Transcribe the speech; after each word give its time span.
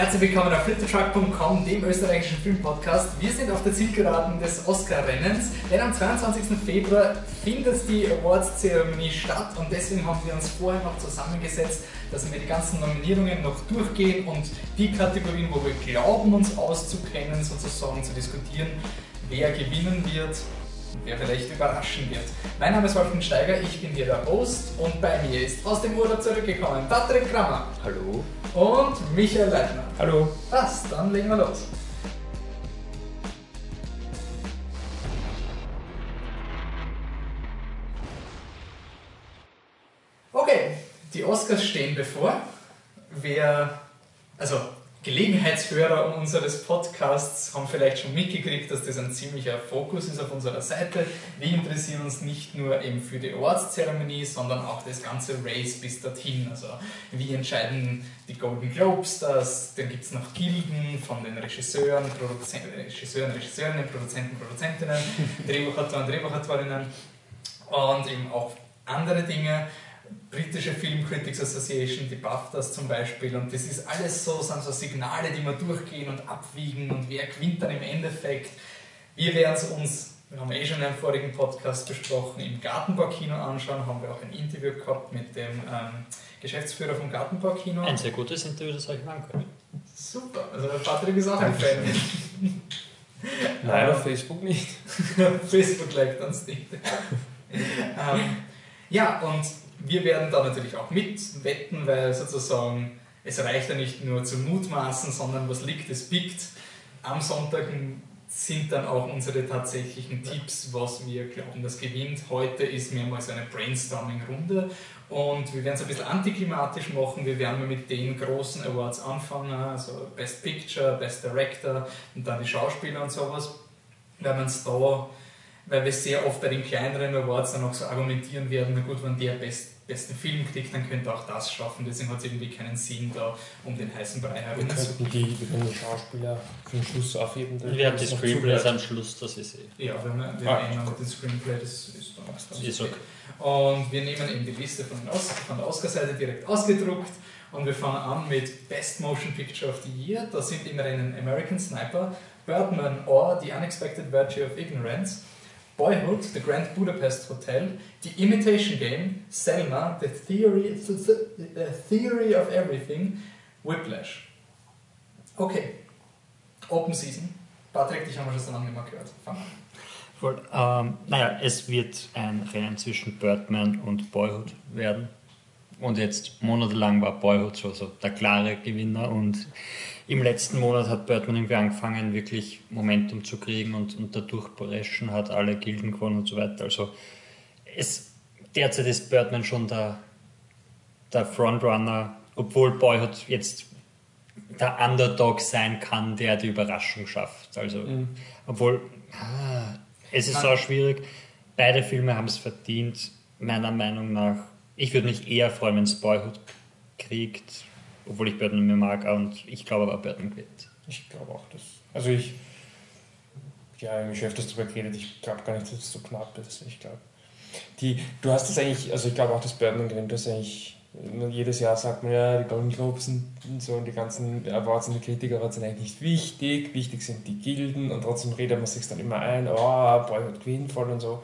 Herzlich 0.00 0.22
willkommen 0.22 0.50
auf 0.54 0.64
flittertruck.com, 0.64 1.66
dem 1.66 1.84
österreichischen 1.84 2.38
Filmpodcast. 2.38 3.20
Wir 3.20 3.30
sind 3.30 3.50
auf 3.50 3.62
der 3.62 3.74
Zielgeraden 3.74 4.40
des 4.40 4.66
Oscar-Rennens, 4.66 5.50
denn 5.70 5.78
am 5.78 5.92
22. 5.92 6.56
Februar 6.64 7.16
findet 7.44 7.86
die 7.86 8.06
Awards-Zeremonie 8.06 9.10
statt 9.10 9.50
und 9.58 9.70
deswegen 9.70 10.06
haben 10.06 10.18
wir 10.24 10.32
uns 10.32 10.48
vorher 10.58 10.82
noch 10.82 10.96
zusammengesetzt, 10.96 11.84
dass 12.10 12.32
wir 12.32 12.40
die 12.40 12.46
ganzen 12.46 12.80
Nominierungen 12.80 13.42
noch 13.42 13.60
durchgehen 13.68 14.26
und 14.26 14.44
die 14.78 14.90
Kategorien, 14.90 15.48
wo 15.50 15.62
wir 15.62 15.74
glauben, 15.86 16.32
uns 16.32 16.56
auszukennen, 16.56 17.44
sozusagen 17.44 18.02
zu 18.02 18.14
diskutieren, 18.14 18.68
wer 19.28 19.50
gewinnen 19.52 20.02
wird 20.14 20.34
wer 21.04 21.16
vielleicht 21.16 21.54
überraschen 21.54 22.10
wird. 22.10 22.24
Mein 22.58 22.72
Name 22.72 22.86
ist 22.86 22.96
Wolfgang 22.96 23.22
Steiger, 23.22 23.60
ich 23.60 23.80
bin 23.80 23.92
hier 23.92 24.06
der 24.06 24.26
Host 24.26 24.72
und 24.78 25.00
bei 25.00 25.22
mir 25.22 25.42
ist 25.42 25.64
aus 25.64 25.82
dem 25.82 25.96
Urlaub 25.96 26.20
zurückgekommen 26.20 26.84
Patrick 26.88 27.30
Krammer. 27.30 27.68
Hallo. 27.84 28.24
Und 28.54 29.14
Michael 29.14 29.48
Leitner. 29.48 29.84
Hallo. 29.96 30.28
Passt, 30.50 30.90
dann 30.90 31.12
legen 31.12 31.28
wir 31.28 31.36
los. 31.36 31.68
Okay, 40.32 40.78
die 41.14 41.24
Oscars 41.24 41.64
stehen 41.64 41.94
bevor. 41.94 42.42
Wer, 43.10 43.78
also 44.36 44.56
Gelegenheitshörer 45.02 46.14
unseres 46.18 46.64
Podcasts 46.64 47.54
haben 47.54 47.66
vielleicht 47.66 48.00
schon 48.00 48.12
mitgekriegt, 48.12 48.70
dass 48.70 48.84
das 48.84 48.98
ein 48.98 49.10
ziemlicher 49.10 49.58
Fokus 49.58 50.08
ist 50.08 50.20
auf 50.20 50.30
unserer 50.30 50.60
Seite. 50.60 51.06
Wir 51.38 51.54
interessieren 51.54 52.02
uns 52.02 52.20
nicht 52.20 52.54
nur 52.54 52.82
eben 52.82 53.00
für 53.00 53.18
die 53.18 53.32
Awards-Zeremonie, 53.32 54.26
sondern 54.26 54.58
auch 54.58 54.84
das 54.84 55.02
ganze 55.02 55.38
Race 55.42 55.80
bis 55.80 56.02
dorthin. 56.02 56.48
Also 56.50 56.66
wie 57.12 57.32
entscheiden 57.32 58.04
die 58.28 58.34
Golden 58.34 58.70
Globes 58.74 59.20
das? 59.20 59.74
Dann 59.74 59.88
gibt 59.88 60.04
es 60.04 60.12
noch 60.12 60.34
Gilden 60.34 61.02
von 61.02 61.24
den 61.24 61.38
Regisseuren, 61.38 62.04
Produzen 62.10 62.60
Regisseuren, 62.76 63.30
Regisseurinnen, 63.30 63.88
Produzenten, 63.88 64.36
Produzentinnen, 64.36 65.02
Drehbuchautoren, 65.46 66.06
Drehbuchautorinnen 66.08 66.86
und 67.70 68.12
eben 68.12 68.30
auch 68.30 68.52
andere 68.84 69.22
Dinge 69.22 69.66
britische 70.30 70.72
Film 70.72 71.06
Critics 71.06 71.40
Association, 71.40 72.08
die 72.08 72.16
BAFTAs 72.16 72.72
zum 72.72 72.86
Beispiel. 72.88 73.34
Und 73.36 73.52
das 73.52 73.62
ist 73.64 73.86
alles 73.88 74.24
so, 74.24 74.40
sind 74.40 74.62
so 74.62 74.70
Signale, 74.70 75.30
die 75.32 75.44
wir 75.44 75.52
durchgehen 75.52 76.08
und 76.08 76.28
abwiegen 76.28 76.90
und 76.90 77.08
wer 77.08 77.26
gewinnt 77.26 77.62
dann 77.62 77.70
im 77.70 77.82
Endeffekt. 77.82 78.50
Wir 79.16 79.34
werden 79.34 79.54
es 79.54 79.64
uns, 79.64 80.14
wir 80.30 80.40
haben 80.40 80.52
eh 80.52 80.64
schon 80.64 80.78
in 80.78 80.84
einem 80.84 80.96
vorigen 80.96 81.32
Podcast 81.32 81.88
besprochen, 81.88 82.40
im 82.40 82.60
Gartenbaukino 82.60 83.34
anschauen, 83.34 83.84
haben 83.84 84.00
wir 84.00 84.10
auch 84.10 84.22
ein 84.22 84.32
Interview 84.32 84.72
gehabt 84.72 85.12
mit 85.12 85.34
dem 85.34 85.60
ähm, 85.68 86.06
Geschäftsführer 86.40 86.94
vom 86.94 87.10
Gartenbaukino. 87.10 87.82
Ein 87.82 87.96
sehr 87.96 88.12
gutes 88.12 88.46
Interview, 88.46 88.72
das 88.72 88.88
habe 88.88 88.98
ich 88.98 89.04
mir 89.04 89.12
angehört. 89.12 89.44
Super, 89.94 90.48
also 90.52 90.68
Patrick 90.82 91.16
ist 91.16 91.28
auch 91.28 91.40
ein 91.40 91.54
Fan. 91.54 91.78
Nein, 93.64 93.90
auf 93.90 94.02
Facebook 94.02 94.42
nicht. 94.42 94.68
Facebook 95.48 95.92
liked 95.92 96.20
uns 96.22 96.46
nicht. 96.46 96.66
ähm, 97.52 98.36
ja, 98.88 99.20
und 99.20 99.44
wir 99.80 100.04
werden 100.04 100.30
da 100.30 100.44
natürlich 100.44 100.76
auch 100.76 100.90
mitwetten, 100.90 101.86
weil 101.86 102.12
sozusagen 102.12 102.92
es 103.24 103.42
reicht 103.44 103.68
ja 103.68 103.74
nicht 103.74 104.04
nur 104.04 104.24
zu 104.24 104.38
mutmaßen, 104.38 105.12
sondern 105.12 105.48
was 105.48 105.62
liegt, 105.64 105.90
es 105.90 106.08
biegt. 106.08 106.42
Am 107.02 107.20
Sonntag 107.20 107.66
sind 108.28 108.70
dann 108.70 108.86
auch 108.86 109.12
unsere 109.12 109.46
tatsächlichen 109.46 110.22
Tipps, 110.22 110.72
was 110.72 111.06
wir 111.06 111.28
glauben, 111.28 111.62
das 111.62 111.78
gewinnt. 111.78 112.22
Heute 112.30 112.64
ist 112.64 112.94
mehrmals 112.94 113.28
eine 113.28 113.46
Brainstorming-Runde 113.46 114.70
und 115.08 115.52
wir 115.52 115.64
werden 115.64 115.74
es 115.74 115.82
ein 115.82 115.88
bisschen 115.88 116.06
antiklimatisch 116.06 116.92
machen. 116.92 117.26
Wir 117.26 117.38
werden 117.38 117.66
mit 117.66 117.90
den 117.90 118.16
großen 118.16 118.62
Awards 118.62 119.00
anfangen, 119.00 119.52
also 119.52 120.08
Best 120.14 120.42
Picture, 120.42 120.96
Best 120.96 121.24
Director 121.24 121.88
und 122.14 122.26
dann 122.26 122.40
die 122.40 122.48
Schauspieler 122.48 123.02
und 123.02 123.10
sowas, 123.10 123.50
weil 124.20 124.34
man 124.34 124.46
es 124.46 124.62
da 124.62 125.08
weil 125.70 125.84
wir 125.84 125.92
sehr 125.92 126.26
oft 126.26 126.40
bei 126.40 126.48
den 126.48 126.62
kleineren 126.64 127.14
Awards 127.14 127.52
dann 127.52 127.64
auch 127.64 127.72
so 127.72 127.86
argumentieren 127.86 128.50
werden, 128.50 128.74
na 128.76 128.80
gut, 128.82 129.02
wenn 129.04 129.16
der 129.16 129.34
best, 129.34 129.86
besten 129.86 130.14
Film 130.14 130.44
kriegt, 130.52 130.74
dann 130.74 130.88
könnte 130.88 131.12
auch 131.14 131.26
das 131.26 131.52
schaffen. 131.52 131.84
Deswegen 131.88 132.10
hat 132.10 132.18
es 132.18 132.24
irgendwie 132.24 132.50
keinen 132.50 132.76
Sinn, 132.76 133.10
da 133.14 133.36
um 133.64 133.78
den 133.78 133.92
heißen 133.94 134.20
Brei 134.20 134.40
herum 134.40 134.66
wir 134.68 134.74
könnten 134.74 135.04
die, 135.10 135.40
wir 135.40 135.46
können 135.48 135.68
die 135.70 135.74
Schauspieler 135.74 136.40
für 136.68 136.76
den 136.76 136.84
Schluss 136.84 137.16
aufheben. 137.16 137.60
Wir 137.76 137.86
haben 137.86 137.96
die 137.96 138.06
Screenplays 138.06 138.66
am 138.66 138.78
Schluss, 138.78 139.18
das 139.18 139.36
ist 139.38 139.56
eh. 139.78 139.84
Ja, 139.86 139.94
wir 140.04 140.10
haben, 140.12 140.40
wir 140.40 140.50
Ah, 140.50 140.62
haben 140.62 140.72
eh 140.72 140.76
noch 140.84 140.96
den 140.96 141.06
Screenplay, 141.06 141.54
das 141.60 141.88
ist 141.88 142.12
dann 142.16 142.26
das 142.34 142.60
Ist 142.62 142.80
okay. 142.80 142.90
Und 143.38 143.90
wir 143.92 144.02
nehmen 144.02 144.28
eben 144.28 144.44
die 144.44 144.50
Liste 144.60 144.84
von, 144.84 144.98
Os 145.08 145.30
von 145.46 145.56
der 145.56 145.66
Oscar-Seite 145.66 146.14
direkt 146.14 146.46
ausgedruckt 146.48 147.12
und 147.52 147.64
wir 147.64 147.74
fangen 147.74 147.96
an 147.96 148.28
mit 148.28 148.68
Best 148.68 149.00
Motion 149.00 149.32
Picture 149.34 149.70
of 149.70 149.80
the 149.84 149.90
Year. 149.90 150.28
Da 150.30 150.42
sind 150.42 150.66
im 150.66 150.78
Rennen 150.78 151.16
American 151.18 151.58
Sniper, 151.58 152.14
Birdman 152.44 153.04
or 153.06 153.40
The 153.40 153.52
Unexpected 153.52 154.10
Virtue 154.12 154.44
of 154.44 154.58
Ignorance, 154.58 155.22
Boyhood, 155.80 156.22
The 156.34 156.40
Grand 156.40 156.74
Budapest 156.74 157.30
Hotel, 157.30 157.68
The 158.02 158.10
Imitation 158.18 158.78
Game, 158.78 159.24
Selma, 159.30 159.96
The 159.98 160.08
Theory, 160.08 160.74
the 160.74 161.72
Theory 161.88 162.34
of 162.34 162.52
Everything, 162.52 163.18
Whiplash. 163.64 164.28
Okay, 165.38 165.76
Open 166.68 166.92
Season. 166.92 167.32
Patrick, 167.72 168.04
dich 168.04 168.18
haben 168.18 168.26
wir 168.26 168.32
schon 168.32 168.40
so 168.40 168.52
lange 168.52 168.70
mehr 168.70 168.84
gehört. 168.90 169.10
Fang 169.24 169.36
an. 169.36 169.42
Voll. 170.20 170.42
Ähm, 170.52 170.98
naja, 171.06 171.40
es 171.42 171.66
wird 171.70 172.10
ein 172.12 172.46
Rennen 172.52 172.76
zwischen 172.76 173.16
Birdman 173.16 173.80
und 173.80 174.12
Boyhood 174.12 174.52
werden. 174.74 175.08
Und 175.80 175.98
jetzt 175.98 176.42
monatelang 176.42 177.00
war 177.00 177.18
Boyhood 177.18 177.56
so, 177.56 177.72
so 177.72 177.86
der 178.02 178.10
klare 178.10 178.56
Gewinner 178.56 179.10
und 179.10 179.48
im 180.06 180.22
letzten 180.22 180.60
Monat 180.60 180.88
hat 180.88 181.06
Birdman 181.06 181.36
irgendwie 181.36 181.54
angefangen, 181.54 182.12
wirklich 182.12 182.60
Momentum 182.68 183.24
zu 183.24 183.38
kriegen 183.38 183.74
und, 183.74 183.96
und 183.96 184.14
dadurch 184.14 184.48
Breschen 184.56 185.12
hat 185.12 185.30
alle 185.30 185.56
Gilden 185.56 185.92
gewonnen 185.92 186.18
und 186.18 186.28
so 186.28 186.36
weiter. 186.36 186.64
Also 186.64 186.90
es, 187.76 188.12
derzeit 188.54 188.86
ist 188.86 189.08
Birdman 189.08 189.44
schon 189.44 189.68
der, 189.68 189.98
der 191.12 191.24
Frontrunner, 191.24 192.16
obwohl 192.34 192.72
Boyhood 192.72 193.28
jetzt 193.28 193.66
der 194.58 194.78
Underdog 194.80 195.40
sein 195.40 195.80
kann, 195.80 196.16
der 196.16 196.36
die 196.36 196.48
Überraschung 196.48 197.06
schafft. 197.06 197.56
Also, 197.56 197.78
Mhm. 197.78 198.08
obwohl 198.46 198.80
ah, 199.12 199.78
es 200.12 200.28
ist 200.28 200.40
so 200.40 200.56
schwierig. 200.56 201.02
Beide 201.56 201.82
Filme 201.82 202.16
haben 202.16 202.26
es 202.26 202.36
verdient, 202.36 203.12
meiner 203.38 203.70
Meinung 203.70 204.12
nach. 204.12 204.49
Ich 204.80 204.94
würde 204.94 205.08
mich 205.08 205.30
eher 205.30 205.50
freuen, 205.50 205.76
wenn 205.76 205.82
es 205.82 206.00
Boyhood 206.00 206.40
kriegt, 206.98 207.64
obwohl 208.06 208.28
ich 208.28 208.38
Birdman 208.38 208.66
mehr 208.66 208.76
mag 208.76 209.04
und 209.04 209.46
ich 209.46 209.66
glaube 209.66 209.82
aber 209.82 210.00
Birdman 210.00 210.30
gewinnt. 210.30 210.70
Ich 210.88 211.06
glaube 211.10 211.32
auch, 211.32 211.46
dass. 211.52 211.60
Also 211.92 212.08
ich. 212.08 212.32
Ja, 213.76 214.02
mich 214.06 214.24
öfters 214.24 214.46
darüber 214.46 214.72
geredet, 214.72 214.96
ich 214.96 215.20
glaube 215.20 215.42
gar 215.44 215.52
nicht, 215.52 215.70
dass 215.70 215.80
es 215.80 215.92
so 215.92 215.98
knapp 215.98 216.36
ist. 216.38 216.62
Ich 216.66 216.80
glaube. 216.80 216.96
Die, 217.78 217.98
du 218.22 218.30
hast 218.30 218.48
das 218.48 218.56
eigentlich, 218.56 218.90
also 218.90 219.08
ich 219.08 219.14
glaube 219.14 219.34
auch, 219.34 219.42
dass 219.42 219.52
Birdman 219.52 219.86
gewinnt, 219.86 220.12
das 220.12 220.26
eigentlich. 220.26 220.78
Jedes 221.30 221.60
Jahr 221.60 221.76
sagt 221.76 222.02
man 222.02 222.12
ja, 222.12 222.42
die 222.42 222.48
Golden 222.48 222.70
Globes 222.70 223.08
und 223.08 223.60
so 223.60 223.74
und 223.74 223.84
die 223.84 223.92
ganzen 223.92 224.48
Awards 224.50 224.88
und 224.88 224.94
die 224.94 225.00
Kritiker 225.00 225.52
sind 225.52 225.62
eigentlich 225.62 225.82
nicht 225.82 226.00
wichtig. 226.00 226.74
Wichtig 226.74 227.02
sind 227.02 227.28
die 227.28 227.38
Gilden 227.38 227.92
und 227.92 228.00
trotzdem 228.00 228.32
redet 228.32 228.56
man 228.56 228.66
sich 228.66 228.88
dann 228.88 228.98
immer 228.98 229.16
ein, 229.16 229.46
oh, 229.46 230.02
Boyhood 230.08 230.40
gewinnt 230.40 230.72
voll 230.72 230.90
und 230.90 231.00
so. 231.00 231.22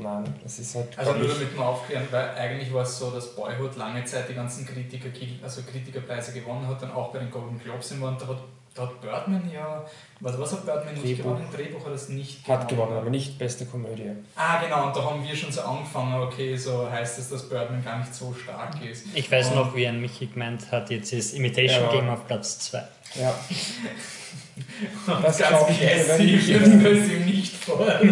Nein, 0.00 0.34
das 0.42 0.58
ist 0.58 0.74
halt. 0.74 0.98
Also 0.98 1.12
nur 1.12 1.26
ich- 1.26 1.32
damit 1.34 1.56
wir 1.56 1.64
aufklären, 1.66 2.06
weil 2.10 2.30
eigentlich 2.30 2.72
war 2.72 2.82
es 2.82 2.98
so, 2.98 3.10
dass 3.10 3.34
Boyhood 3.34 3.76
lange 3.76 4.04
Zeit 4.04 4.28
die 4.28 4.34
ganzen 4.34 4.66
Kritiker, 4.66 5.08
also 5.42 5.62
Kritikerpreise 5.62 6.32
gewonnen 6.32 6.66
hat, 6.66 6.82
dann 6.82 6.92
auch 6.92 7.12
bei 7.12 7.18
den 7.18 7.30
Golden 7.30 7.58
Globes 7.58 7.90
im 7.92 8.00
Moment. 8.00 8.20
Da 8.22 8.26
hat, 8.28 8.38
da 8.74 8.82
hat 8.82 9.00
Birdman 9.00 9.50
ja, 9.52 9.84
was, 10.20 10.38
was 10.38 10.52
hat 10.52 10.64
Birdman 10.64 10.94
nicht 10.94 11.04
Drehbuch. 11.04 11.24
gewonnen? 11.24 11.46
Drehbuch 11.52 11.84
hat 11.86 11.92
es 11.92 12.08
nicht 12.10 12.46
Hat 12.46 12.68
gewonnen, 12.68 12.96
aber 12.96 13.10
nicht 13.10 13.38
beste 13.38 13.66
Komödie. 13.66 14.12
Ah, 14.36 14.60
genau, 14.62 14.86
und 14.86 14.96
da 14.96 15.02
haben 15.04 15.22
wir 15.26 15.34
schon 15.34 15.50
so 15.50 15.62
angefangen, 15.62 16.14
okay, 16.22 16.56
so 16.56 16.88
heißt 16.90 17.18
es, 17.18 17.28
dass 17.30 17.48
Birdman 17.48 17.84
gar 17.84 17.98
nicht 17.98 18.14
so 18.14 18.32
stark 18.34 18.80
ist. 18.84 19.06
Ich 19.14 19.30
weiß 19.30 19.48
Und- 19.48 19.56
noch, 19.56 19.74
wie 19.74 19.86
ein 19.88 20.00
Michi 20.00 20.26
gemeint 20.26 20.70
hat, 20.70 20.90
jetzt 20.90 21.12
ist 21.12 21.34
Imitation 21.34 21.84
Ja. 21.86 21.90
Game 21.90 22.08
auf 22.08 22.26
Platz 22.26 22.58
2. 22.60 22.82
Ja. 23.16 23.34
Und 25.06 25.24
Das 25.24 25.38
ganz 25.38 25.48
glaub 25.50 25.70
ich, 25.70 25.80
ich- 25.82 26.46
können 26.48 27.04
sie 27.04 27.14
ihm 27.14 27.24
nicht 27.26 27.54
vor. 27.56 27.86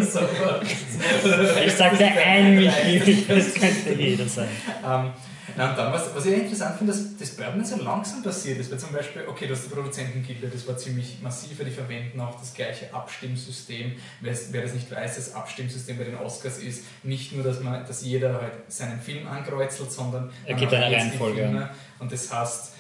Ich 1.67 1.73
sagte 1.75 2.05
ein 2.05 2.57
Michi, 2.57 3.25
das 3.29 3.55
könnte 3.55 3.93
jeder 3.95 4.27
sein. 4.29 4.49
Ähm, 4.85 5.11
na 5.59 5.71
und 5.71 5.79
dann, 5.79 5.93
was, 5.93 6.15
was 6.15 6.27
ich 6.27 6.35
interessant 6.35 6.77
finde, 6.77 6.93
dass 6.93 7.17
das 7.19 7.31
Birdman 7.31 7.65
so 7.65 7.77
langsam 7.83 8.23
passiert 8.23 8.59
ist, 8.59 8.71
weil 8.71 8.79
zum 8.79 8.93
Beispiel, 8.93 9.23
okay, 9.27 9.47
das 9.47 9.61
ist 9.61 9.71
die 9.71 9.75
Produzentengilde, 9.75 10.49
das 10.49 10.67
war 10.69 10.77
ziemlich 10.77 11.17
massiv, 11.23 11.57
die 11.65 11.71
verwenden 11.71 12.21
auch 12.21 12.39
das 12.39 12.53
gleiche 12.53 12.93
Abstimmsystem. 12.93 13.93
Wer, 14.21 14.33
es- 14.33 14.49
wer 14.53 14.63
das 14.63 14.75
nicht 14.75 14.91
weiß, 14.91 15.17
das 15.17 15.35
Abstimmsystem 15.35 15.97
bei 15.97 16.05
den 16.05 16.17
Oscars 16.19 16.59
ist 16.59 16.85
nicht 17.05 17.33
nur, 17.33 17.45
dass, 17.45 17.61
man, 17.61 17.87
dass 17.87 18.03
jeder 18.05 18.35
halt 18.35 18.53
seinen 18.69 19.01
Film 19.01 19.27
ankreuzelt, 19.27 19.91
sondern 19.93 20.31
Er 20.45 20.55
gibt 20.55 20.73
eine 20.75 20.95
Reihenfolge, 20.95 21.69
Und 22.01 22.13
das 22.13 22.33
heißt, 22.33 22.73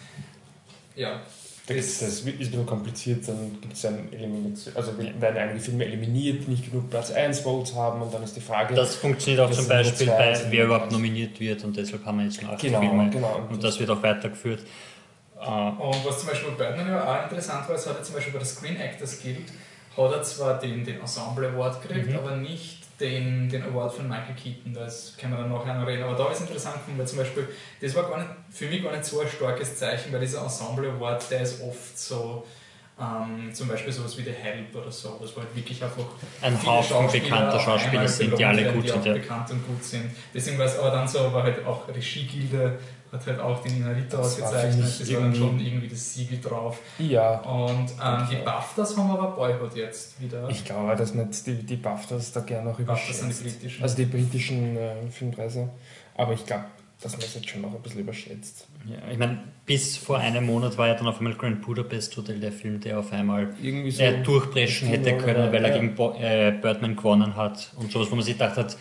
ja, 0.96 1.20
Das, 1.66 1.76
das, 1.76 1.98
das 1.98 2.08
ist 2.20 2.26
ein 2.26 2.38
bisschen 2.38 2.64
kompliziert, 2.66 3.26
dann 3.26 3.58
gibt 3.60 3.72
es 3.74 3.84
ein 3.84 4.12
Elimination, 4.12 4.76
also 4.76 4.92
werden 4.98 5.36
einige 5.36 5.58
Filme 5.58 5.84
eliminiert, 5.84 6.46
nicht 6.46 6.70
genug 6.70 6.90
Platz 6.90 7.10
1 7.10 7.40
Votes 7.40 7.74
haben 7.74 8.00
und 8.02 8.14
dann 8.14 8.22
ist 8.22 8.36
die 8.36 8.40
Frage. 8.40 8.74
Das 8.74 8.94
funktioniert 8.96 9.40
auch 9.44 9.50
zum 9.50 9.66
Beispiel 9.66 10.06
bei 10.06 10.40
wer 10.50 10.64
überhaupt 10.66 10.92
nominiert 10.92 11.40
wird 11.40 11.64
und 11.64 11.76
deshalb 11.76 12.04
haben 12.04 12.18
wir 12.18 12.26
jetzt 12.26 12.40
nur 12.40 12.52
acht 12.52 12.60
genau, 12.60 12.80
Filme. 12.80 13.10
genau. 13.10 13.40
Und 13.50 13.62
das 13.64 13.80
wird 13.80 13.90
auch 13.90 14.00
weitergeführt. 14.02 14.60
Äh, 15.40 15.44
Und 15.48 16.04
was 16.06 16.20
zum 16.20 16.28
Beispiel 16.28 16.50
bei 16.56 16.76
ja 16.76 17.18
auch 17.20 17.24
interessant 17.24 17.68
war, 17.68 17.74
es 17.76 17.86
hat 17.86 17.96
er 17.98 18.02
zum 18.04 18.14
Beispiel 18.14 18.32
bei 18.32 18.38
der 18.38 18.46
Screen 18.48 18.76
Actors 18.76 19.20
Guild 19.22 19.48
hat 19.96 20.12
er 20.12 20.22
zwar 20.22 20.58
den, 20.60 20.84
den 20.84 21.00
Ensemble 21.00 21.48
Award 21.48 21.82
gekriegt, 21.82 22.10
Mhm. 22.10 22.16
aber 22.16 22.36
nicht 22.36 22.85
den, 23.00 23.48
den 23.48 23.62
Award 23.62 23.92
von 23.92 24.08
Michael 24.08 24.34
Keaton, 24.34 24.72
das 24.72 25.14
können 25.18 25.32
wir 25.32 25.40
dann 25.40 25.52
nachher 25.52 25.74
noch 25.74 25.86
reden. 25.86 26.02
Aber 26.04 26.16
da 26.16 26.30
ist 26.30 26.40
interessant 26.40 26.76
gefunden, 26.76 26.98
weil 26.98 27.06
zum 27.06 27.18
Beispiel, 27.18 27.48
das 27.80 27.94
war 27.94 28.08
gar 28.08 28.18
nicht, 28.18 28.30
für 28.50 28.66
mich 28.66 28.82
gar 28.82 28.92
nicht 28.92 29.04
so 29.04 29.20
ein 29.20 29.28
starkes 29.28 29.76
Zeichen, 29.76 30.12
weil 30.12 30.20
dieser 30.20 30.42
Ensemble 30.42 30.90
Award, 30.90 31.30
der 31.30 31.42
ist 31.42 31.62
oft 31.62 31.98
so, 31.98 32.44
ähm, 32.98 33.52
zum 33.52 33.68
Beispiel 33.68 33.92
sowas 33.92 34.16
wie 34.16 34.22
The 34.22 34.32
Help 34.32 34.74
oder 34.74 34.90
so, 34.90 35.18
was 35.20 35.36
halt 35.36 35.54
wirklich 35.54 35.82
einfach 35.84 36.04
Ein 36.40 36.66
Haufen 36.66 36.88
Schauspieler 36.88 37.24
bekannter 37.24 37.60
Schauspieler 37.60 38.08
sind, 38.08 38.38
die 38.38 38.44
alle 38.44 38.72
gut 38.72 38.84
die 38.84 38.88
sind, 38.88 39.00
auch 39.00 39.06
ja. 39.06 39.12
bekannt 39.12 39.50
und 39.50 39.66
gut 39.66 39.84
sind. 39.84 40.10
Deswegen 40.32 40.58
war 40.58 40.66
es 40.66 40.78
aber 40.78 40.90
dann 40.90 41.06
so, 41.06 41.32
war 41.32 41.42
halt 41.42 41.64
auch 41.66 41.86
Regiegilde, 41.88 42.78
hat 43.18 43.26
halt 43.26 43.40
auch 43.40 43.62
den 43.62 43.76
Inarito 43.78 44.16
Das 44.16 44.40
ausgezeichnet, 44.40 44.84
das 44.84 45.12
war 45.12 45.20
dann 45.20 45.34
schon 45.34 45.60
irgendwie 45.60 45.88
das 45.88 46.14
Siegel 46.14 46.40
drauf. 46.40 46.78
Ja, 46.98 47.40
Und 47.40 47.90
ähm, 48.02 48.26
die. 48.30 48.36
BAFTAs 48.44 48.96
haben 48.96 49.10
aber 49.10 49.28
Boyhood 49.36 49.74
jetzt 49.74 50.20
wieder. 50.20 50.48
ich 50.48 50.64
glaube, 50.64 50.94
dass 50.96 51.14
nicht 51.14 51.46
die, 51.46 51.54
die 51.54 51.76
BAFTAs 51.76 52.32
da 52.32 52.40
gerne 52.40 52.70
noch 52.70 52.78
BAFTAs 52.80 53.20
sind 53.20 53.28
die 53.28 53.34
überschätzt. 53.34 53.60
britischen. 53.60 53.82
Also 53.82 53.96
die 53.96 54.04
britischen 54.06 54.76
äh, 54.76 55.10
Filmpreise. 55.10 55.68
Aber 56.14 56.32
ich 56.32 56.46
glaube, 56.46 56.64
dass 57.00 57.12
man 57.12 57.20
es 57.20 57.34
jetzt 57.34 57.48
schon 57.48 57.60
noch 57.60 57.74
ein 57.74 57.82
bisschen 57.82 58.00
überschätzt. 58.00 58.66
ja, 58.86 58.96
ich 59.12 59.18
meine, 59.18 59.38
bis 59.66 59.98
vor 59.98 60.18
einem 60.18 60.46
Monat 60.46 60.78
war 60.78 60.88
ja 60.88 60.94
dann 60.94 61.06
auf 61.06 61.18
einmal 61.18 61.34
Grand 61.34 61.60
Budapest 61.60 62.16
Hotel 62.16 62.40
der 62.40 62.52
Film, 62.52 62.80
der 62.80 62.98
auf 62.98 63.12
einmal 63.12 63.54
Irgendwie 63.62 63.90
so. 63.90 64.02
äh, 64.02 64.22
durchbrechen 64.22 64.88
hätte 64.88 65.18
können, 65.18 65.52
weil 65.52 65.62
er 65.64 65.74
ja. 65.74 65.78
gegen 65.78 65.94
Bo 65.94 66.14
äh, 66.18 66.52
Birdman 66.52 66.96
gewonnen 66.96 67.36
hat 67.36 67.72
und 67.76 67.92
sowas, 67.92 68.10
wo 68.10 68.14
man 68.14 68.24
sich 68.24 68.34
gedacht 68.34 68.56
hat, 68.56 68.76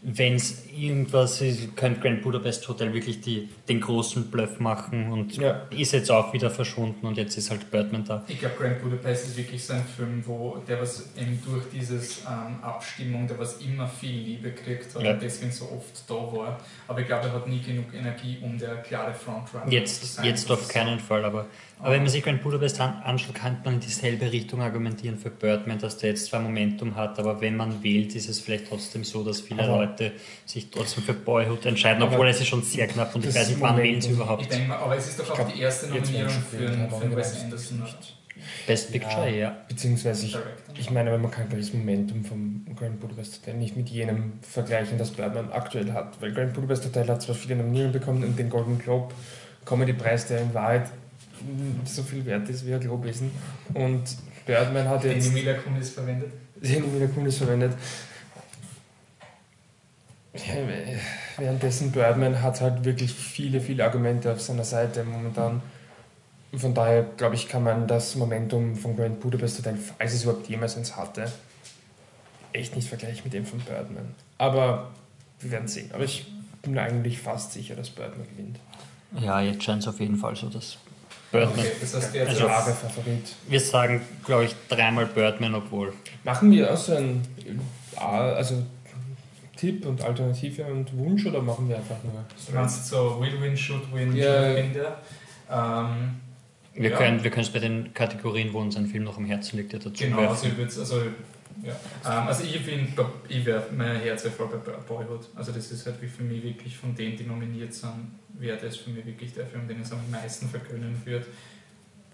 wenn 0.00 0.34
es 0.36 0.64
irgendwas 0.72 1.40
ist, 1.40 1.76
könnte 1.76 2.00
Grand 2.00 2.22
Budapest 2.22 2.68
Hotel 2.68 2.94
wirklich 2.94 3.20
die, 3.20 3.48
den 3.68 3.80
großen 3.80 4.30
Bluff 4.30 4.60
machen 4.60 5.10
und 5.10 5.36
Ja. 5.36 5.62
ist 5.70 5.92
jetzt 5.92 6.08
auch 6.10 6.32
wieder 6.32 6.50
verschwunden 6.50 7.04
und 7.04 7.16
jetzt 7.16 7.36
ist 7.36 7.50
halt 7.50 7.68
Birdman 7.70 8.04
da. 8.04 8.24
Ich 8.28 8.38
glaube, 8.38 8.54
Grand 8.58 8.80
Budapest 8.80 9.26
ist 9.26 9.36
wirklich 9.36 9.64
so 9.64 9.72
ein 9.72 9.84
Film, 9.84 10.22
wo 10.24 10.56
der 10.68 10.80
was 10.80 11.08
eben 11.16 11.42
durch 11.44 11.64
dieses 11.74 12.20
ähm, 12.20 12.62
Abstimmung, 12.62 13.26
der 13.26 13.40
was 13.40 13.56
immer 13.60 13.88
viel 13.88 14.12
Liebe 14.20 14.52
kriegt 14.52 14.94
hat 14.94 15.02
Ja. 15.02 15.12
und 15.14 15.22
deswegen 15.22 15.50
so 15.50 15.64
oft 15.64 16.08
da 16.08 16.14
war. 16.14 16.58
Aber 16.86 17.00
ich 17.00 17.06
glaube, 17.06 17.26
er 17.26 17.32
hat 17.32 17.48
nie 17.48 17.60
genug 17.60 17.92
Energie, 17.92 18.38
um 18.40 18.56
der 18.56 18.76
klare 18.82 19.12
Frontrunner 19.12 19.66
zu 19.66 19.72
Jetzt, 19.72 20.14
sein. 20.14 20.26
jetzt 20.26 20.48
auf 20.48 20.68
keinen 20.68 21.00
Fall, 21.00 21.24
aber, 21.24 21.46
aber 21.80 21.92
wenn 21.92 22.02
man 22.02 22.08
sich 22.10 22.22
Grand 22.22 22.42
Budapest 22.42 22.80
an, 22.80 23.02
anschaut, 23.04 23.34
kann 23.34 23.58
man 23.64 23.74
in 23.74 23.80
dieselbe 23.80 24.30
Richtung 24.30 24.60
argumentieren 24.60 25.18
für 25.18 25.30
Birdman, 25.30 25.78
dass 25.78 25.98
der 25.98 26.10
jetzt 26.10 26.26
zwar 26.26 26.40
Momentum 26.40 26.96
hat, 26.96 27.18
aber 27.18 27.40
wenn 27.40 27.56
man 27.56 27.82
wählt, 27.82 28.14
ist 28.14 28.28
es 28.28 28.40
vielleicht 28.40 28.68
trotzdem 28.68 29.04
so, 29.04 29.22
dass 29.24 29.40
viele 29.40 29.62
Aber- 29.62 29.78
Leute 29.86 30.12
sich 30.44 30.70
trotzdem 30.70 31.04
für 31.04 31.14
Boyhood 31.14 31.66
entscheiden, 31.66 32.02
obwohl 32.02 32.28
es 32.28 32.40
ist 32.40 32.48
schon 32.48 32.62
sehr 32.62 32.86
knapp 32.86 33.14
und 33.14 33.24
ich 33.24 33.34
weiß 33.34 33.48
nicht, 33.48 33.60
wann 33.60 33.76
wählen 33.76 34.00
sie 34.00 34.08
Ich 34.10 34.14
überhaupt. 34.14 34.50
denke 34.50 34.68
mal, 34.68 34.78
aber 34.78 34.96
es 34.96 35.08
ist 35.08 35.18
doch 35.20 35.30
auch 35.30 35.34
glaub, 35.34 35.52
die 35.54 35.60
erste 35.60 35.88
Nominierung 35.88 36.30
für, 36.30 36.56
viele, 36.58 36.88
für 36.88 37.16
Wes 37.16 37.32
genau, 37.32 37.44
Anderson. 37.44 37.80
nicht. 37.80 38.14
Best 38.66 38.92
Picture, 38.92 39.28
ja. 39.28 39.56
Beziehungsweise 39.68 40.26
ich, 40.26 40.36
ich 40.78 40.90
meine, 40.90 41.10
aber 41.10 41.18
man 41.18 41.30
kann 41.30 41.46
das 41.50 41.72
Momentum 41.74 42.24
vom 42.24 42.64
Grand 42.76 43.00
Budapest 43.00 43.40
Hotel 43.40 43.54
nicht 43.54 43.76
mit 43.76 43.88
jenem 43.88 44.34
vergleichen, 44.42 44.96
das 44.96 45.10
Birdman 45.10 45.50
aktuell 45.52 45.92
hat. 45.92 46.20
Weil 46.20 46.32
Grand 46.32 46.54
Budapest 46.54 46.84
Hotel 46.84 47.08
hat 47.08 47.20
zwar 47.22 47.34
viele 47.34 47.56
Nominierungen 47.56 47.92
bekommen 47.92 48.24
und 48.24 48.38
den 48.38 48.48
Golden 48.48 48.78
Globe 48.78 49.12
Comedy 49.64 49.92
Preis, 49.92 50.26
der 50.28 50.40
in 50.40 50.54
Wahrheit 50.54 50.86
so 51.84 52.02
viel 52.02 52.24
wert 52.24 52.48
ist 52.48 52.66
wie 52.66 52.74
ein 52.74 52.80
Globesen. 52.80 53.30
Und 53.74 54.04
Birdman 54.46 54.88
hat 54.88 55.04
Den 55.04 55.12
jetzt 55.12 55.28
Emilia 55.28 55.54
Kunis 55.54 55.90
verwendet. 55.90 56.32
den 56.56 56.94
wieder 56.94 57.08
Kunis 57.08 57.38
verwendet. 57.38 57.72
Währenddessen 61.36 61.90
Birdman 61.92 62.42
hat 62.42 62.60
halt 62.60 62.84
wirklich 62.84 63.12
viele, 63.12 63.60
viele 63.60 63.84
Argumente 63.84 64.32
auf 64.32 64.40
seiner 64.40 64.64
Seite 64.64 65.04
momentan. 65.04 65.62
Von 66.54 66.74
daher, 66.74 67.02
glaube 67.16 67.34
ich, 67.34 67.48
kann 67.48 67.62
man 67.62 67.86
das 67.86 68.14
Momentum 68.16 68.74
von 68.76 68.96
Grand 68.96 69.20
Budapest 69.20 69.58
Hotel, 69.58 69.76
falls 69.76 70.14
es 70.14 70.24
überhaupt 70.24 70.48
jemals 70.48 70.76
eins 70.76 70.96
hatte, 70.96 71.30
echt 72.52 72.74
nicht 72.74 72.88
vergleichen 72.88 73.22
mit 73.24 73.34
dem 73.34 73.44
von 73.44 73.60
Birdman. 73.60 74.14
Aber 74.38 74.90
wir 75.40 75.50
werden 75.50 75.68
sehen. 75.68 75.90
Aber 75.92 76.04
ich 76.04 76.26
bin 76.62 76.72
mir 76.72 76.82
eigentlich 76.82 77.18
fast 77.20 77.52
sicher, 77.52 77.74
dass 77.76 77.90
Birdman 77.90 78.26
gewinnt. 78.30 78.58
Ja, 79.20 79.40
jetzt 79.40 79.62
scheint 79.62 79.82
es 79.82 79.88
auf 79.88 80.00
jeden 80.00 80.16
Fall 80.16 80.36
so, 80.36 80.48
dass 80.48 80.78
Birdman. 81.30 81.58
Okay, 81.58 81.72
das 81.80 81.94
heißt, 81.94 82.14
der 82.14 82.28
Also- 82.28 82.44
klare 82.46 82.72
Favorit. 82.72 83.34
Wir 83.48 83.60
sagen, 83.60 84.00
glaube 84.24 84.44
ich, 84.44 84.54
dreimal 84.68 85.06
Birdman, 85.06 85.54
obwohl. 85.54 85.92
Machen 86.24 86.50
wir 86.50 86.72
auch 86.72 86.76
so 86.76 86.94
ein 86.96 87.22
äh, 87.96 88.00
also 88.00 88.62
Tipp 89.56 89.84
und 89.86 90.02
Alternative 90.02 90.64
und 90.64 90.96
Wunsch 90.96 91.26
oder 91.26 91.42
machen 91.42 91.68
wir 91.68 91.76
einfach 91.76 91.96
nur? 92.04 92.68
So 92.68 93.20
Will 93.20 93.40
Win, 93.42 93.56
Should 93.56 93.92
Win, 93.92 94.14
Ja. 94.16 94.44
Should 94.44 94.56
Win 94.56 94.72
der. 94.74 94.98
Ähm, 95.50 96.20
Wir 96.74 96.90
Ja. 96.90 96.96
können 96.96 97.24
wir 97.24 97.30
können 97.32 97.44
es 97.44 97.52
bei 97.52 97.58
den 97.58 97.92
Kategorien, 97.92 98.52
wo 98.52 98.60
uns 98.60 98.76
ein 98.76 98.86
Film 98.86 99.02
noch 99.04 99.16
am 99.16 99.24
Herzen 99.24 99.56
liegt, 99.56 99.72
ja 99.72 99.80
dazu 99.80 99.92
genau, 100.04 100.18
werfen. 100.18 100.28
also 100.30 100.46
ich 100.46 100.56
würde 100.56 100.72
also, 100.78 101.02
ja. 101.62 101.72
ähm, 102.04 102.28
also 102.28 102.44
ich 102.44 102.58
finde, 102.58 103.06
ich 103.28 103.44
wäre 103.44 103.66
mein 103.76 104.00
Herz 104.00 104.26
voll 104.28 104.48
bei 104.48 104.72
Boyhood. 104.72 105.28
Also 105.34 105.52
das 105.52 105.70
ist 105.70 105.86
halt 105.86 106.00
wie 106.02 106.06
für 106.06 106.22
mich 106.22 106.42
wirklich 106.42 106.76
von 106.76 106.94
denen, 106.94 107.16
die 107.16 107.24
nominiert 107.24 107.74
sind, 107.74 108.18
wäre 108.30 108.56
das 108.58 108.76
für 108.76 108.90
mich 108.90 109.04
wirklich 109.04 109.32
der 109.34 109.46
Film, 109.46 109.66
den 109.68 109.80
es 109.80 109.92
am 109.92 110.10
meisten 110.10 110.48
vergönnen 110.48 111.00
wird. 111.04 111.26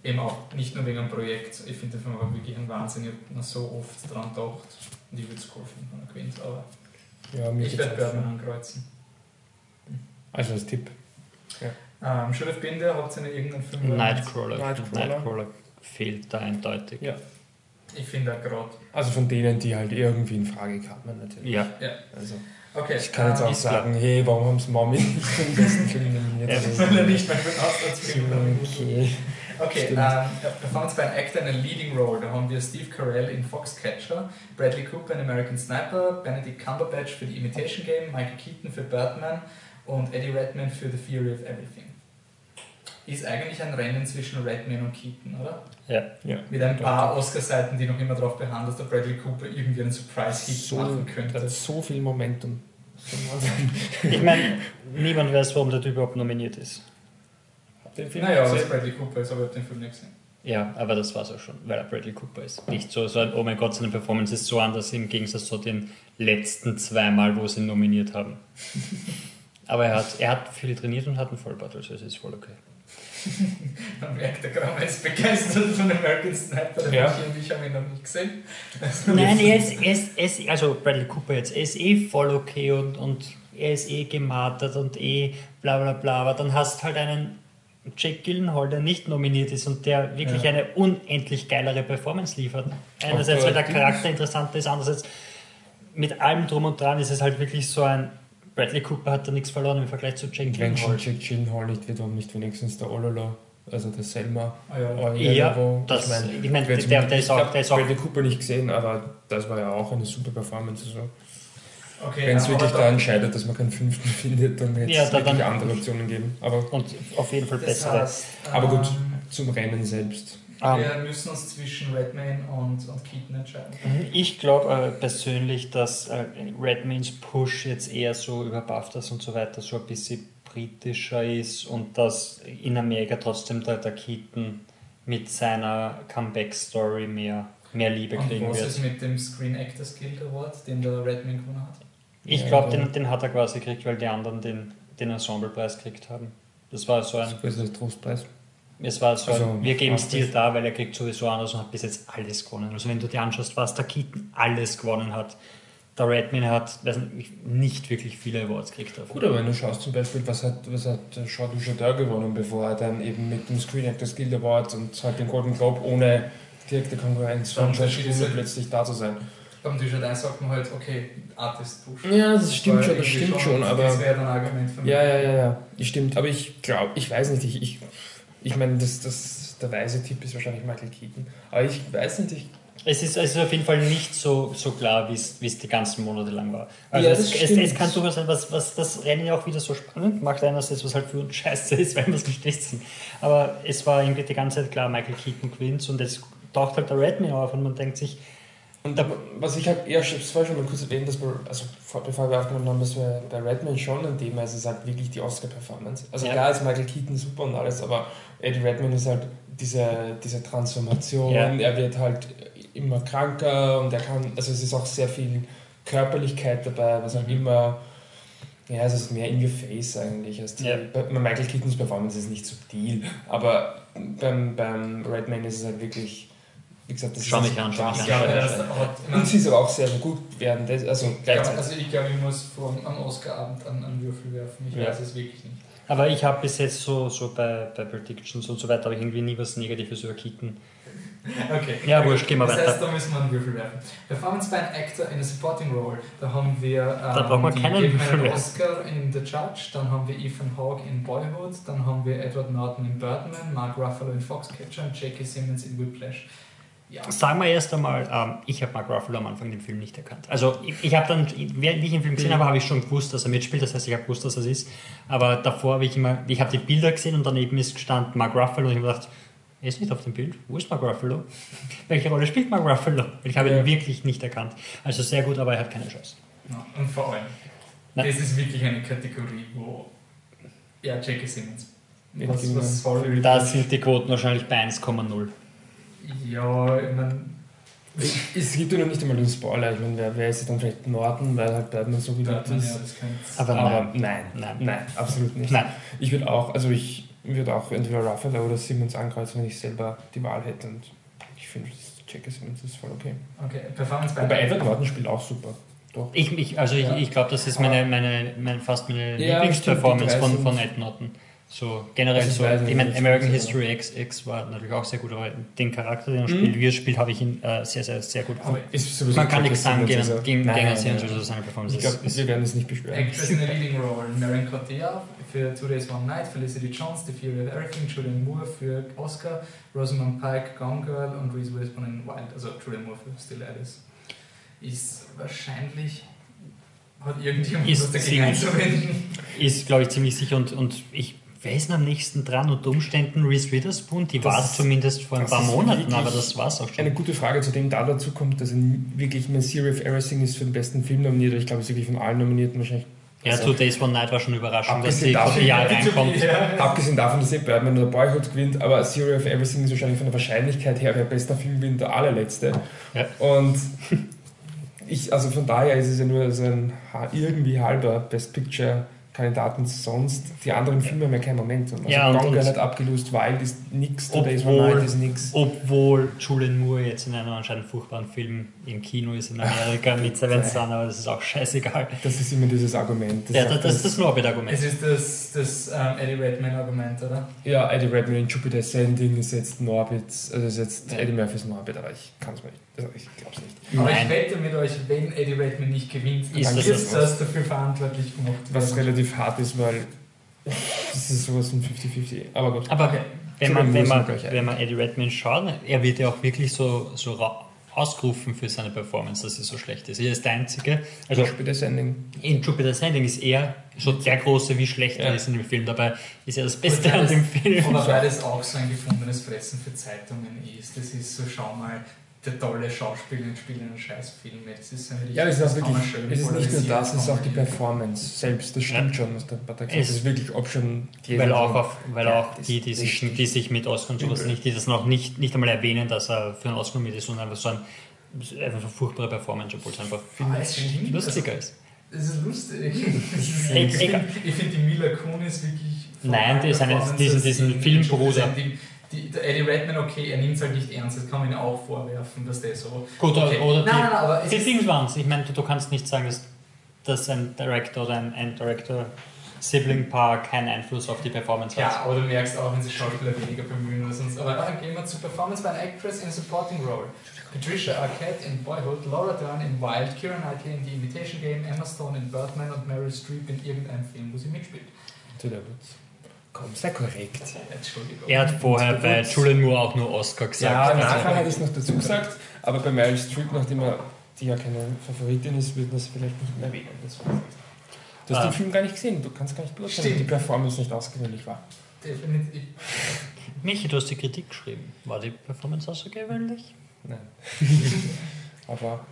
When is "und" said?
5.10-5.18, 39.86-40.12, 44.84-44.92, 71.06-71.16, 77.06-77.40, 82.72-82.96, 82.96-83.24, 84.76-85.00, 89.66-89.84, 96.64-96.80, 116.72-116.84, 122.48-122.88, 122.88-123.04, 129.10-129.22, 131.66-131.98, 138.16-138.28, 151.54-151.60, 164.74-165.02, 195.88-196.00, 197.54-197.62, 198.84-198.98, 207.44-207.54, 213.80-213.92, 229.12-229.26, 238.48-238.58, 254.84-255.00, 267.16-267.26, 268.68-268.72, 276.78-276.88, 300.66-300.82, 331.20-331.32, 340.36-340.52, 340.52-340.82, 363.18-363.56, 433.94-434.00, 472.52-472.68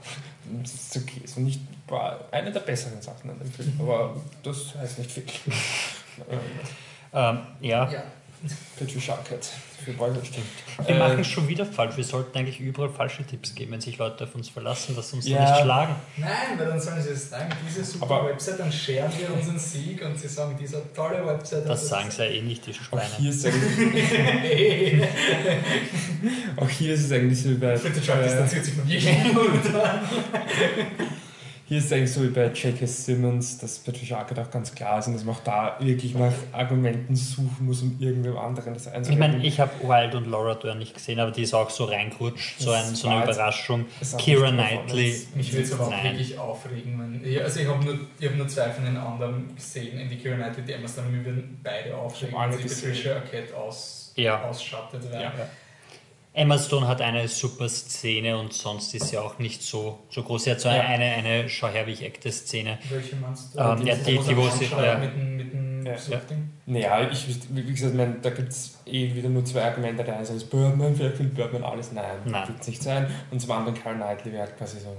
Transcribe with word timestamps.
es 0.65 0.75
ist 0.75 0.97
okay. 0.97 1.23
So 1.27 1.41
nicht, 1.41 1.61
war 1.89 2.21
eine 2.31 2.53
der 2.53 2.61
besseren 2.61 3.03
Sachen 3.03 3.31
an 3.31 3.39
dem 3.39 3.51
Film, 3.53 3.73
aber 3.81 4.17
das 4.45 4.75
heißt 4.77 4.99
nicht 5.01 5.11
viel. 5.11 5.25
Ähm, 7.15 7.39
ja, 7.61 7.91
Ja. 7.91 8.03
Patricia 8.79 9.15
Arquette 9.15 9.47
für 9.85 9.93
Boyhood 9.93 10.27
stimmt. 10.27 10.47
wir 10.87 10.95
Äh, 10.97 10.99
machen 10.99 11.21
es 11.21 11.27
schon 11.29 11.47
wieder 11.47 11.65
falsch. 11.67 11.97
Wir 11.97 12.03
sollten 12.05 12.37
eigentlich 12.37 12.59
überall 12.59 12.89
falsche 12.89 13.23
Tipps 13.25 13.55
geben, 13.55 13.73
wenn 13.73 13.81
sich 13.81 13.99
Leute 13.99 14.25
auf 14.25 14.35
uns 14.35 14.49
verlassen, 14.49 14.97
dass 14.97 15.11
sie 15.11 15.17
uns 15.17 15.29
Ja. 15.29 15.41
nicht 15.49 15.61
schlagen. 15.63 15.95
Nein, 16.17 16.31
weil 16.57 16.67
dann 16.67 16.81
sollen 16.81 17.01
sie 17.03 17.11
es 17.11 17.31
sagen, 17.31 17.49
diese 17.69 17.85
super 17.85 18.05
Aber- 18.17 18.29
Website, 18.31 18.59
dann 18.59 18.73
scheren 18.73 19.13
wir 19.19 19.33
unseren 19.33 19.59
Sieg 19.59 20.05
und 20.05 20.19
sie 20.19 20.27
sagen, 20.29 20.57
dieser 20.59 20.93
tolle 20.93 21.25
Website. 21.25 21.69
Das 21.69 21.89
sagen 21.89 22.11
sie 22.11 22.23
ja 22.25 22.31
eh 22.31 22.43
nicht, 22.43 22.67
die 22.67 22.71
Auch 22.73 22.75
Schweine. 22.83 23.11
hier, 23.19 23.31
ist 23.31 23.47
eigentlich, 23.47 24.13
Hey, 24.43 25.09
auch 26.57 26.69
hier 26.69 26.95
ist 26.95 27.05
es 27.05 27.13
eigentlich 27.13 27.41
so 27.43 27.51
wie 27.51 27.55
bei. 27.55 27.77
bitte 27.77 28.01
schau, 28.05 28.15
äh, 28.15 28.25
distanziert 28.25 28.65
sich 28.65 28.75
von 28.75 28.89
jedem. 28.89 29.37
Hier 31.73 31.79
ist 31.79 31.87
es 31.87 31.93
eigentlich 31.95 32.13
so 32.13 32.23
wie 32.23 32.29
bei 32.29 32.49
J.K. 32.49 32.85
Simmons, 32.85 33.57
dass 33.57 33.79
Patricia 33.79 34.19
Arquette 34.19 34.43
auch 34.43 34.51
ganz 34.51 34.75
klar 34.75 34.99
ist 34.99 35.07
und 35.07 35.15
dass 35.15 35.25
man 35.25 35.35
auch 35.37 35.41
da 35.43 35.79
wirklich 35.81 36.15
nach 36.15 36.35
Argumenten 36.53 37.17
suchen 37.17 37.57
muss, 37.65 37.81
um 37.81 37.97
irgendwem 37.99 38.37
anderen 38.37 38.75
das 38.75 38.89
Ich 38.89 38.93
einzugeben. 38.93 39.21
meine, 39.21 39.43
ich 39.47 39.59
habe 39.59 39.71
Wild 39.83 40.15
und 40.15 40.27
Laura 40.31 40.55
Dern 40.55 40.81
nicht 40.81 40.93
gesehen, 40.93 41.19
aber 41.19 41.31
die 41.31 41.45
ist 41.45 41.55
auch 41.55 41.71
so 41.71 41.85
reingerutscht, 41.85 42.61
so, 42.61 42.73
ein, 42.73 42.95
so 42.95 43.09
eine 43.09 43.25
Überraschung. 43.25 43.87
Kira 44.19 44.51
Knightley. 44.51 45.19
Mich 45.35 45.51
würde 45.55 45.65
es 45.65 45.73
aber 45.73 45.87
auch 45.87 45.91
Nein. 45.91 46.05
wirklich 46.13 46.39
aufregen. 46.39 47.21
Wenn, 47.23 47.33
ja, 47.33 47.41
also 47.41 47.61
ich 47.61 47.67
habe 47.67 47.83
nur, 47.83 47.99
ich 48.21 48.29
hab 48.29 48.37
nur 48.37 48.49
zwei 48.49 48.69
von 48.69 48.85
den 48.85 48.99
anderen 48.99 49.57
gesehen, 49.57 49.99
in 49.99 50.11
die 50.11 50.17
Kira 50.19 50.35
Knightley, 50.37 50.65
die 50.65 50.73
Emma 50.73 50.87
Stone, 50.87 51.09
mir 51.09 51.25
würden 51.25 51.59
beide 51.63 51.97
aufregen, 51.97 52.35
Ich 52.51 52.59
wenn 52.61 52.69
sie. 52.69 52.75
Patricia 52.87 53.15
Arquette 53.15 53.57
aus, 53.57 54.13
Ja. 54.17 54.43
ausschattet 54.43 55.05
werden. 55.11 55.23
Ja. 55.23 55.33
Emma 56.35 56.57
Stone 56.59 56.89
hat 56.89 57.03
eine 57.03 57.29
super 57.29 57.69
Szene 57.69 58.39
und 58.39 58.55
sonst 58.55 58.95
ist 58.95 59.09
sie 59.09 59.19
auch 59.19 59.39
nicht 59.39 59.63
so, 59.63 59.99
so 60.09 60.23
groß. 60.23 60.45
Sie 60.45 60.51
hat 60.51 60.61
so 60.61 60.69
Ja. 60.71 60.81
eine, 60.81 61.05
eine 61.05 61.49
Schau 61.51 61.69
her, 61.69 61.87
wie 61.87 61.93
ich 61.93 62.07
acte 62.07 62.33
Szene. 62.33 62.79
Welche 62.89 63.17
meinst 63.17 63.55
du? 63.55 63.59
Ähm, 63.59 63.87
ja, 63.87 63.95
die- 63.97 64.19
die, 64.19 64.37
wo 64.37 64.49
sie- 64.49 64.65
ja. 64.65 64.97
Mit 64.99 65.13
dem, 65.15 65.37
mit 65.37 65.53
dem 65.53 65.85
Ja. 65.87 65.99
Suchtding? 65.99 66.49
Naja, 66.65 67.11
ich, 67.11 67.27
wie 67.51 67.63
gesagt, 67.65 67.95
mein, 67.95 68.23
da 68.23 68.31
gibt 68.31 68.49
es 68.49 68.79
eh 68.87 69.15
wieder 69.15 69.29
nur 69.29 69.45
zwei 69.45 69.63
Argumente. 69.65 70.05
Der 70.05 70.17
eine 70.17 70.25
sagt, 70.25 70.49
Birdman, 70.49 70.99
wer 70.99 71.19
will 71.19 71.27
Birdman 71.27 71.65
alles? 71.65 71.93
Nein, 71.93 72.05
Nein. 72.25 72.49
wird 72.49 72.61
es 72.63 72.69
nicht 72.69 72.83
sein. 72.83 73.11
Und 73.31 73.39
zum 73.41 73.51
anderen, 73.51 73.79
Carl 73.83 73.97
Knightley 73.97 74.33
wäre 74.33 74.49
quasi 74.57 74.79
so 74.81 74.97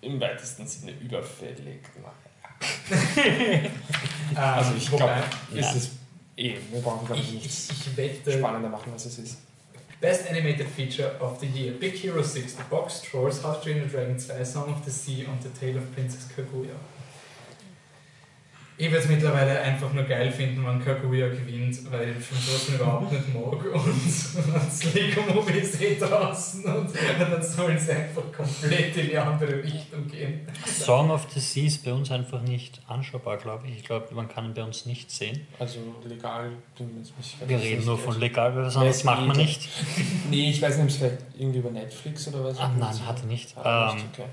im 0.00 0.20
weitesten 0.20 0.66
Sinne 0.66 0.92
überfällig. 1.00 1.80
Also 4.34 4.72
ich 4.76 4.88
glaube, 4.90 5.12
ist 5.54 5.74
es 5.74 5.90
eh, 6.36 6.56
wir 6.70 6.80
brauchen 6.80 7.06
glaube 7.06 7.20
ich 7.20 7.28
ich, 7.28 7.34
nicht 7.34 7.46
ich, 7.46 7.70
ich 7.88 7.96
wette, 7.96 8.32
spannender 8.38 8.68
machen, 8.68 8.92
als 8.92 9.04
es 9.04 9.18
ist. 9.18 9.36
Best 10.02 10.28
Animated 10.28 10.66
Feature 10.66 11.16
of 11.20 11.38
the 11.38 11.46
Year: 11.46 11.74
Big 11.78 11.92
Hero 11.92 12.22
6, 12.22 12.54
The 12.54 12.64
Box 12.64 13.02
Trolls, 13.02 13.40
Train 13.62 13.76
Your 13.76 13.86
Dragon 13.86 14.18
2, 14.18 14.44
Song 14.44 14.70
of 14.70 14.84
the 14.84 14.90
Sea 14.90 15.24
und 15.26 15.40
The 15.40 15.48
Tale 15.50 15.76
of 15.76 15.92
Princess 15.94 16.28
Kaguya. 16.34 16.74
Ich 18.78 18.86
würde 18.90 19.04
es 19.04 19.08
mittlerweile 19.08 19.60
einfach 19.60 19.92
nur 19.92 20.02
geil 20.04 20.32
finden, 20.32 20.66
wenn 20.66 20.82
Kaguya 20.82 21.28
gewinnt, 21.28 21.78
weil 21.92 22.16
ich 22.18 22.26
schon 22.26 22.38
sowas 22.38 22.68
überhaupt 22.70 23.12
nicht 23.12 23.34
mag. 23.34 23.64
Und 23.74 24.54
das 24.54 24.94
Lego-Movie 24.94 25.58
ist 25.58 25.80
eh 25.80 25.96
draußen 25.98 26.64
und 26.64 26.90
dann 27.20 27.42
sollen 27.42 27.78
sie 27.78 27.92
einfach 27.92 28.22
komplett 28.34 28.96
in 28.96 29.06
die 29.10 29.18
andere 29.18 29.62
Richtung 29.62 30.08
gehen. 30.08 30.48
Song 30.66 31.10
of 31.10 31.26
the 31.32 31.38
Sea 31.38 31.66
ist 31.66 31.84
bei 31.84 31.92
uns 31.92 32.10
einfach 32.10 32.40
nicht 32.42 32.80
anschaubar, 32.88 33.36
glaube 33.36 33.68
ich. 33.68 33.78
Ich 33.78 33.84
glaube, 33.84 34.12
man 34.14 34.28
kann 34.28 34.46
ihn 34.46 34.54
bei 34.54 34.64
uns 34.64 34.86
nicht 34.86 35.10
sehen. 35.10 35.46
Also 35.58 35.78
legal, 36.04 36.50
Wir 37.46 37.58
reden 37.60 37.84
nur 37.84 37.98
von 37.98 38.18
legal, 38.18 38.56
weil 38.56 38.64
was 38.64 38.76
anderes 38.76 38.96
es 38.96 39.04
macht 39.04 39.26
man 39.26 39.36
nicht. 39.36 39.68
Nee, 40.30 40.50
ich 40.50 40.62
weiß 40.62 40.76
nicht, 40.76 40.84
ob 40.84 40.88
es 40.90 40.96
vielleicht 40.96 41.18
irgendwie 41.38 41.58
über 41.58 41.70
Netflix 41.70 42.26
oder 42.28 42.44
was. 42.44 42.58
Ah, 42.58 42.70
nein, 42.78 43.06
hat 43.06 43.20
er 43.20 43.26
nicht. 43.26 43.56
Ah, 43.58 43.90
Ähm, 43.90 43.96
nicht, 43.96 44.06
okay. 44.12 44.28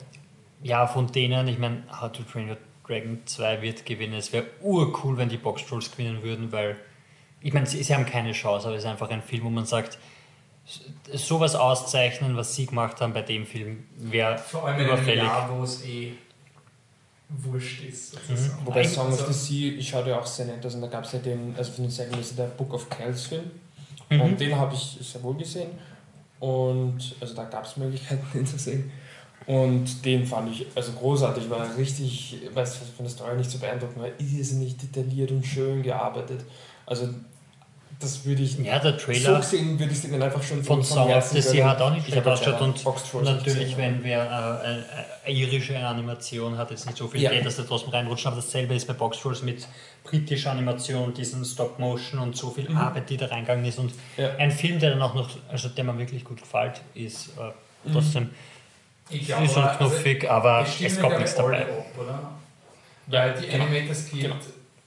Ja, 0.63 0.87
von 0.87 1.07
denen, 1.11 1.47
ich 1.47 1.57
meine, 1.57 1.83
How 2.01 2.11
to 2.11 2.23
Train 2.23 2.49
Your 2.49 2.57
Dragon 2.89 3.19
2 3.25 3.61
wird 3.61 3.85
gewinnen. 3.85 4.15
Es 4.15 4.33
wäre 4.33 4.45
urcool, 4.61 5.15
wenn 5.17 5.29
die 5.29 5.37
Box 5.37 5.65
Trolls 5.65 5.91
gewinnen 5.91 6.23
würden, 6.23 6.51
weil, 6.51 6.75
ich 7.41 7.53
meine, 7.53 7.67
sie, 7.67 7.83
sie 7.83 7.93
haben 7.93 8.05
keine 8.05 8.31
Chance, 8.31 8.67
aber 8.67 8.75
es 8.75 8.83
ist 8.83 8.89
einfach 8.89 9.09
ein 9.11 9.21
Film, 9.21 9.43
wo 9.43 9.49
man 9.49 9.65
sagt, 9.65 9.97
sowas 11.13 11.55
auszeichnen, 11.55 12.35
was 12.35 12.55
sie 12.55 12.65
gemacht 12.65 12.99
haben 13.01 13.13
bei 13.13 13.21
dem 13.21 13.45
Film, 13.45 13.85
wäre 13.97 14.37
Vor 14.37 14.65
allem 14.67 14.75
in 14.79 14.81
einem 14.85 14.93
überfällig. 14.93 15.23
Jahr, 15.23 15.49
wo 15.57 15.63
es 15.63 15.85
eh 15.85 16.13
wurscht 17.29 17.83
ist. 17.83 18.11
sozusagen. 18.13 18.65
Wobei 18.65 18.81
Nein, 18.81 18.89
Song 18.89 19.07
of 19.07 19.19
also- 19.21 19.31
the 19.31 19.33
Sea, 19.33 19.77
ich 19.77 19.87
schaue 19.89 20.09
ja 20.09 20.19
auch 20.19 20.25
sehr 20.25 20.47
nett 20.47 20.65
aus 20.65 20.73
und 20.75 20.81
da 20.81 20.87
gab 20.87 21.03
es 21.03 21.11
ja 21.11 21.19
den, 21.19 21.53
also 21.57 21.71
von 21.73 21.83
den 21.85 21.91
selben 21.91 22.19
ist 22.19 22.31
ja 22.37 22.45
der 22.45 22.51
Book 22.53 22.73
of 22.73 22.89
Kells 22.89 23.27
Film 23.27 23.51
Mhm. 24.11 24.21
und 24.21 24.39
den 24.39 24.55
habe 24.55 24.73
ich 24.73 24.97
sehr 25.01 25.21
wohl 25.21 25.35
gesehen 25.35 25.69
und 26.39 27.15
also 27.21 27.35
da 27.35 27.43
gab 27.43 27.63
es 27.65 27.77
Möglichkeiten 27.77 28.25
den 28.33 28.45
zu 28.47 28.57
sehen 28.57 28.91
und 29.49 30.05
den 30.05 30.25
fand 30.27 30.51
ich 30.51 30.67
also 30.75 30.91
großartig, 30.91 31.49
war 31.49 31.75
richtig, 31.75 32.37
weiß 32.53 32.75
von 32.77 32.85
der 33.05 33.09
Story 33.09 33.35
nicht 33.35 33.49
so 33.49 33.57
beeindruckend, 33.57 33.97
war 33.99 34.09
irrsinnig 34.19 34.77
detailliert 34.77 35.31
und 35.31 35.43
schön 35.43 35.81
gearbeitet, 35.81 36.41
also 36.85 37.09
das 37.99 38.23
würde 38.25 38.43
ich 38.43 38.57
Ja, 38.59 38.77
der 38.79 38.93
so 38.97 39.05
Trailer 39.05 39.39
gesehen 39.39 39.77
würde 39.79 39.91
ich 39.91 40.01
den 40.01 40.21
einfach 40.21 40.41
schon 40.43 40.63
von 40.63 40.83
Song 40.83 41.05
of 41.05 41.09
Herzen 41.09 41.41
Sea 41.41 41.51
gönnen. 41.51 41.69
hat 41.69 41.81
auch 41.81 41.89
nicht 41.91 42.07
Ich 42.07 42.13
schlecht 42.13 42.45
ja 42.45 42.57
und 42.59 42.83
Box 42.83 43.09
Trolls 43.09 43.27
nicht 43.27 43.37
natürlich, 43.45 43.75
wenn 43.75 44.03
wer 44.03 44.23
äh, 44.23 44.27
eine, 44.67 44.85
eine 45.25 45.35
irische 45.35 45.77
Animation 45.77 46.57
hat, 46.57 46.69
jetzt 46.71 46.85
nicht 46.85 46.97
so 46.97 47.07
viel 47.07 47.21
Ja. 47.23 47.31
Geld, 47.31 47.45
dass 47.45 47.57
da 47.57 47.63
trotzdem 47.63 47.89
reinrutscht, 47.89 48.27
aber 48.27 48.35
dasselbe 48.37 48.75
ist 48.75 48.87
bei 48.87 48.93
Box 48.93 49.19
Trolls 49.19 49.41
mit 49.41 49.67
britischer 50.03 50.51
Animation, 50.51 51.13
diesen 51.13 51.43
Stop-Motion 51.43 52.19
und 52.21 52.37
so 52.37 52.51
viel 52.51 52.69
Mhm. 52.69 52.77
Arbeit, 52.77 53.09
die 53.09 53.17
da 53.17 53.25
reingegangen 53.25 53.65
ist 53.65 53.79
und 53.79 53.91
Ja. 54.15 54.29
ein 54.37 54.51
Film, 54.51 54.79
der 54.79 54.91
dann 54.91 55.01
auch 55.01 55.15
noch, 55.15 55.29
also 55.49 55.67
der 55.69 55.83
mir 55.83 55.97
wirklich 55.97 56.23
gut 56.23 56.39
gefällt, 56.39 56.81
ist 56.93 57.29
äh, 57.37 57.51
trotzdem 57.91 58.29
Ich 59.09 59.21
ist 59.21 59.27
glaube, 59.27 59.47
schon 59.47 59.63
aber- 59.63 59.71
also- 59.79 59.89
knuffig, 59.95 60.29
aber 60.29 60.65
Die 60.79 60.85
es 60.85 60.99
kommt 60.99 61.17
nichts 61.17 61.35
dabei. 61.35 61.61
ab, 61.63 61.85
oder? 61.97 62.31
Weil 63.07 63.33
die 63.41 63.47
genau. 63.47 63.65
Animators 63.65 64.09
Guild 64.11 64.23
Genau. 64.23 64.35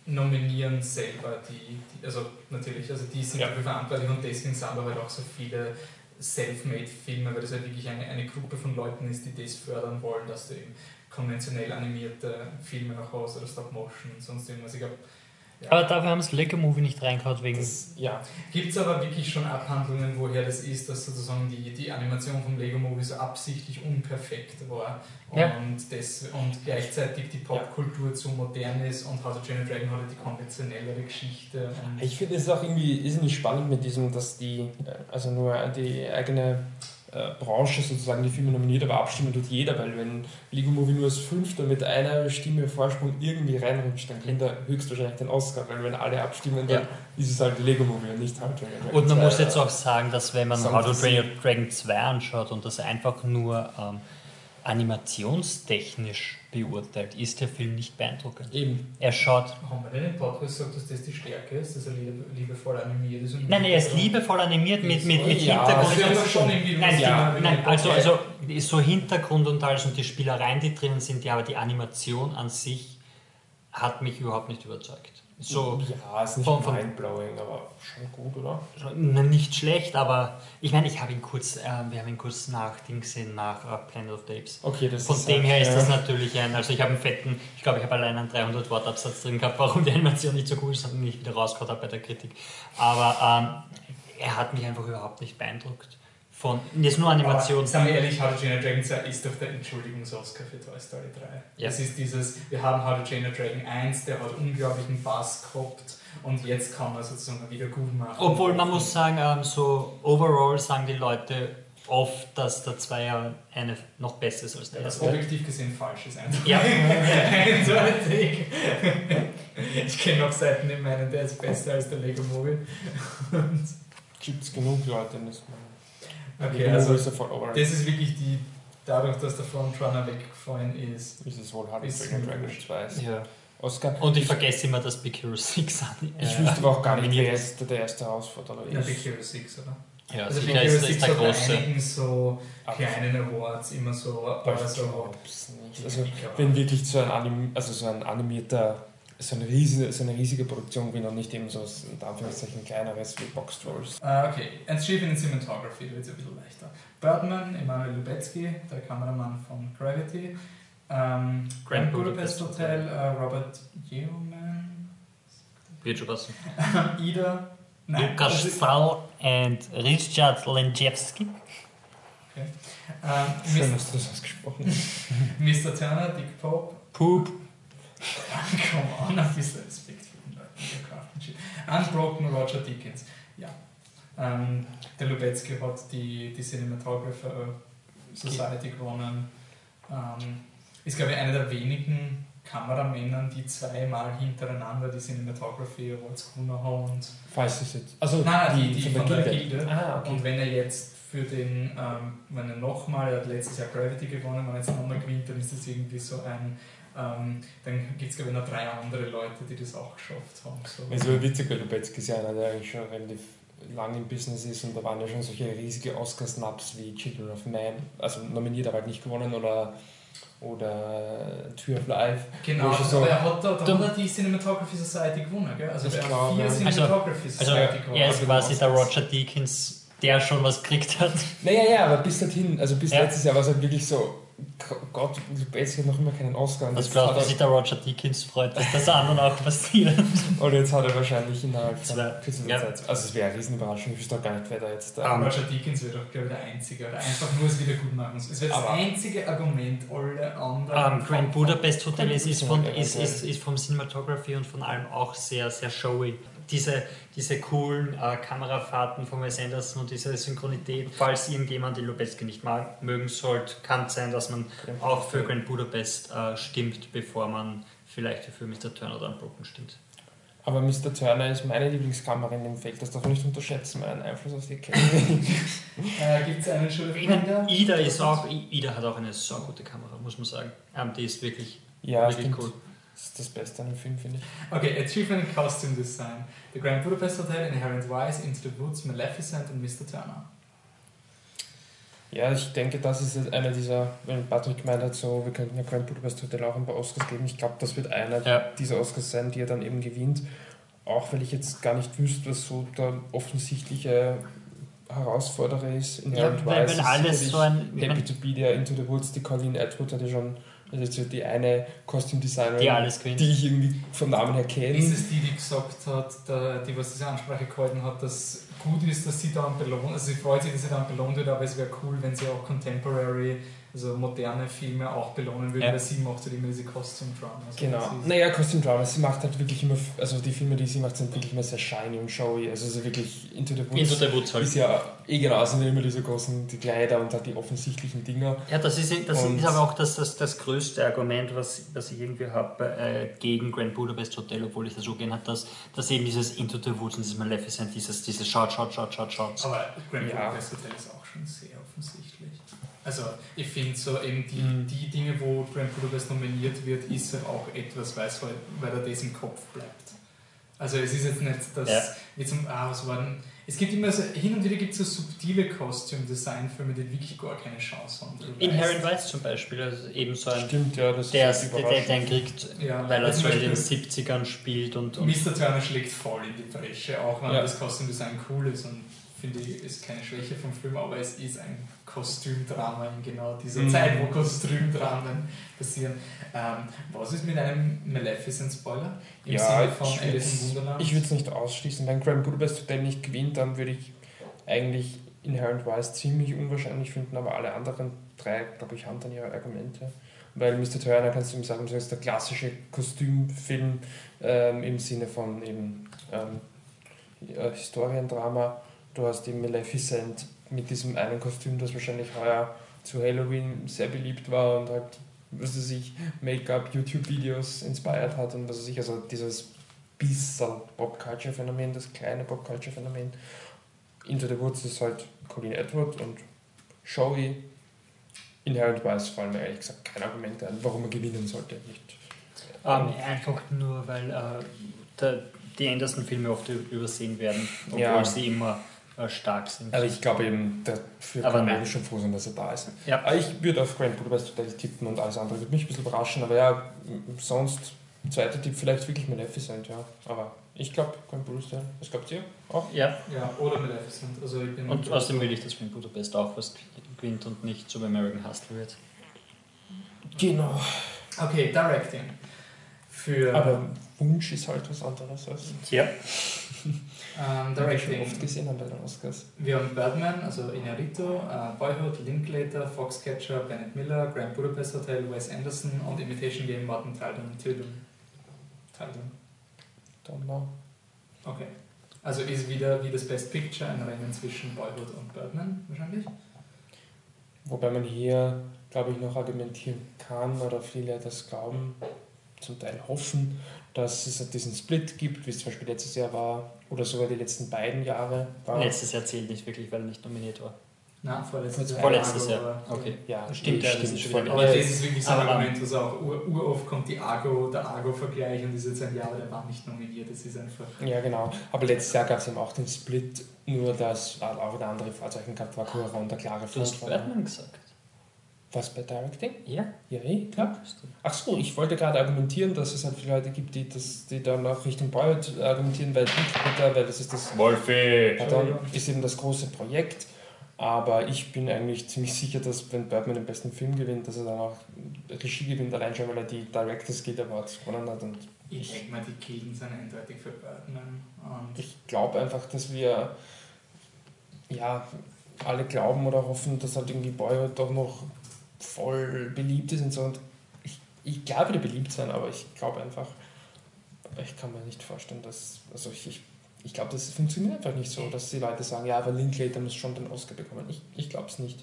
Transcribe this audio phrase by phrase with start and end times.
[0.07, 3.49] nominieren selber die, die, also natürlich, also die sind Ja.
[3.49, 5.77] dafür verantwortlich und deswegen sind aber halt auch so viele
[6.21, 10.27] Self-Made-Filme, weil das halt wirklich eine, eine Gruppe von Leuten ist, die das fördern wollen,
[10.29, 10.75] dass du eben
[11.11, 14.75] konventionell animierte Filme noch hast oder Stop-Motion und sonst irgendwas.
[14.75, 14.95] Ich glaube,
[15.71, 17.59] Aber dafür haben sie Lego Movie nicht reingehauen wegen.
[17.59, 18.21] Das, ja,
[18.53, 22.59] Gibt es aber wirklich schon Abhandlungen, woher das ist, dass sozusagen die, die Animation vom
[22.59, 25.53] Lego Movie so absichtlich unperfekt war und, Ja.
[25.91, 30.11] das, und gleichzeitig die Popkultur zu modern ist und How to Train a Dragon hat
[30.11, 31.67] die konventionellere Geschichte.
[31.85, 35.31] Und ich finde es auch irgendwie ist nicht spannend mit diesem, dass die, äh, also
[35.31, 36.67] nur die eigene
[37.39, 41.19] Branche sozusagen die Filme nominiert, aber abstimmen tut jeder, weil wenn Lego Movie nur als
[41.19, 45.95] Fünfter mit einer Stimme Vorsprung irgendwie reinrutscht, dann gewinnt er höchstwahrscheinlich den Oscar, weil wenn
[45.95, 46.89] alle abstimmen, dann Ja.
[47.19, 49.61] ist es halt Lego Movie und nicht halt Dragon Und man Zwei, muss jetzt äh,
[49.61, 52.81] auch sagen, dass wenn man How to to Train Your Dragon 2 anschaut und das
[52.81, 54.01] einfach nur ähm,
[54.65, 58.55] animationstechnisch beurteilt, ist der Film nicht beeindruckend.
[58.55, 58.95] Eben.
[59.01, 59.55] Er schaut.
[59.69, 62.77] haben wir denn im Podcast gesagt, dass das die Stärke ist, dass er liebe, liebevoll
[62.81, 63.35] animiert ist?
[63.35, 66.05] Und Nein, er ist liebevoll animiert mit, mit, mit Ja, Also Hintergrund.
[66.05, 68.19] haben doch schon irgendwie Nein, Ja, nein also, also
[68.59, 72.51] so Hintergrund und alles und die Spielereien, die drinnen sind, ja, aber die Animation an
[72.51, 72.99] sich
[73.73, 75.22] hat mich überhaupt nicht überzeugt.
[75.45, 75.83] So,
[76.15, 78.61] Ja, ist nicht Von- von- mindblowing, aber schon gut, oder?
[78.95, 82.79] nicht schlecht, aber ich meine, ich habe ihn kurz, äh, wir haben ihn kurz nach
[82.81, 84.61] Ding gesehen, nach äh, Planet of the Apes.
[84.63, 85.75] Okay, das Von ist dem halt, her ist ja.
[85.75, 88.71] das natürlich ein, also ich habe einen fetten, ich glaube, ich habe allein einen 300
[88.71, 91.71] Wort Absatz drin gehabt, warum die Animation nicht so gut ist, und ich wieder rausgehauen
[91.71, 92.37] habe bei der Kritik.
[92.79, 93.81] Aber ähm,
[94.21, 95.99] er hat mich einfach überhaupt nicht beeindruckt.
[96.43, 97.59] Von, jetzt nur Animation.
[97.59, 100.81] Aber, sagen wir ehrlich, How to Train Dragon 2 ist doch der Entschuldigungs-Oscar für Toy
[100.81, 101.23] Story 3.
[101.57, 101.69] Ja.
[101.69, 105.99] Es ist dieses, wir haben How to Train Dragon 1, der hat unglaublichen Bass gehabt
[106.25, 108.17] und jetzt kann man sozusagen wieder gut machen.
[108.19, 111.55] Obwohl man muss sagen, ähm, so overall sagen die Leute
[111.87, 115.11] oft, dass der Zweier eine noch besser ist als der Das erste.
[115.11, 116.45] objektiv gesehen falsch ist einfach.
[116.45, 116.61] Ja,
[117.31, 118.47] Eindeutig.
[119.87, 122.59] Ich kenne noch Seiten, die meinen, der ist besser als der Lego Movie.
[124.19, 125.43] Gibt es genug Leute, das
[126.51, 128.39] Okay, also ja das ist wirklich die,
[128.85, 131.27] dadurch, dass der Frontrunner weggefallen ist.
[131.27, 131.71] ist es wohl
[132.21, 132.67] mir Dragon wurscht.
[132.67, 133.03] 2 ist.
[133.03, 133.23] ja.
[133.61, 133.95] Oscar.
[134.03, 136.13] Und ich vergesse immer, dass Big Hero 6 an.
[136.19, 137.61] Ich äh, wüsste aber auch gar nicht, wer ist.
[137.61, 138.87] jetzt der erste Herausforderer Ja, ist.
[138.87, 139.77] Big Hero 6, oder?
[140.19, 141.57] Ja, Also Big Hero ist, 6 ist der hat große.
[141.59, 142.41] einigen so
[142.75, 145.53] kleinen Awards immer so, aber ich so.
[145.85, 148.85] Also, Ich wenn wirklich so ein, Anim also so ein animierter,
[149.23, 153.15] so eine, riesige, so eine riesige Produktion gewinnt und nicht eben so in Anführungszeichen kleineres
[153.19, 153.99] wie Box Trolls.
[154.03, 156.71] Äh, okay, Achievement in Cinematography, da wird es ein bisschen leichter.
[157.01, 160.37] Birdman, Emanuel Lubezki, der Kameramann von Gravity.
[160.91, 163.59] Ähm, Grand Budapest Hotel, äh, Robert
[163.89, 164.91] Yeoman.
[165.83, 166.35] Wird schon passen.
[167.01, 167.57] Ida.
[167.87, 171.27] Nein, Lukas ist- Stahl und Richard Lenjewski.
[172.37, 172.43] ähm,
[173.45, 173.73] Schön, Mr.
[173.75, 175.11] dass du das ausgesprochen hast.
[175.41, 175.75] Mr.
[175.75, 176.75] Turner, Dick Pope.
[176.93, 177.31] Poop.
[178.71, 181.37] Come on, ein bisschen Respekt für den Leuten, die Craftsmanship.
[181.69, 183.05] Unbroken Roger Deakins.
[183.37, 183.49] Ja.
[184.19, 184.67] Ähm,
[184.99, 187.55] der Lubetzky hat die, die Cinematographer
[188.15, 189.29] Society gewonnen.
[189.91, 190.41] Ähm,
[190.85, 196.85] ist, glaube ich, einer der wenigen Kameramännern, die zweimal hintereinander die Cinematography Awards gewonnen haben.
[196.91, 197.97] Und Falls es jetzt.
[198.01, 199.49] Also, Nein, die, die von der Gilde.
[199.49, 199.69] Gilde.
[199.71, 200.11] Ah, okay.
[200.11, 204.07] Und wenn er jetzt für den, ähm, wenn er nochmal, er hat letztes Jahr Gravity
[204.07, 206.59] gewonnen, wenn er jetzt nochmal gewinnt, dann ist das irgendwie so ein,
[206.97, 210.61] ähm, dann gibt es glaube ich noch drei andere Leute, die das auch geschafft haben.
[210.65, 210.83] So.
[210.95, 213.21] Es war witzig, weil Lubetzky ist ja einer, der eigentlich schon relativ
[213.77, 217.47] lang im Business ist und da waren ja schon solche riesige Oscar-Snaps wie Children of
[217.47, 219.75] Man, also nominiert, aber halt nicht gewonnen oder,
[220.41, 222.25] oder Tree of Life.
[222.45, 225.71] genau, ich so- aber er hat da, da hat er die Cinematography Society gewonnen, gell?
[225.71, 226.51] Also er hat glaube, vier.
[226.51, 227.97] Cinematography Also Society gewonnen.
[228.01, 228.69] er ist Also quasi der.
[228.69, 231.13] Roger Deakins, der schon was gekriegt hat.
[231.43, 233.03] Naja, ja, aber bis dorthin, also bis Ja.
[233.03, 234.22] letztes Jahr war es halt wirklich so,
[234.93, 238.57] Gott, Lubetzky hat noch immer keinen Oscar jetzt, glaubt, er, sich der Roger Deakins freut,
[238.57, 239.93] dass das anderen auch passiert.
[240.41, 242.59] und jetzt hat er wahrscheinlich innerhalb Das von kürzester ja.
[242.61, 245.03] Zeit, also es wäre eine Riesenüberraschung, ich wüsste auch gar nicht, wer da jetzt da...
[245.03, 247.95] Ah, Roger Deakins wird auch, glaube ich, der Einzige, oder einfach nur es wieder gut
[247.95, 248.17] machen.
[248.17, 251.01] Es wird das einzige Argument, alle anderen.
[251.01, 254.87] Ähm, Grand Budapest Hotel ist, ist, von, ist, ist, ist vom Cinematography und von allem
[254.87, 256.19] auch sehr, sehr showy.
[256.51, 256.83] Diese,
[257.17, 262.45] diese coolen äh, Kamerafahrten von Wes Anderson und diese Synchronität, falls irgendjemand die Lubetzky nicht
[262.45, 264.47] mag, mögen sollte, kann es sein, dass man
[264.81, 268.75] auch für Grand Budapest äh, stimmt, bevor man vielleicht für Mr.
[268.75, 269.79] Turner oder Unbroken stimmt.
[270.45, 270.93] Aber Mr.
[270.93, 274.47] Turner ist meine Lieblingskamera in dem Feld, das darf man nicht unterschätzen, meinen Einfluss auf
[274.47, 275.25] die Academy.
[275.99, 277.17] Äh, Gibt es Schulfinger?
[277.17, 280.53] meine, Ida ist auch, Ida hat auch eine so gute Kamera, muss man sagen.
[280.77, 282.39] Ähm, die ist wirklich, ja, wirklich stimmt.
[282.39, 282.53] cool.
[282.95, 284.25] Das ist das Beste an dem Film, finde ich.
[284.57, 286.25] Okay, Achievement in Costume Design.
[286.53, 289.87] The Grand Budapest Hotel, Inherent Wise, Into the Woods, Maleficent und Mr.
[289.91, 290.25] Turner.
[292.11, 295.57] Ja, ich denke, das ist jetzt einer dieser, wenn Patrick gemeint hat, so, wir könnten
[295.57, 297.25] ja Grand Budapest Hotel auch ein paar Oscars geben.
[297.25, 298.45] Ich glaube, das wird einer Ja.
[298.59, 300.21] dieser Oscars sein, die er dann eben gewinnt.
[300.85, 304.19] Auch weil ich jetzt gar nicht wüsste, was so der offensichtliche
[304.91, 306.01] Herausforderer ist.
[306.01, 307.73] In Ja, Inherent weil, ist alles so ein.
[307.79, 310.37] Happy to be there, Into the Woods, die Colleen Atwood hat ja schon
[310.73, 314.79] Also jetzt so die eine Kostümdesignerin, Die die ich irgendwie vom Namen her kenne.
[314.79, 319.07] Ist es die, die gesagt hat, die was diese Ansprache gehalten hat, dass gut ist,
[319.07, 321.59] dass sie dann belohnt, also sie freut sich, dass sie dann belohnt wird, aber es
[321.59, 323.37] wäre cool, wenn sie auch Contemporary,
[323.75, 325.73] also moderne Filme auch belohnen würde, Ja.
[325.73, 327.57] weil sie macht halt immer diese Costume Dramas.
[327.57, 327.79] Genau.
[327.81, 330.79] Sie ist- Naja, Costume Drama, sie macht halt wirklich immer, also die Filme, die sie
[330.79, 332.51] macht, sind wirklich immer sehr shiny und showy.
[332.51, 333.81] Also so wirklich Into the Woods.
[333.81, 334.45] Into the Woods halt.
[334.45, 338.05] ist ja eh genau, sind ja immer diese großen die Kleider und halt die offensichtlichen
[338.05, 338.37] Dinger.
[338.51, 341.91] Ja, das ist, das Und- ist aber auch das, das, das größte Argument, was, was
[341.93, 345.47] ich irgendwie habe äh, gegen Grand Budapest Hotel, obwohl ich das so gern habe, dass,
[345.75, 349.11] dass eben dieses Into the Woods und dieses Maleficent, dieses, dieses Shot, Shot, Shot, Shot,
[349.13, 349.45] Shot.
[349.47, 350.17] Aber Grand Ja.
[350.29, 352.12] Budapest Hotel ist auch schon sehr offensichtlich.
[352.85, 353.03] Also
[353.37, 354.67] ich finde so eben die, Mhm.
[354.67, 358.89] die Dinge, wo Grand Budapest nominiert wird, ist halt auch etwas, weil, halt, weil er
[358.89, 359.71] das im Kopf bleibt.
[360.59, 361.83] Also es ist jetzt nicht das, Ja.
[362.17, 363.17] wie zum, ah, was war denn,
[363.47, 367.37] es gibt immer so, hin und wieder gibt es so subtile Costume-Design-Filme, die wirklich gar
[367.37, 368.19] keine Chance haben.
[368.39, 371.81] Inherent Vice zum Beispiel, also eben so ein, Stimmt, ja, das der, ist der, der,
[371.85, 375.35] der kriegt, Ja, weil er so in den Beispiel- 70ern spielt und, und Mr.
[375.35, 377.43] Turner schlägt voll in die Bresche, auch wenn Ja.
[377.43, 378.85] das Kostümdesign cool ist und
[379.21, 381.57] finde ich, ist keine Schwäche vom Film, aber es ist ein
[381.93, 383.71] Kostümdrama in genau dieser Mhm.
[383.71, 385.29] Zeit, wo Kostümdramen
[385.59, 385.95] passieren.
[386.35, 386.57] Ähm,
[386.93, 388.99] was ist mit einem Maleficent-Spoiler?
[389.25, 390.83] Im Ja, Sinne von ich Alice im Wunderland?
[390.83, 391.87] Ich würde es nicht ausschließen.
[391.87, 393.93] Wenn Grand Budapest Hotel nicht gewinnt, dann würde ich
[394.47, 399.31] eigentlich Inherent Vice ziemlich unwahrscheinlich finden, aber alle anderen drei, glaube ich, haben dann ihre
[399.33, 399.93] Argumente.
[400.35, 400.81] Weil Mr.
[400.83, 403.79] Turner, kannst du ihm sagen, das ist der klassische Kostümfilm
[404.23, 406.41] ähm, im Sinne von eben ähm,
[407.29, 408.61] ja, Historiendrama.
[408.95, 414.31] Du hast eben Maleficent mit diesem einen Kostüm, das wahrscheinlich heuer zu Halloween sehr beliebt
[414.31, 414.99] war und halt,
[415.31, 419.51] was weiß ich, Make-up, YouTube-Videos inspiriert hat und was weiß ich, also dieses
[419.99, 423.13] bisschen Pop-Culture-Phänomen, das kleine Pop-Culture-Phänomen.
[424.09, 426.19] Into the Woods ist halt Colin Edward und
[426.83, 427.37] Showy.
[428.45, 431.55] Inherent Vice fallen mir ehrlich gesagt keine Argumente ein, warum er gewinnen sollte.
[431.69, 431.97] Nicht.
[432.65, 434.45] ähm, einfach nur, weil äh,
[435.01, 435.23] der,
[435.59, 438.05] die Anderson-Filme oft übersehen werden, obwohl Ja.
[438.05, 438.59] sie immer
[439.09, 439.73] stark sind.
[439.73, 442.71] Also ich glaube eben, dafür Aber kann man schon froh sein, dass er da ist.
[442.87, 442.99] Ja.
[443.01, 445.85] Aber ich würde auf Grand Budapest Hotel tippen und alles andere würde mich ein bisschen
[445.85, 446.63] überraschen, aber ja,
[447.19, 447.73] sonst
[448.11, 449.83] zweiter Tipp vielleicht wirklich Maleficent, ja.
[450.05, 451.65] Aber ich glaube Grand Budapest Hotel.
[451.81, 452.23] Was glaubt ihr?
[452.49, 452.73] Auch?
[452.73, 454.23] ja, ja, oder Maleficent.
[454.23, 456.55] Also ich bin und außerdem will ich, dass Grand Budapest auch was
[456.97, 458.77] gewinnt und nicht zum American Hustle wird.
[460.19, 460.61] Genau.
[461.19, 462.03] Okay, Directing.
[462.91, 463.71] Für Aber
[464.03, 465.85] Wunsch ist halt was anderes als Ja.
[466.65, 468.03] ähm, Directing.
[468.03, 469.27] oft gesehen haben bei den Oscars.
[469.39, 475.31] Wir haben Birdman, also Inarito, äh, Boyhood, Linklater, Foxcatcher, Bennett Miller, Grand Budapest Hotel, Wes
[475.31, 477.67] Anderson und Imitation Game, Martin und Tyldon.
[478.77, 479.11] Tyldon.
[480.05, 480.49] Donner.
[481.25, 481.47] Okay.
[482.03, 486.05] Also ist wieder wie das Best Picture ein Rennen zwischen Boyhood und Birdman wahrscheinlich.
[487.45, 491.75] Wobei man hier, glaube ich, noch argumentieren kann oder viele das glauben,
[492.43, 493.41] zum Teil hoffen,
[493.75, 497.15] dass es diesen Split gibt, wie es zum Beispiel letztes Jahr war oder sogar die
[497.15, 498.59] letzten beiden Jahre war.
[498.63, 500.55] Letztes Jahr zählt nicht wirklich, weil er nicht nominiert war.
[501.05, 501.81] Nein, vorletztes Jahr.
[501.81, 502.99] Vorletztes Jahr, war- okay.
[503.09, 504.23] Ja, Stimmt, ja, das ist schon voll.
[504.25, 507.51] wieder- Aber das ist wirklich so ein Argument, was auch ur, uroft kommt, die Argo,
[507.51, 510.09] der Argo-Vergleich und ist jetzt ein Jahr, aber der war nicht nominiert.
[510.09, 510.65] Das ist einfach.
[510.87, 511.33] Ja, genau.
[511.51, 514.93] Aber letztes Jahr gab es eben auch den Split, nur dass äh, auch eine andere
[514.93, 516.79] Fahrzeuge gehabt war, Cura und der klare Du hast.
[516.87, 517.59] Birdman gesagt.
[518.53, 519.31] Was bei Directing?
[519.47, 520.61] Ja, Ja, eh, klar.
[521.03, 524.23] Ach so, ich wollte gerade argumentieren, dass es halt viele Leute gibt, die, das, die
[524.23, 528.17] dann auch Richtung Boyd argumentieren, weil Twitter, weil das ist das Wolfi!
[528.19, 530.07] Pardon, ist eben das große Projekt.
[530.59, 534.25] Aber ich bin eigentlich ziemlich sicher, dass wenn Birdman den besten Film gewinnt, dass er
[534.25, 534.57] dann auch
[535.11, 538.03] Regie gewinnt, allein schon, weil er die Directors Guild Awards gewonnen hat.
[538.03, 538.19] Und
[538.51, 541.01] Ich denke mal, die Kilden sind eindeutig für Birdman.
[541.25, 543.17] Und ich glaube einfach, dass wir
[544.51, 544.87] ja
[545.45, 548.05] alle glauben oder hoffen, dass halt irgendwie Boyhood doch noch
[548.65, 550.03] voll beliebt ist und so.
[550.03, 550.21] Und
[550.65, 553.09] ich, ich glaube, er beliebt sein, aber ich glaube einfach,
[554.23, 556.21] ich kann mir nicht vorstellen, dass, also ich, ich,
[556.65, 559.75] ich glaube, das funktioniert einfach nicht so, dass die Leute sagen, ja, aber Linklater muss
[559.75, 560.67] schon den Oscar bekommen.
[560.69, 561.59] Ich, ich glaube es nicht.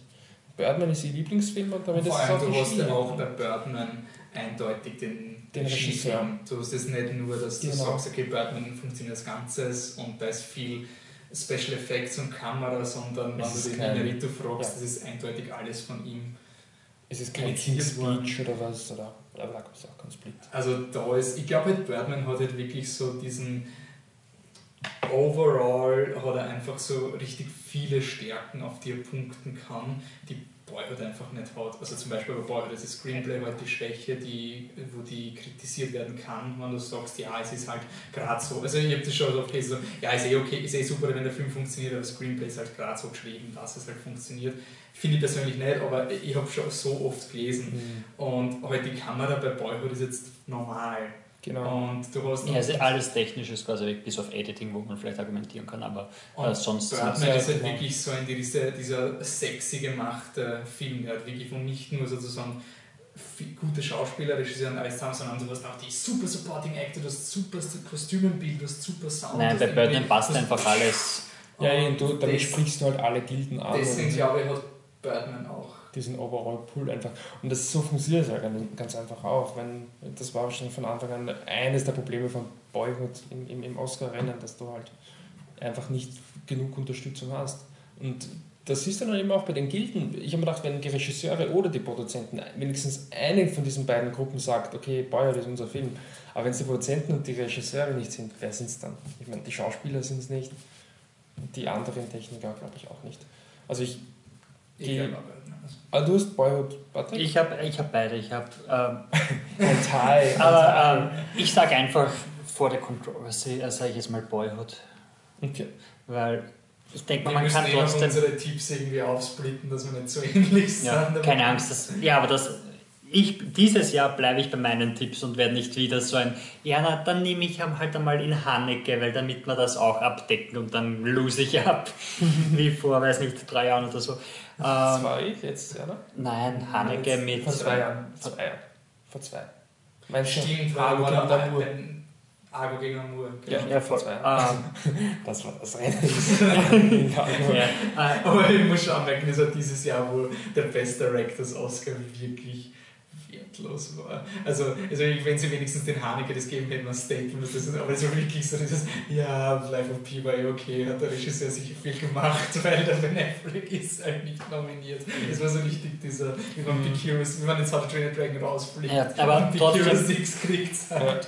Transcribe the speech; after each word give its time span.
Birdman 0.57 0.89
ist 0.91 1.05
ihr 1.05 1.13
Lieblingsfilm 1.13 1.71
und 1.71 1.87
damit 1.87 2.05
vor 2.05 2.11
ist 2.17 2.23
es 2.23 2.29
allem, 2.29 2.41
auch 2.41 2.45
du 2.45 2.55
hast 2.55 2.77
ja 2.77 2.89
auch 2.89 3.15
bei 3.15 3.25
Birdman 3.25 4.05
eindeutig 4.33 4.97
den, 4.97 5.47
Den 5.55 5.65
Regisseur. 5.65 6.27
Du 6.47 6.59
hast 6.59 6.73
es 6.73 6.87
nicht 6.89 7.13
nur, 7.13 7.37
dass 7.37 7.61
du 7.61 7.69
Genau. 7.69 7.85
sagst, 7.85 8.07
okay, 8.07 8.23
Birdman 8.23 8.73
funktioniert 8.75 9.15
als 9.15 9.25
Ganzes 9.25 9.91
und 9.93 10.21
da 10.21 10.25
ist 10.25 10.41
viel 10.43 10.85
Special 11.33 11.73
Effects 11.73 12.17
und 12.17 12.31
Kamera, 12.31 12.83
sondern 12.83 13.37
wenn 13.37 13.45
du 13.45 13.69
den 13.69 13.73
Inarito 13.75 14.27
fragst, 14.27 14.71
ja. 14.71 14.75
das 14.75 14.81
ist 14.81 15.05
eindeutig 15.05 15.53
alles 15.53 15.81
von 15.81 16.05
ihm. 16.05 16.35
Es 17.09 17.21
ist 17.21 17.33
kein 17.33 17.55
King's. 17.55 17.91
Speech 17.91 18.41
oder 18.41 18.59
was, 18.59 18.91
oder, 18.91 19.15
aber 19.33 19.53
da 19.53 19.59
gab 19.61 19.75
es 19.75 19.85
auch 19.85 19.97
keinen 19.97 20.11
Split. 20.11 20.33
Also 20.51 20.77
da 20.91 21.17
ist, 21.17 21.37
ich 21.37 21.47
glaube, 21.47 21.65
halt 21.65 21.87
Birdman 21.87 22.25
hat 22.27 22.39
halt 22.39 22.55
wirklich 22.55 22.91
so 22.91 23.13
diesen 23.13 23.67
overall 25.11 26.15
hat 26.15 26.35
er 26.35 26.49
einfach 26.49 26.77
so 26.77 27.07
richtig 27.09 27.47
viele 27.47 28.01
Stärken, 28.01 28.61
auf 28.61 28.79
die 28.79 28.91
er 28.91 28.97
punkten 28.97 29.57
kann, 29.67 30.01
die 30.29 30.41
Boyhood 30.69 31.01
einfach 31.01 31.31
nicht 31.31 31.47
hat. 31.55 31.79
Also 31.79 31.95
zum 31.95 32.11
Beispiel 32.11 32.35
bei 32.35 32.41
Boyhood 32.41 32.73
ist 32.73 32.83
das 32.83 32.91
Screenplay 32.93 33.41
halt 33.41 33.55
die 33.61 33.67
Schwäche, 33.67 34.15
die, 34.15 34.69
wo 34.93 35.01
die 35.01 35.35
kritisiert 35.35 35.93
werden 35.93 36.17
kann, 36.17 36.55
wenn 36.59 36.71
du 36.71 36.77
sagst, 36.77 37.19
ja, 37.19 37.39
es 37.41 37.53
ist 37.53 37.67
halt 37.67 37.81
gerade 38.13 38.43
so. 38.43 38.61
Also 38.61 38.77
ich 38.77 38.93
habe 38.93 39.03
das 39.03 39.15
schon 39.15 39.37
oft 39.37 39.51
gelesen, 39.51 39.69
so, 39.69 39.77
ja, 40.01 40.11
ist 40.11 40.25
eh 40.25 40.35
okay, 40.35 40.59
ist 40.59 40.75
eh 40.75 40.83
super, 40.83 41.13
wenn 41.13 41.23
der 41.23 41.31
Film 41.31 41.49
funktioniert, 41.49 41.93
aber 41.93 42.01
das 42.01 42.13
Screenplay 42.13 42.47
ist 42.47 42.57
halt 42.57 42.75
gerade 42.75 42.99
so 42.99 43.09
geschrieben, 43.09 43.51
dass 43.53 43.77
es 43.77 43.87
halt 43.87 43.97
funktioniert. 43.97 44.55
Finde 44.93 45.15
ich 45.15 45.21
persönlich 45.21 45.55
nicht, 45.55 45.79
aber 45.79 46.11
ich 46.11 46.35
habe 46.35 46.49
schon 46.49 46.69
so 46.69 47.05
oft 47.05 47.31
gelesen. 47.31 48.03
Mhm. 48.17 48.23
Und 48.23 48.69
halt 48.69 48.85
die 48.85 48.99
Kamera 48.99 49.35
bei 49.35 49.49
Boyhood 49.49 49.91
ist 49.93 50.01
jetzt 50.01 50.47
normal. 50.47 50.97
Genau. 51.41 51.89
Und 51.89 52.03
du 52.13 52.31
hast 52.31 52.47
Ja, 52.47 52.55
also 52.55 52.73
alles 52.79 53.13
technisch 53.13 53.49
ist 53.49 53.65
quasi 53.65 53.85
weg, 53.85 54.03
bis 54.03 54.19
auf 54.19 54.33
Editing, 54.33 54.73
wo 54.73 54.79
man 54.79 54.97
vielleicht 54.97 55.19
argumentieren 55.19 55.65
kann, 55.65 55.81
aber 55.81 56.09
äh, 56.37 56.53
sonst. 56.53 56.89
Birdman 56.89 57.21
Ja, 57.21 57.33
ist 57.35 57.47
halt 57.47 57.63
wirklich 57.63 58.01
so 58.01 58.11
ein 58.11 58.25
diese, 58.27 58.71
dieser 58.71 59.23
sexy 59.23 59.79
gemachte 59.79 60.61
Film, 60.65 61.03
der 61.03 61.13
halt 61.13 61.25
wirklich 61.25 61.47
von 61.47 61.63
nicht 61.65 61.91
nur 61.93 62.05
sozusagen 62.05 62.61
gute 63.59 63.81
Schauspieler, 63.81 64.37
Regisseur 64.37 64.71
und 64.71 64.77
alles 64.77 64.95
zusammen, 64.95 65.13
sondern 65.13 65.39
du 65.39 65.51
hast 65.51 65.65
auch 65.65 65.77
die 65.77 65.91
super 65.91 66.27
Supporting 66.27 66.77
Actor, 66.77 67.01
du 67.01 67.07
hast 67.07 67.31
super 67.31 67.59
Kostümenbild, 67.89 68.59
du 68.61 68.65
hast 68.65 68.81
super 68.81 69.09
Sound. 69.09 69.37
Nein, 69.37 69.57
bei 69.57 69.67
Birdman 69.67 70.07
passt 70.07 70.35
einfach 70.35 70.65
alles. 70.65 71.23
Ja, 71.59 71.71
Und 71.71 71.79
eben, 71.79 71.97
du, 71.97 72.13
damit 72.13 72.41
sprichst 72.41 72.81
du 72.81 72.85
halt 72.85 72.99
alle 72.99 73.21
Gilden 73.21 73.59
an. 73.59 73.77
Deswegen 73.79 74.13
glaube 74.13 74.41
ich, 74.41 74.49
hat 74.49 74.61
Birdman 75.01 75.47
auch. 75.47 75.78
Diesen 75.95 76.17
Overall 76.19 76.59
Pull 76.73 76.89
einfach. 76.89 77.11
Und 77.41 77.49
das 77.51 77.71
so 77.71 77.81
funktioniert 77.81 78.25
es 78.25 78.31
halt 78.31 78.43
ganz- 78.75 78.95
einfach 78.95 79.23
auch. 79.23 79.55
Wenn, 79.57 79.87
das 80.15 80.33
war 80.35 80.43
wahrscheinlich 80.43 80.73
von 80.75 80.85
Anfang 80.85 81.11
an 81.11 81.29
eines 81.45 81.83
der 81.83 81.93
Probleme 81.93 82.29
von 82.29 82.45
Boyhood 82.71 83.21
im, 83.31 83.47
im, 83.47 83.63
im 83.63 83.77
Oscar-Rennen, 83.79 84.33
dass 84.39 84.55
du 84.57 84.71
halt 84.71 84.91
einfach 85.59 85.89
nicht 85.89 86.11
genug 86.47 86.77
Unterstützung 86.77 87.31
hast. 87.33 87.61
Und 87.99 88.27
das 88.65 88.85
ist 88.85 89.01
dann 89.01 89.13
eben 89.15 89.31
auch 89.31 89.43
bei 89.43 89.53
den 89.53 89.67
Gilden. 89.67 90.13
Ich 90.21 90.27
habe 90.33 90.37
mir 90.41 90.45
gedacht, 90.45 90.63
wenn 90.63 90.79
die 90.79 90.89
Regisseure 90.89 91.51
oder 91.51 91.69
die 91.69 91.79
Produzenten 91.79 92.39
wenigstens 92.55 93.07
eine 93.11 93.47
von 93.47 93.63
diesen 93.63 93.85
beiden 93.87 94.11
Gruppen 94.11 94.37
sagt, 94.37 94.75
okay, 94.75 95.01
Boyhood 95.01 95.37
ist 95.37 95.47
unser 95.47 95.65
Film, 95.65 95.89
aber 96.35 96.45
wenn 96.45 96.51
es 96.51 96.59
die 96.59 96.65
Produzenten 96.65 97.13
und 97.13 97.25
die 97.25 97.33
Regisseure 97.33 97.93
nicht 97.95 98.11
sind, 98.11 98.31
wer 98.39 98.53
sind 98.53 98.67
es 98.67 98.77
dann? 98.77 98.93
Ich 99.19 99.27
meine, 99.27 99.41
die 99.41 99.51
Schauspieler 99.51 100.03
sind 100.03 100.19
es 100.19 100.29
nicht, 100.29 100.51
die 101.55 101.67
anderen 101.67 102.07
Techniker 102.11 102.53
glaube 102.53 102.73
ich 102.75 102.87
auch 102.87 103.01
nicht. 103.03 103.19
Also 103.67 103.81
ich, 103.83 103.97
Ich 104.77 104.87
Die- 104.87 104.97
ah, 105.91 106.01
du 106.01 106.15
hast 106.15 106.35
Boyhood, 106.35 106.75
Patrick? 106.93 107.19
Ich 107.19 107.37
habe 107.37 107.57
ich 107.63 107.77
hab 107.79 107.91
beide. 107.91 108.15
Ich 108.15 108.31
habe. 108.31 108.47
Ähm, 108.69 108.99
Ein 109.59 109.77
Teil. 109.89 110.35
aber 110.39 111.11
ähm, 111.13 111.19
ich 111.35 111.53
sage 111.53 111.75
einfach 111.75 112.09
vor 112.45 112.69
der 112.69 112.79
Controversy, 112.79 113.61
äh, 113.61 113.69
sage 113.71 113.91
ich 113.91 113.95
jetzt 113.97 114.09
mal 114.09 114.21
Boyhood. 114.21 114.77
Okay. 115.41 115.67
Weil 116.07 116.43
ich 116.93 117.05
denke 117.05 117.25
mal, 117.25 117.33
man 117.35 117.47
kann 117.47 117.65
trotzdem. 117.71 118.03
unsere 118.03 118.35
Tipps 118.35 118.71
irgendwie 118.71 119.01
aufsplitten, 119.01 119.69
dass 119.69 119.91
wir 119.91 119.99
nicht 119.99 120.09
so 120.09 120.21
ähnlich 120.23 120.75
sind. 120.79 120.87
Ja, 120.87 121.07
aber- 121.07 121.21
keine 121.21 121.45
Angst. 121.45 121.69
Das, 121.69 121.93
ja, 122.01 122.17
aber 122.17 122.27
das, 122.27 122.49
ich, 123.11 123.53
dieses 123.53 123.91
Jahr 123.93 124.15
bleibe 124.15 124.39
ich 124.39 124.51
bei 124.51 124.57
meinen 124.57 124.95
Tipps 124.95 125.23
und 125.23 125.37
werde 125.37 125.53
nicht 125.53 125.75
wieder 125.75 125.99
so 126.01 126.17
ein, 126.17 126.35
ja, 126.63 126.79
na, 126.81 127.03
dann 127.03 127.23
nehme 127.23 127.45
ich 127.45 127.61
halt 127.61 127.95
einmal 127.95 128.21
in 128.21 128.45
Haneke, 128.45 128.99
weil 129.01 129.11
damit 129.11 129.45
wir 129.47 129.55
das 129.55 129.77
auch 129.77 130.01
abdecken 130.01 130.57
und 130.57 130.73
dann 130.73 131.03
lose 131.03 131.41
ich 131.41 131.59
ab, 131.59 131.89
wie 132.51 132.71
vor, 132.71 133.01
weiß 133.01 133.21
nicht, 133.21 133.51
drei 133.51 133.67
Jahren 133.67 133.89
oder 133.89 133.99
so. 133.99 134.17
Das 134.57 134.97
Ähm, 134.97 135.03
war 135.03 135.21
ich 135.21 135.41
jetzt, 135.41 135.77
ja, 135.77 135.85
ne? 135.85 135.95
nein, 136.17 136.67
Haneke 136.71 137.17
mit. 137.17 137.43
Vor 137.43 137.53
zwei 137.53 137.77
Jahren. 137.79 138.05
Vor 138.19 138.31
zwei 138.31 138.43
Jahren. 138.43 138.59
Vor 139.09 139.21
zwei. 139.21 139.41
Meinst 140.09 140.35
du? 140.37 140.41
Stimmt, 140.41 140.77
Argo 140.77 141.05
gegen 141.05 141.17
Amur. 141.17 141.65
Argo 142.51 142.79
gegen 142.79 142.99
Amur. 142.99 143.29
Ja. 143.47 143.59
genau. 143.59 143.71
Ja, 143.71 143.79
voll. 143.81 143.99
Vor 143.99 144.11
Ähm, 144.11 145.17
Das 145.25 145.45
war 145.45 145.53
das 145.59 145.77
Rennen. 145.77 147.13
ja, 147.15 147.63
äh, 148.15 148.19
Aber 148.23 148.49
ich 148.49 148.65
muss 148.65 148.83
schon 148.83 148.93
anmerken, 148.93 149.29
es 149.29 149.37
war 149.37 149.45
dieses 149.47 149.85
Jahr, 149.85 150.07
wo 150.11 150.27
der 150.55 150.63
Best 150.63 150.99
Directors 150.99 151.55
Oscar 151.55 151.91
wirklich 152.19 152.71
wertlos 153.63 153.97
war. 153.97 154.25
Also, 154.45 154.75
also 154.89 155.03
wenn 155.23 155.37
sie 155.37 155.51
wenigstens 155.51 155.85
den 155.85 156.01
Haneke 156.03 156.33
das 156.33 156.47
geben 156.47 156.69
hätten, 156.71 156.87
als 156.87 157.05
Statement, 157.05 157.43
das 157.43 157.55
ist, 157.55 157.75
aber 157.75 157.91
es 157.93 158.03
war 158.03 158.15
wirklich 158.15 158.47
so 158.49 158.57
dieses, 158.57 158.85
ja, 159.09 159.53
Life 159.69 159.91
of 159.91 160.03
Pi 160.03 160.23
war 160.23 160.35
ja 160.35 160.49
okay, 160.49 160.85
hat 160.85 161.01
der 161.01 161.11
Regisseur 161.11 161.49
sicher 161.49 161.75
viel 161.81 161.93
gemacht, 161.93 162.47
weil 162.63 162.83
der 162.85 162.95
Ben 162.95 163.17
Affleck 163.17 163.71
ist 163.71 164.03
halt 164.03 164.23
nicht 164.23 164.49
nominiert. 164.51 165.01
Es 165.31 165.39
war 165.39 165.49
so 165.49 165.59
richtig 165.59 165.99
dieser, 166.01 166.35
wie 166.55 166.61
man 166.61 166.79
Mhm. 166.79 166.93
Picurus, 166.93 167.41
wie 167.41 167.45
man 167.45 167.59
jetzt 167.59 167.73
halt 167.73 167.89
Trainer 167.91 168.11
Dragon 168.11 168.37
rausfliegt. 168.43 168.93
Ja, 168.93 169.11
aber 169.17 169.51
trotzdem- 169.57 169.95
Six 169.97 170.41
kriegt 170.41 170.75
halt. 170.91 171.27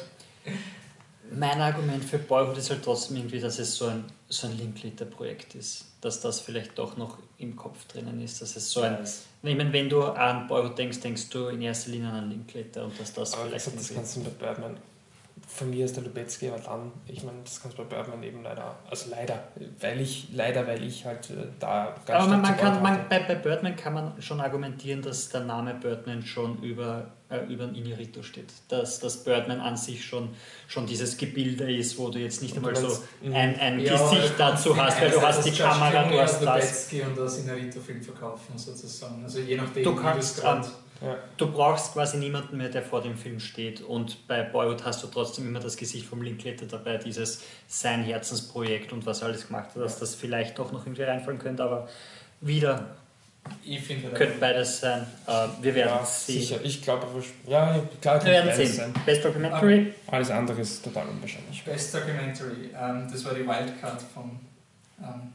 mein 1.34 1.60
Argument 1.62 2.04
für 2.04 2.18
Boyhood 2.20 2.58
ist 2.58 2.70
halt 2.70 2.84
trotzdem 2.84 3.18
irgendwie, 3.18 3.40
dass 3.40 3.60
es 3.60 3.76
so 3.76 3.88
ein, 3.88 4.04
so 4.30 4.48
ein 4.48 4.58
Linklater-Projekt 4.58 5.56
ist. 5.56 5.86
Dass 6.02 6.20
das 6.20 6.40
vielleicht 6.40 6.78
doch 6.80 6.98
noch 6.98 7.18
im 7.38 7.56
Kopf 7.56 7.86
drinnen 7.88 8.22
ist. 8.22 8.42
Dass 8.42 8.56
es 8.56 8.72
so 8.72 8.82
ein. 8.82 8.98
Ich 9.44 9.58
meine, 9.58 9.74
wenn 9.74 9.90
du 9.90 10.04
an 10.04 10.48
Boyhood 10.48 10.78
denkst, 10.78 11.00
denkst 11.00 11.30
du 11.30 11.48
in 11.48 11.62
erster 11.62 11.90
Linie 11.92 12.10
an 12.10 12.30
Linklater 12.30 12.84
und 12.86 13.00
dass 13.00 13.12
das 13.14 13.34
Aber 13.34 13.46
vielleicht. 13.46 13.66
gesagt, 13.66 13.80
das 13.80 13.96
kannst 13.96 14.18
du 14.18 14.24
bei 14.24 14.30
Birdman. 14.30 14.78
Von 15.48 15.70
mir 15.72 15.86
ist 15.86 15.96
der 15.96 16.04
Lubetzky 16.04 16.50
aber 16.50 16.60
dann, 16.60 16.92
ich 17.08 17.24
meine, 17.24 17.40
das 17.44 17.62
kannst 17.62 17.78
du 17.78 17.84
bei 17.84 17.96
Birdman 17.96 18.22
eben 18.22 18.44
leider, 18.44 18.76
also 18.90 19.10
leider, 19.10 19.44
weil 19.80 20.00
ich, 20.00 20.28
leider, 20.32 20.68
weil 20.68 20.84
ich 20.84 21.06
halt 21.06 21.30
äh, 21.32 21.48
da 21.60 21.96
ganz 22.06 22.24
Aber 22.24 22.28
man, 22.28 22.42
man 22.42 22.58
kann, 22.58 22.82
man, 22.84 23.10
bei, 23.10 23.20
bei 23.20 23.36
Birdman 23.36 23.76
kann 23.76 23.94
man 23.94 24.22
schon 24.22 24.40
argumentieren, 24.40 25.02
dass 25.02 25.30
der 25.30 25.42
Name 25.42 25.74
Birdman 25.74 26.22
schon 26.22 26.62
über, 26.62 27.08
äh, 27.32 27.52
über 27.52 27.64
ein 27.64 27.76
Inarito 27.76 28.22
steht. 28.22 28.50
Dass, 28.68 29.00
dass 29.00 29.24
Birdman 29.24 29.60
an 29.60 29.78
sich 29.78 30.04
schon, 30.06 30.30
schon 30.68 30.86
dieses 30.86 31.18
Gebilde 31.18 31.72
ist, 31.74 31.98
wo 31.98 32.10
du 32.10 32.20
jetzt 32.20 32.42
nicht 32.42 32.58
Und 32.58 32.68
einmal 32.68 32.76
so 32.76 33.02
ein, 33.26 33.60
ein 33.60 33.80
Ja, 33.80 33.94
Gesicht 33.94 34.34
dazu 34.38 34.76
hast, 34.78 35.02
weil 35.02 35.10
du 35.12 35.22
hast 35.22 35.46
die 35.46 35.52
Kamera, 35.52 36.04
du 36.10 36.20
hast 36.20 36.42
das. 36.44 36.92
Und 36.94 37.18
das 37.18 37.38
Inarito-Film 37.40 38.02
verkaufen, 38.02 38.58
sozusagen. 38.58 39.24
Also 39.24 39.40
je 39.40 39.56
nachdem, 39.58 39.84
Du 39.84 39.98
wie 39.98 40.02
kannst, 40.02 40.38
das 40.38 40.44
grad- 40.44 40.72
Ja. 41.02 41.18
Du 41.38 41.52
brauchst 41.52 41.94
quasi 41.94 42.18
niemanden 42.18 42.58
mehr, 42.58 42.70
der 42.70 42.84
vor 42.84 43.02
dem 43.02 43.18
Film 43.18 43.40
steht. 43.40 43.82
Und 43.82 44.28
bei 44.28 44.44
Boyhood 44.44 44.86
hast 44.86 45.02
du 45.02 45.08
trotzdem 45.08 45.48
immer 45.48 45.60
das 45.60 45.76
Gesicht 45.76 46.06
vom 46.06 46.22
Linklater 46.22 46.68
dabei, 46.68 46.98
dieses 46.98 47.42
sein 47.68 48.04
Herzensprojekt 48.04 48.94
und 48.94 49.06
was 49.08 49.22
er 49.22 49.30
alles 49.30 49.48
gemacht 49.48 49.70
hat, 49.76 49.78
dass 49.82 49.98
das 49.98 50.14
vielleicht 50.14 50.60
doch 50.60 50.72
noch 50.72 50.86
irgendwie 50.86 51.02
reinfallen 51.02 51.40
könnte. 51.40 51.64
Aber 51.64 51.90
wieder 52.40 52.98
Ich 53.64 53.82
finde 53.82 54.08
halt 54.08 54.16
könnte 54.16 54.38
beides 54.40 54.80
sein. 54.80 55.06
Äh, 55.28 55.48
wir 55.62 55.76
werden 55.76 55.90
Ja, 55.90 56.06
sehen. 56.06 56.40
sicher. 56.40 56.60
Ich 56.64 56.82
glaube, 56.82 57.08
ja, 57.48 57.80
klar, 58.02 58.24
Wir 58.24 58.32
werden 58.32 58.56
sehen. 58.56 58.68
sein. 58.74 58.94
Best 59.06 59.26
Documentary. 59.26 59.94
Alles 60.08 60.32
andere 60.32 60.62
ist 60.62 60.84
total 60.84 61.08
unwahrscheinlich. 61.08 61.64
Best 61.64 61.94
Documentary, 61.94 62.70
ähm, 62.80 63.08
das 63.12 63.26
war 63.26 63.34
die 63.34 63.42
Wildcard 63.48 64.02
von 64.14 64.40
ähm, 65.02 65.34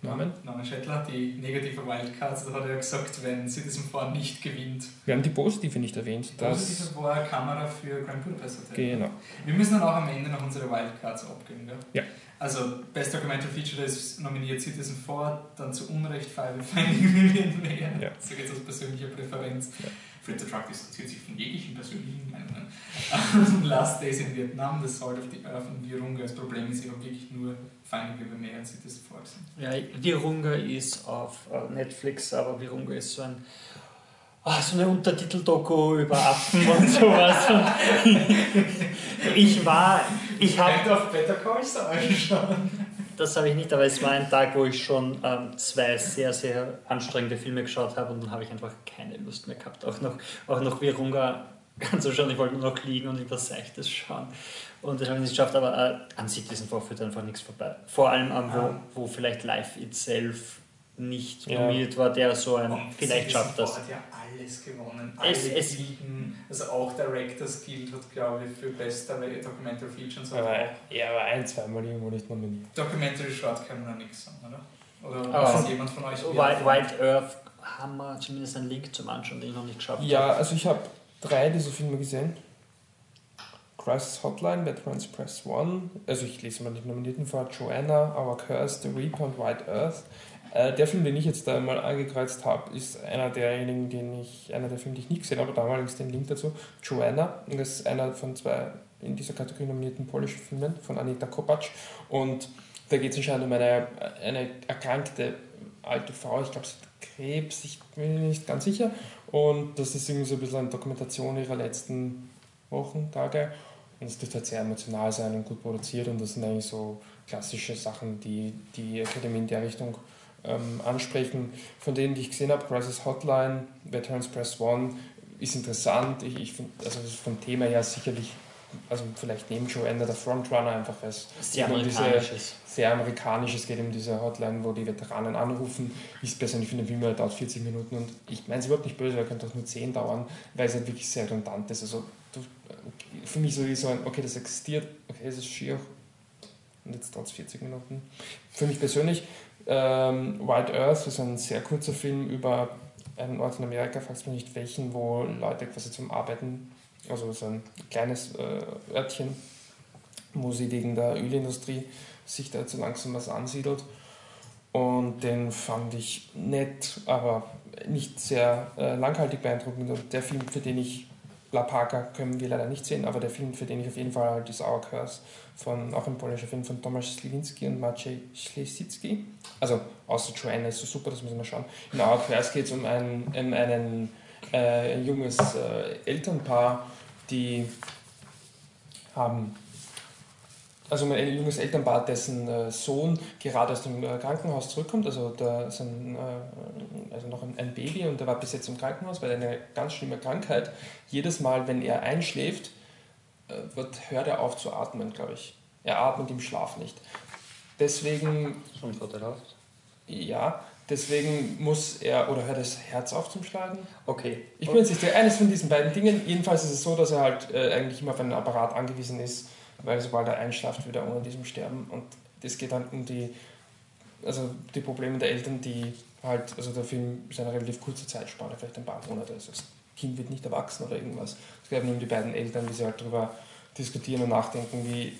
Norman? 0.00 0.32
Norman 0.44 0.64
Schettler, 0.64 1.04
die 1.10 1.34
negative 1.40 1.84
Wildcard. 1.84 2.38
Da 2.46 2.52
hat 2.52 2.68
er 2.68 2.76
gesagt, 2.76 3.22
wenn 3.24 3.48
Citizen 3.48 3.84
4 3.90 4.10
nicht 4.10 4.40
gewinnt, 4.42 4.84
Wir 5.04 5.14
haben 5.14 5.22
die 5.22 5.30
positive 5.30 5.78
nicht 5.80 5.96
erwähnt. 5.96 6.30
Das, 6.38 6.56
positive 6.58 7.02
war 7.02 7.24
Kamera 7.24 7.66
für 7.66 8.02
Grand 8.02 8.22
Budapest 8.24 8.70
Hotel. 8.70 8.90
genau. 8.96 9.10
Wir 9.44 9.54
müssen 9.54 9.72
dann 9.74 9.82
auch 9.82 9.96
am 9.96 10.08
Ende 10.08 10.30
noch 10.30 10.42
unsere 10.42 10.70
Wildcards 10.70 11.24
abgeben. 11.24 11.66
Gell? 11.66 11.76
Ja. 11.94 12.02
Also, 12.38 12.84
Best 12.94 13.14
Documentary 13.14 13.50
Feature 13.50 13.84
ist 13.84 14.20
nominiert 14.20 14.60
Citizen 14.60 14.96
4, 14.96 15.42
dann 15.56 15.72
zu 15.74 15.88
Unrecht 15.90 16.30
Five 16.30 16.54
Finding 16.64 17.12
Million 17.12 17.62
mehr. 17.62 17.92
Ja. 18.00 18.10
So 18.20 18.34
geht 18.34 18.46
es 18.46 18.52
aus 18.52 18.60
persönlicher 18.60 19.08
Präferenz. 19.08 19.70
Ja. 19.82 19.88
Fred 20.28 20.40
the 20.40 20.46
Truck 20.46 20.68
distanziert 20.68 21.08
sich 21.08 21.18
von 21.20 21.38
jeglichen 21.38 21.74
persönlichen 21.74 22.30
Meinungen. 22.30 22.66
Last 23.64 24.02
Days 24.02 24.20
in 24.20 24.36
Vietnam, 24.36 24.86
The 24.86 24.92
Salt 24.92 25.18
of 25.18 25.24
the 25.30 25.44
Earth 25.44 25.66
und 25.66 25.88
Virunga. 25.88 26.22
Das 26.22 26.34
Problem 26.34 26.70
ist, 26.70 26.84
habe 26.90 27.02
wirklich 27.02 27.30
nur 27.30 27.56
Finding 27.82 28.18
Million 28.18 28.40
mehr 28.40 28.58
als 28.58 28.72
Citizen 28.72 29.04
4 29.08 29.20
gesehen. 29.22 29.94
Ja, 29.96 30.02
Virunga 30.02 30.52
ist 30.52 31.08
auf 31.08 31.48
äh, 31.50 31.72
Netflix, 31.72 32.34
aber 32.34 32.60
Virunga 32.60 32.94
ist 32.94 33.14
so 33.14 33.22
ein 33.22 33.42
ah, 34.48 34.60
so 34.62 34.78
eine 34.78 34.88
Untertitel-Doku 34.88 35.96
über 35.98 36.16
Affen 36.16 36.68
und 36.68 36.88
sowas. 36.88 37.36
Ich 39.34 39.64
war, 39.64 40.00
ich 40.38 40.58
habe 40.58 40.92
auf 40.94 41.10
Better 41.10 41.34
Call 41.34 41.62
Saul 41.64 41.96
schauen. 42.16 42.70
Das 43.16 43.36
habe 43.36 43.48
ich 43.48 43.56
nicht, 43.56 43.72
aber 43.72 43.84
es 43.84 44.00
war 44.00 44.12
ein 44.12 44.30
Tag, 44.30 44.54
wo 44.54 44.64
ich 44.64 44.82
schon 44.82 45.18
ähm, 45.24 45.56
zwei 45.58 45.96
sehr, 45.96 46.32
sehr 46.32 46.78
anstrengende 46.88 47.36
Filme 47.36 47.62
geschaut 47.62 47.96
habe 47.96 48.12
und 48.12 48.22
dann 48.22 48.30
habe 48.30 48.44
ich 48.44 48.50
einfach 48.50 48.70
keine 48.86 49.16
Lust 49.18 49.48
mehr 49.48 49.56
gehabt. 49.56 49.84
Auch 49.84 50.00
noch, 50.00 50.14
auch 50.46 50.60
noch 50.60 50.80
Virunga 50.80 51.46
anzuschauen. 51.92 52.30
Ich 52.30 52.38
wollte 52.38 52.54
nur 52.54 52.70
noch 52.70 52.84
liegen 52.84 53.08
und 53.08 53.16
irgendwas 53.16 53.48
Seichtes 53.48 53.90
schauen. 53.90 54.28
Und 54.82 55.00
das 55.00 55.08
habe 55.08 55.16
ich 55.18 55.22
nicht 55.22 55.32
geschafft, 55.32 55.56
aber 55.56 55.76
äh, 55.76 56.20
an 56.20 56.28
Citizen 56.28 56.68
4 56.68 56.80
führt 56.80 57.00
einfach 57.02 57.22
nichts 57.22 57.40
vorbei. 57.40 57.74
Vor 57.86 58.10
allem, 58.10 58.30
ähm, 58.30 58.50
wo, 58.52 58.58
Ah. 58.60 58.80
wo 58.94 59.06
vielleicht 59.08 59.42
Life 59.42 59.80
Itself 59.80 60.60
nicht 60.98 61.46
Ja. 61.46 61.60
nominiert 61.60 61.96
war, 61.96 62.10
der 62.12 62.34
so 62.34 62.56
ein, 62.56 62.70
Und 62.72 62.92
vielleicht 62.96 63.30
schafft 63.30 63.58
das. 63.58 63.74
4 63.78 63.82
hat 63.82 63.90
ja 63.90 64.18
alles 64.40 64.64
gewonnen. 64.64 65.12
Alle 65.16 65.30
Es- 65.30 65.46
es- 65.48 65.76
Gilden, 65.76 66.36
also 66.48 66.64
auch 66.64 66.92
Directors 66.96 67.64
Guild 67.64 67.92
hat, 67.92 68.12
glaube 68.12 68.44
ich, 68.44 68.58
für 68.58 68.70
Best 68.70 69.08
Documentary 69.08 69.88
Feature 69.90 70.20
und 70.20 70.26
so. 70.26 70.36
Aber 70.36 70.56
er 70.90 71.14
war 71.14 71.22
ein, 71.24 71.46
zweimal 71.46 71.84
irgendwo 71.84 72.10
nicht 72.10 72.28
nominiert. 72.28 72.66
Documentary 72.76 73.30
Short 73.30 73.66
kann 73.68 73.84
man 73.84 73.98
nichts 73.98 74.24
sagen, 74.24 74.38
oder? 74.46 74.60
Oder 75.08 75.32
Ah. 75.34 75.54
weiß 75.54 75.68
jemand 75.68 75.90
von 75.90 76.04
euch? 76.04 76.22
Wild, 76.24 76.64
Wild 76.66 77.00
Earth 77.00 77.36
haben 77.62 77.96
wir 77.96 78.18
zumindest 78.18 78.56
einen 78.56 78.68
Link 78.68 78.92
zum 78.94 79.08
Anschauen, 79.08 79.40
den 79.40 79.50
ich 79.50 79.56
noch 79.56 79.64
nicht 79.64 79.78
geschafft 79.78 80.02
Ja, 80.02 80.20
habe. 80.20 80.34
also 80.36 80.54
ich 80.56 80.66
habe 80.66 80.80
drei 81.20 81.50
dieser 81.50 81.70
Filme 81.70 81.96
gesehen. 81.96 82.36
Crisis 83.76 84.20
Hotline, 84.22 84.66
Veterans 84.66 85.06
Press 85.06 85.46
One, 85.46 85.82
also 86.06 86.26
ich 86.26 86.42
lese 86.42 86.64
mal 86.64 86.72
die 86.74 86.86
Nominierten 86.86 87.24
vor, 87.24 87.48
Joanna, 87.48 88.14
Our 88.18 88.36
Curse, 88.36 88.80
The 88.82 88.88
Reaper 88.88 89.24
und 89.24 89.38
White 89.38 89.66
Earth. 89.68 90.02
Äh, 90.52 90.72
der 90.74 90.86
Film, 90.86 91.04
den 91.04 91.16
ich 91.16 91.24
jetzt 91.24 91.46
da 91.46 91.60
mal 91.60 91.78
angekreuzt 91.78 92.44
habe, 92.44 92.74
ist 92.76 93.02
einer 93.04 93.30
derjenigen, 93.30 93.88
den 93.88 94.20
ich, 94.20 94.54
einer 94.54 94.68
der 94.68 94.78
Filme, 94.78 94.96
die 94.96 95.02
ich 95.02 95.10
nicht 95.10 95.22
gesehen 95.22 95.38
habe, 95.38 95.52
damals 95.52 95.96
den 95.96 96.10
Link 96.10 96.28
dazu, 96.28 96.52
Joanna. 96.82 97.42
Das 97.48 97.68
ist 97.68 97.86
einer 97.86 98.12
von 98.12 98.34
zwei 98.36 98.72
in 99.00 99.14
dieser 99.14 99.34
Kategorie 99.34 99.66
nominierten 99.66 100.06
polnischen 100.06 100.40
Filmen 100.40 100.74
von 100.82 100.98
Anita 100.98 101.26
Kopacz. 101.26 101.70
Und 102.08 102.48
da 102.88 102.96
geht 102.96 103.12
es 103.12 103.18
anscheinend 103.18 103.46
um 103.46 103.52
eine, 103.52 103.86
eine 104.22 104.48
erkrankte 104.66 105.34
alte 105.82 106.12
Frau, 106.12 106.42
ich 106.42 106.50
glaube, 106.50 106.66
sie 106.66 106.74
hat 106.74 106.88
Krebs, 107.16 107.64
ich 107.64 107.80
bin 107.94 108.14
mir 108.14 108.28
nicht 108.28 108.46
ganz 108.46 108.64
sicher. 108.64 108.90
Und 109.30 109.78
das 109.78 109.94
ist 109.94 110.08
irgendwie 110.08 110.28
so 110.28 110.34
ein 110.34 110.40
bisschen 110.40 110.58
eine 110.58 110.68
Dokumentation 110.68 111.36
ihrer 111.36 111.56
letzten 111.56 112.30
Wochen, 112.70 113.10
Tage. 113.10 113.52
Und 114.00 114.06
es 114.06 114.18
dürfte 114.18 114.38
halt 114.38 114.46
sehr 114.46 114.60
emotional 114.60 115.10
sein 115.10 115.34
und 115.34 115.44
gut 115.44 115.62
produziert. 115.62 116.08
Und 116.08 116.20
das 116.20 116.34
sind 116.34 116.44
eigentlich 116.44 116.66
so 116.66 117.00
klassische 117.26 117.74
Sachen, 117.74 118.20
die 118.20 118.54
die 118.76 119.02
Akademie 119.02 119.38
in 119.38 119.46
der 119.46 119.62
Richtung 119.62 119.96
ähm, 120.48 120.80
ansprechen. 120.84 121.52
Von 121.78 121.94
denen, 121.94 122.14
die 122.14 122.22
ich 122.22 122.30
gesehen 122.30 122.50
habe, 122.50 122.64
Crisis 122.64 123.04
Hotline, 123.04 123.66
Veterans 123.84 124.28
Press 124.28 124.60
One, 124.60 124.94
ist 125.38 125.54
interessant. 125.54 126.22
Ich, 126.22 126.36
ich 126.40 126.52
finde, 126.52 126.72
also 126.84 126.98
vom 127.00 127.40
Thema 127.40 127.66
her 127.66 127.82
sicherlich, 127.82 128.32
also 128.90 129.04
vielleicht 129.14 129.50
neben 129.50 129.66
Joanna 129.66 130.04
der 130.04 130.14
Frontrunner, 130.14 130.72
einfach 130.72 130.94
weil 131.00 131.10
es 131.10 131.28
Sehr 131.40 131.68
diese 131.68 132.00
amerikanisches. 132.00 132.54
sehr 132.66 132.92
amerikanisch. 132.92 133.54
Es 133.54 133.66
geht 133.66 133.78
um 133.78 133.92
diese 133.92 134.20
Hotline, 134.20 134.62
wo 134.64 134.72
die 134.72 134.86
Veteranen 134.86 135.36
anrufen. 135.36 135.92
Ich 136.22 136.38
persönlich 136.38 136.68
finde, 136.68 136.84
Film 136.84 137.00
dauert 137.00 137.32
40 137.32 137.62
Minuten 137.62 137.96
und 137.96 138.10
ich 138.28 138.46
meine 138.48 138.60
es 138.60 138.66
überhaupt 138.66 138.84
nicht 138.84 138.98
böse, 138.98 139.16
er 139.16 139.24
könnte 139.24 139.46
auch 139.46 139.54
nur 139.54 139.64
10 139.64 139.92
dauern, 139.92 140.26
weil 140.54 140.66
es 140.66 140.74
halt 140.74 140.86
wirklich 140.86 141.08
sehr 141.08 141.24
redundant 141.24 141.70
ist. 141.70 141.82
Also 141.82 142.04
du, 142.32 142.40
für 143.24 143.38
mich 143.38 143.54
so 143.54 143.66
wie 143.66 143.74
so 143.74 143.88
ein, 143.88 144.00
okay, 144.04 144.22
das 144.22 144.36
existiert, 144.36 144.86
okay, 145.08 145.26
es 145.26 145.38
ist 145.38 145.46
schier 145.46 145.78
und 146.84 146.94
jetzt 146.94 147.14
dauert 147.14 147.26
es 147.26 147.32
40 147.32 147.62
Minuten. 147.62 148.02
Für 148.50 148.66
mich 148.66 148.78
persönlich, 148.78 149.22
ähm, 149.68 150.40
White 150.48 150.72
Earth 150.72 151.06
ist 151.06 151.20
ein 151.20 151.36
sehr 151.36 151.60
kurzer 151.60 151.92
Film 151.92 152.28
über 152.30 152.70
einen 153.18 153.40
Ort 153.40 153.58
in 153.58 153.64
Amerika, 153.64 154.00
fragst 154.00 154.26
mich 154.26 154.44
nicht 154.44 154.54
welchen, 154.54 154.94
wo 154.94 155.24
Leute 155.24 155.66
quasi 155.66 155.90
zum 155.90 156.10
Arbeiten, 156.10 156.70
also 157.08 157.32
so 157.32 157.46
ein 157.46 157.62
kleines 157.90 158.34
äh, 158.36 158.62
Örtchen, 158.94 159.36
wo 160.34 160.52
sie 160.52 160.70
wegen 160.70 160.94
der 160.94 161.16
Ölindustrie 161.16 161.84
sich 162.24 162.50
da 162.50 162.66
so 162.66 162.78
langsam 162.78 163.14
was 163.14 163.28
ansiedelt. 163.28 163.84
Und 164.72 165.20
den 165.22 165.50
fand 165.50 165.94
ich 165.94 166.30
nett, 166.34 167.00
aber 167.06 167.50
nicht 167.88 168.20
sehr 168.20 168.70
äh, 168.76 168.96
langhaltig 168.96 169.42
beeindruckend. 169.42 169.90
Und 169.90 170.12
der 170.12 170.22
Film, 170.22 170.42
für 170.42 170.60
den 170.60 170.78
ich 170.78 171.08
La 171.50 171.62
Parka 171.62 172.02
können 172.14 172.38
wir 172.40 172.48
leider 172.48 172.66
nicht 172.66 172.84
sehen, 172.84 173.06
aber 173.06 173.20
der 173.20 173.30
Film, 173.30 173.54
für 173.54 173.64
den 173.64 173.80
ich 173.80 173.88
auf 173.88 173.96
jeden 173.96 174.12
Fall 174.12 174.28
halt 174.28 174.50
ist 174.50 174.60
Our 174.60 174.82
Curse, 174.82 175.20
von, 175.56 175.94
auch 175.94 176.06
ein 176.06 176.18
polnischer 176.18 176.46
Film 176.46 176.62
von 176.62 176.82
Tomasz 176.82 177.16
Sliwinski 177.16 177.66
und 177.66 177.80
Maciej 177.80 178.20
Ślesicki. 178.34 179.24
Also, 179.58 179.80
außer 180.06 180.34
Joanna 180.34 180.68
ist 180.68 180.80
so 180.80 180.86
super, 180.86 181.10
das 181.10 181.22
müssen 181.22 181.38
wir 181.38 181.44
schauen. 181.44 181.64
In 181.92 182.00
Our 182.00 182.20
Curse 182.26 182.52
geht 182.52 182.66
es 182.66 182.72
um 182.72 182.84
ein, 182.84 183.24
um 183.28 183.52
einen, 183.52 184.10
äh, 184.52 184.94
ein 184.94 185.06
junges 185.06 185.38
äh, 185.38 185.96
Elternpaar, 186.04 186.86
die 187.30 187.66
haben 189.16 189.56
also 190.90 191.04
um 191.04 191.12
ein 191.12 191.36
junges 191.36 191.58
Elternpaar, 191.58 192.04
dessen 192.04 192.48
äh, 192.48 192.70
Sohn 192.70 193.18
gerade 193.40 193.72
aus 193.72 193.82
dem 193.82 194.02
äh, 194.02 194.18
Krankenhaus 194.18 194.70
zurückkommt, 194.70 195.06
also 195.06 195.30
da 195.30 195.64
ist 195.64 195.80
ein, 195.80 196.16
äh, 196.16 197.14
also 197.14 197.28
noch 197.28 197.42
ein, 197.42 197.54
ein 197.58 197.74
Baby 197.74 198.06
und 198.06 198.18
der 198.18 198.26
war 198.26 198.40
bis 198.40 198.52
jetzt 198.52 198.68
im 198.68 198.78
Krankenhaus, 198.78 199.20
weil 199.20 199.30
er 199.30 199.36
eine 199.36 199.58
ganz 199.74 199.92
schlimme 199.92 200.16
Krankheit. 200.16 200.70
Jedes 201.08 201.40
Mal, 201.40 201.68
wenn 201.68 201.82
er 201.82 202.02
einschläft, 202.02 202.70
äh, 203.48 203.76
wird, 203.76 204.10
hört 204.10 204.28
er 204.28 204.40
auf 204.40 204.56
zu 204.56 204.72
atmen, 204.72 205.12
glaube 205.12 205.34
ich. 205.34 205.56
Er 205.84 205.98
atmet 206.00 206.30
im 206.30 206.40
Schlaf 206.40 206.78
nicht. 206.78 206.96
Deswegen, 207.78 208.62
Schon 208.80 208.94
vorteilhaft. 208.94 209.56
ja, 210.06 210.64
deswegen 210.88 211.62
muss 211.62 211.98
er, 211.98 212.30
oder 212.30 212.44
hört 212.44 212.58
das 212.58 212.78
Herz 212.78 213.12
auf 213.12 213.30
zum 213.30 213.44
Schlagen? 213.44 213.78
Okay. 214.06 214.46
Ich 214.58 214.68
bin 214.68 214.78
jetzt 214.78 214.90
nicht 214.90 215.14
eines 215.14 215.36
von 215.36 215.48
diesen 215.48 215.68
beiden 215.68 215.92
Dingen. 215.92 216.22
Jedenfalls 216.26 216.64
ist 216.64 216.72
es 216.72 216.82
so, 216.82 216.96
dass 216.96 217.12
er 217.12 217.20
halt 217.20 217.54
eigentlich 217.54 218.02
immer 218.02 218.10
auf 218.10 218.20
einen 218.20 218.32
Apparat 218.32 218.74
angewiesen 218.74 219.20
ist, 219.20 219.48
weil 219.82 220.00
sobald 220.00 220.28
er 220.28 220.38
einschlaft, 220.38 220.84
wird 220.84 220.96
er 220.96 221.08
ohne 221.08 221.20
diesem 221.22 221.44
sterben. 221.44 221.86
Und 221.90 222.04
es 222.42 222.58
geht 222.58 222.72
dann 222.72 222.88
um 222.88 223.04
die, 223.04 223.34
also 224.24 224.54
die 224.74 224.80
Probleme 224.80 225.18
der 225.18 225.30
Eltern, 225.30 225.60
die 225.60 225.92
halt, 226.22 226.54
also 226.56 226.72
der 226.72 226.84
Film 226.84 227.24
ist 227.28 227.40
eine 227.40 227.52
relativ 227.52 227.80
kurze 227.80 228.06
Zeitspanne, 228.06 228.54
vielleicht 228.58 228.76
ein 228.76 228.84
paar 228.84 229.00
Monate. 229.08 229.34
Also 229.34 229.50
das 229.52 229.64
Kind 229.96 230.16
wird 230.18 230.30
nicht 230.30 230.44
erwachsen 230.44 230.86
oder 230.86 230.96
irgendwas. 230.96 231.36
Es 231.62 231.70
geht 231.70 231.84
nur 231.84 231.94
um 231.94 232.00
die 232.00 232.06
beiden 232.06 232.34
Eltern, 232.34 232.68
wie 232.68 232.72
sie 232.72 232.84
halt 232.84 233.00
darüber 233.00 233.34
diskutieren 233.76 234.22
und 234.22 234.30
nachdenken, 234.30 234.84
wie 234.84 235.18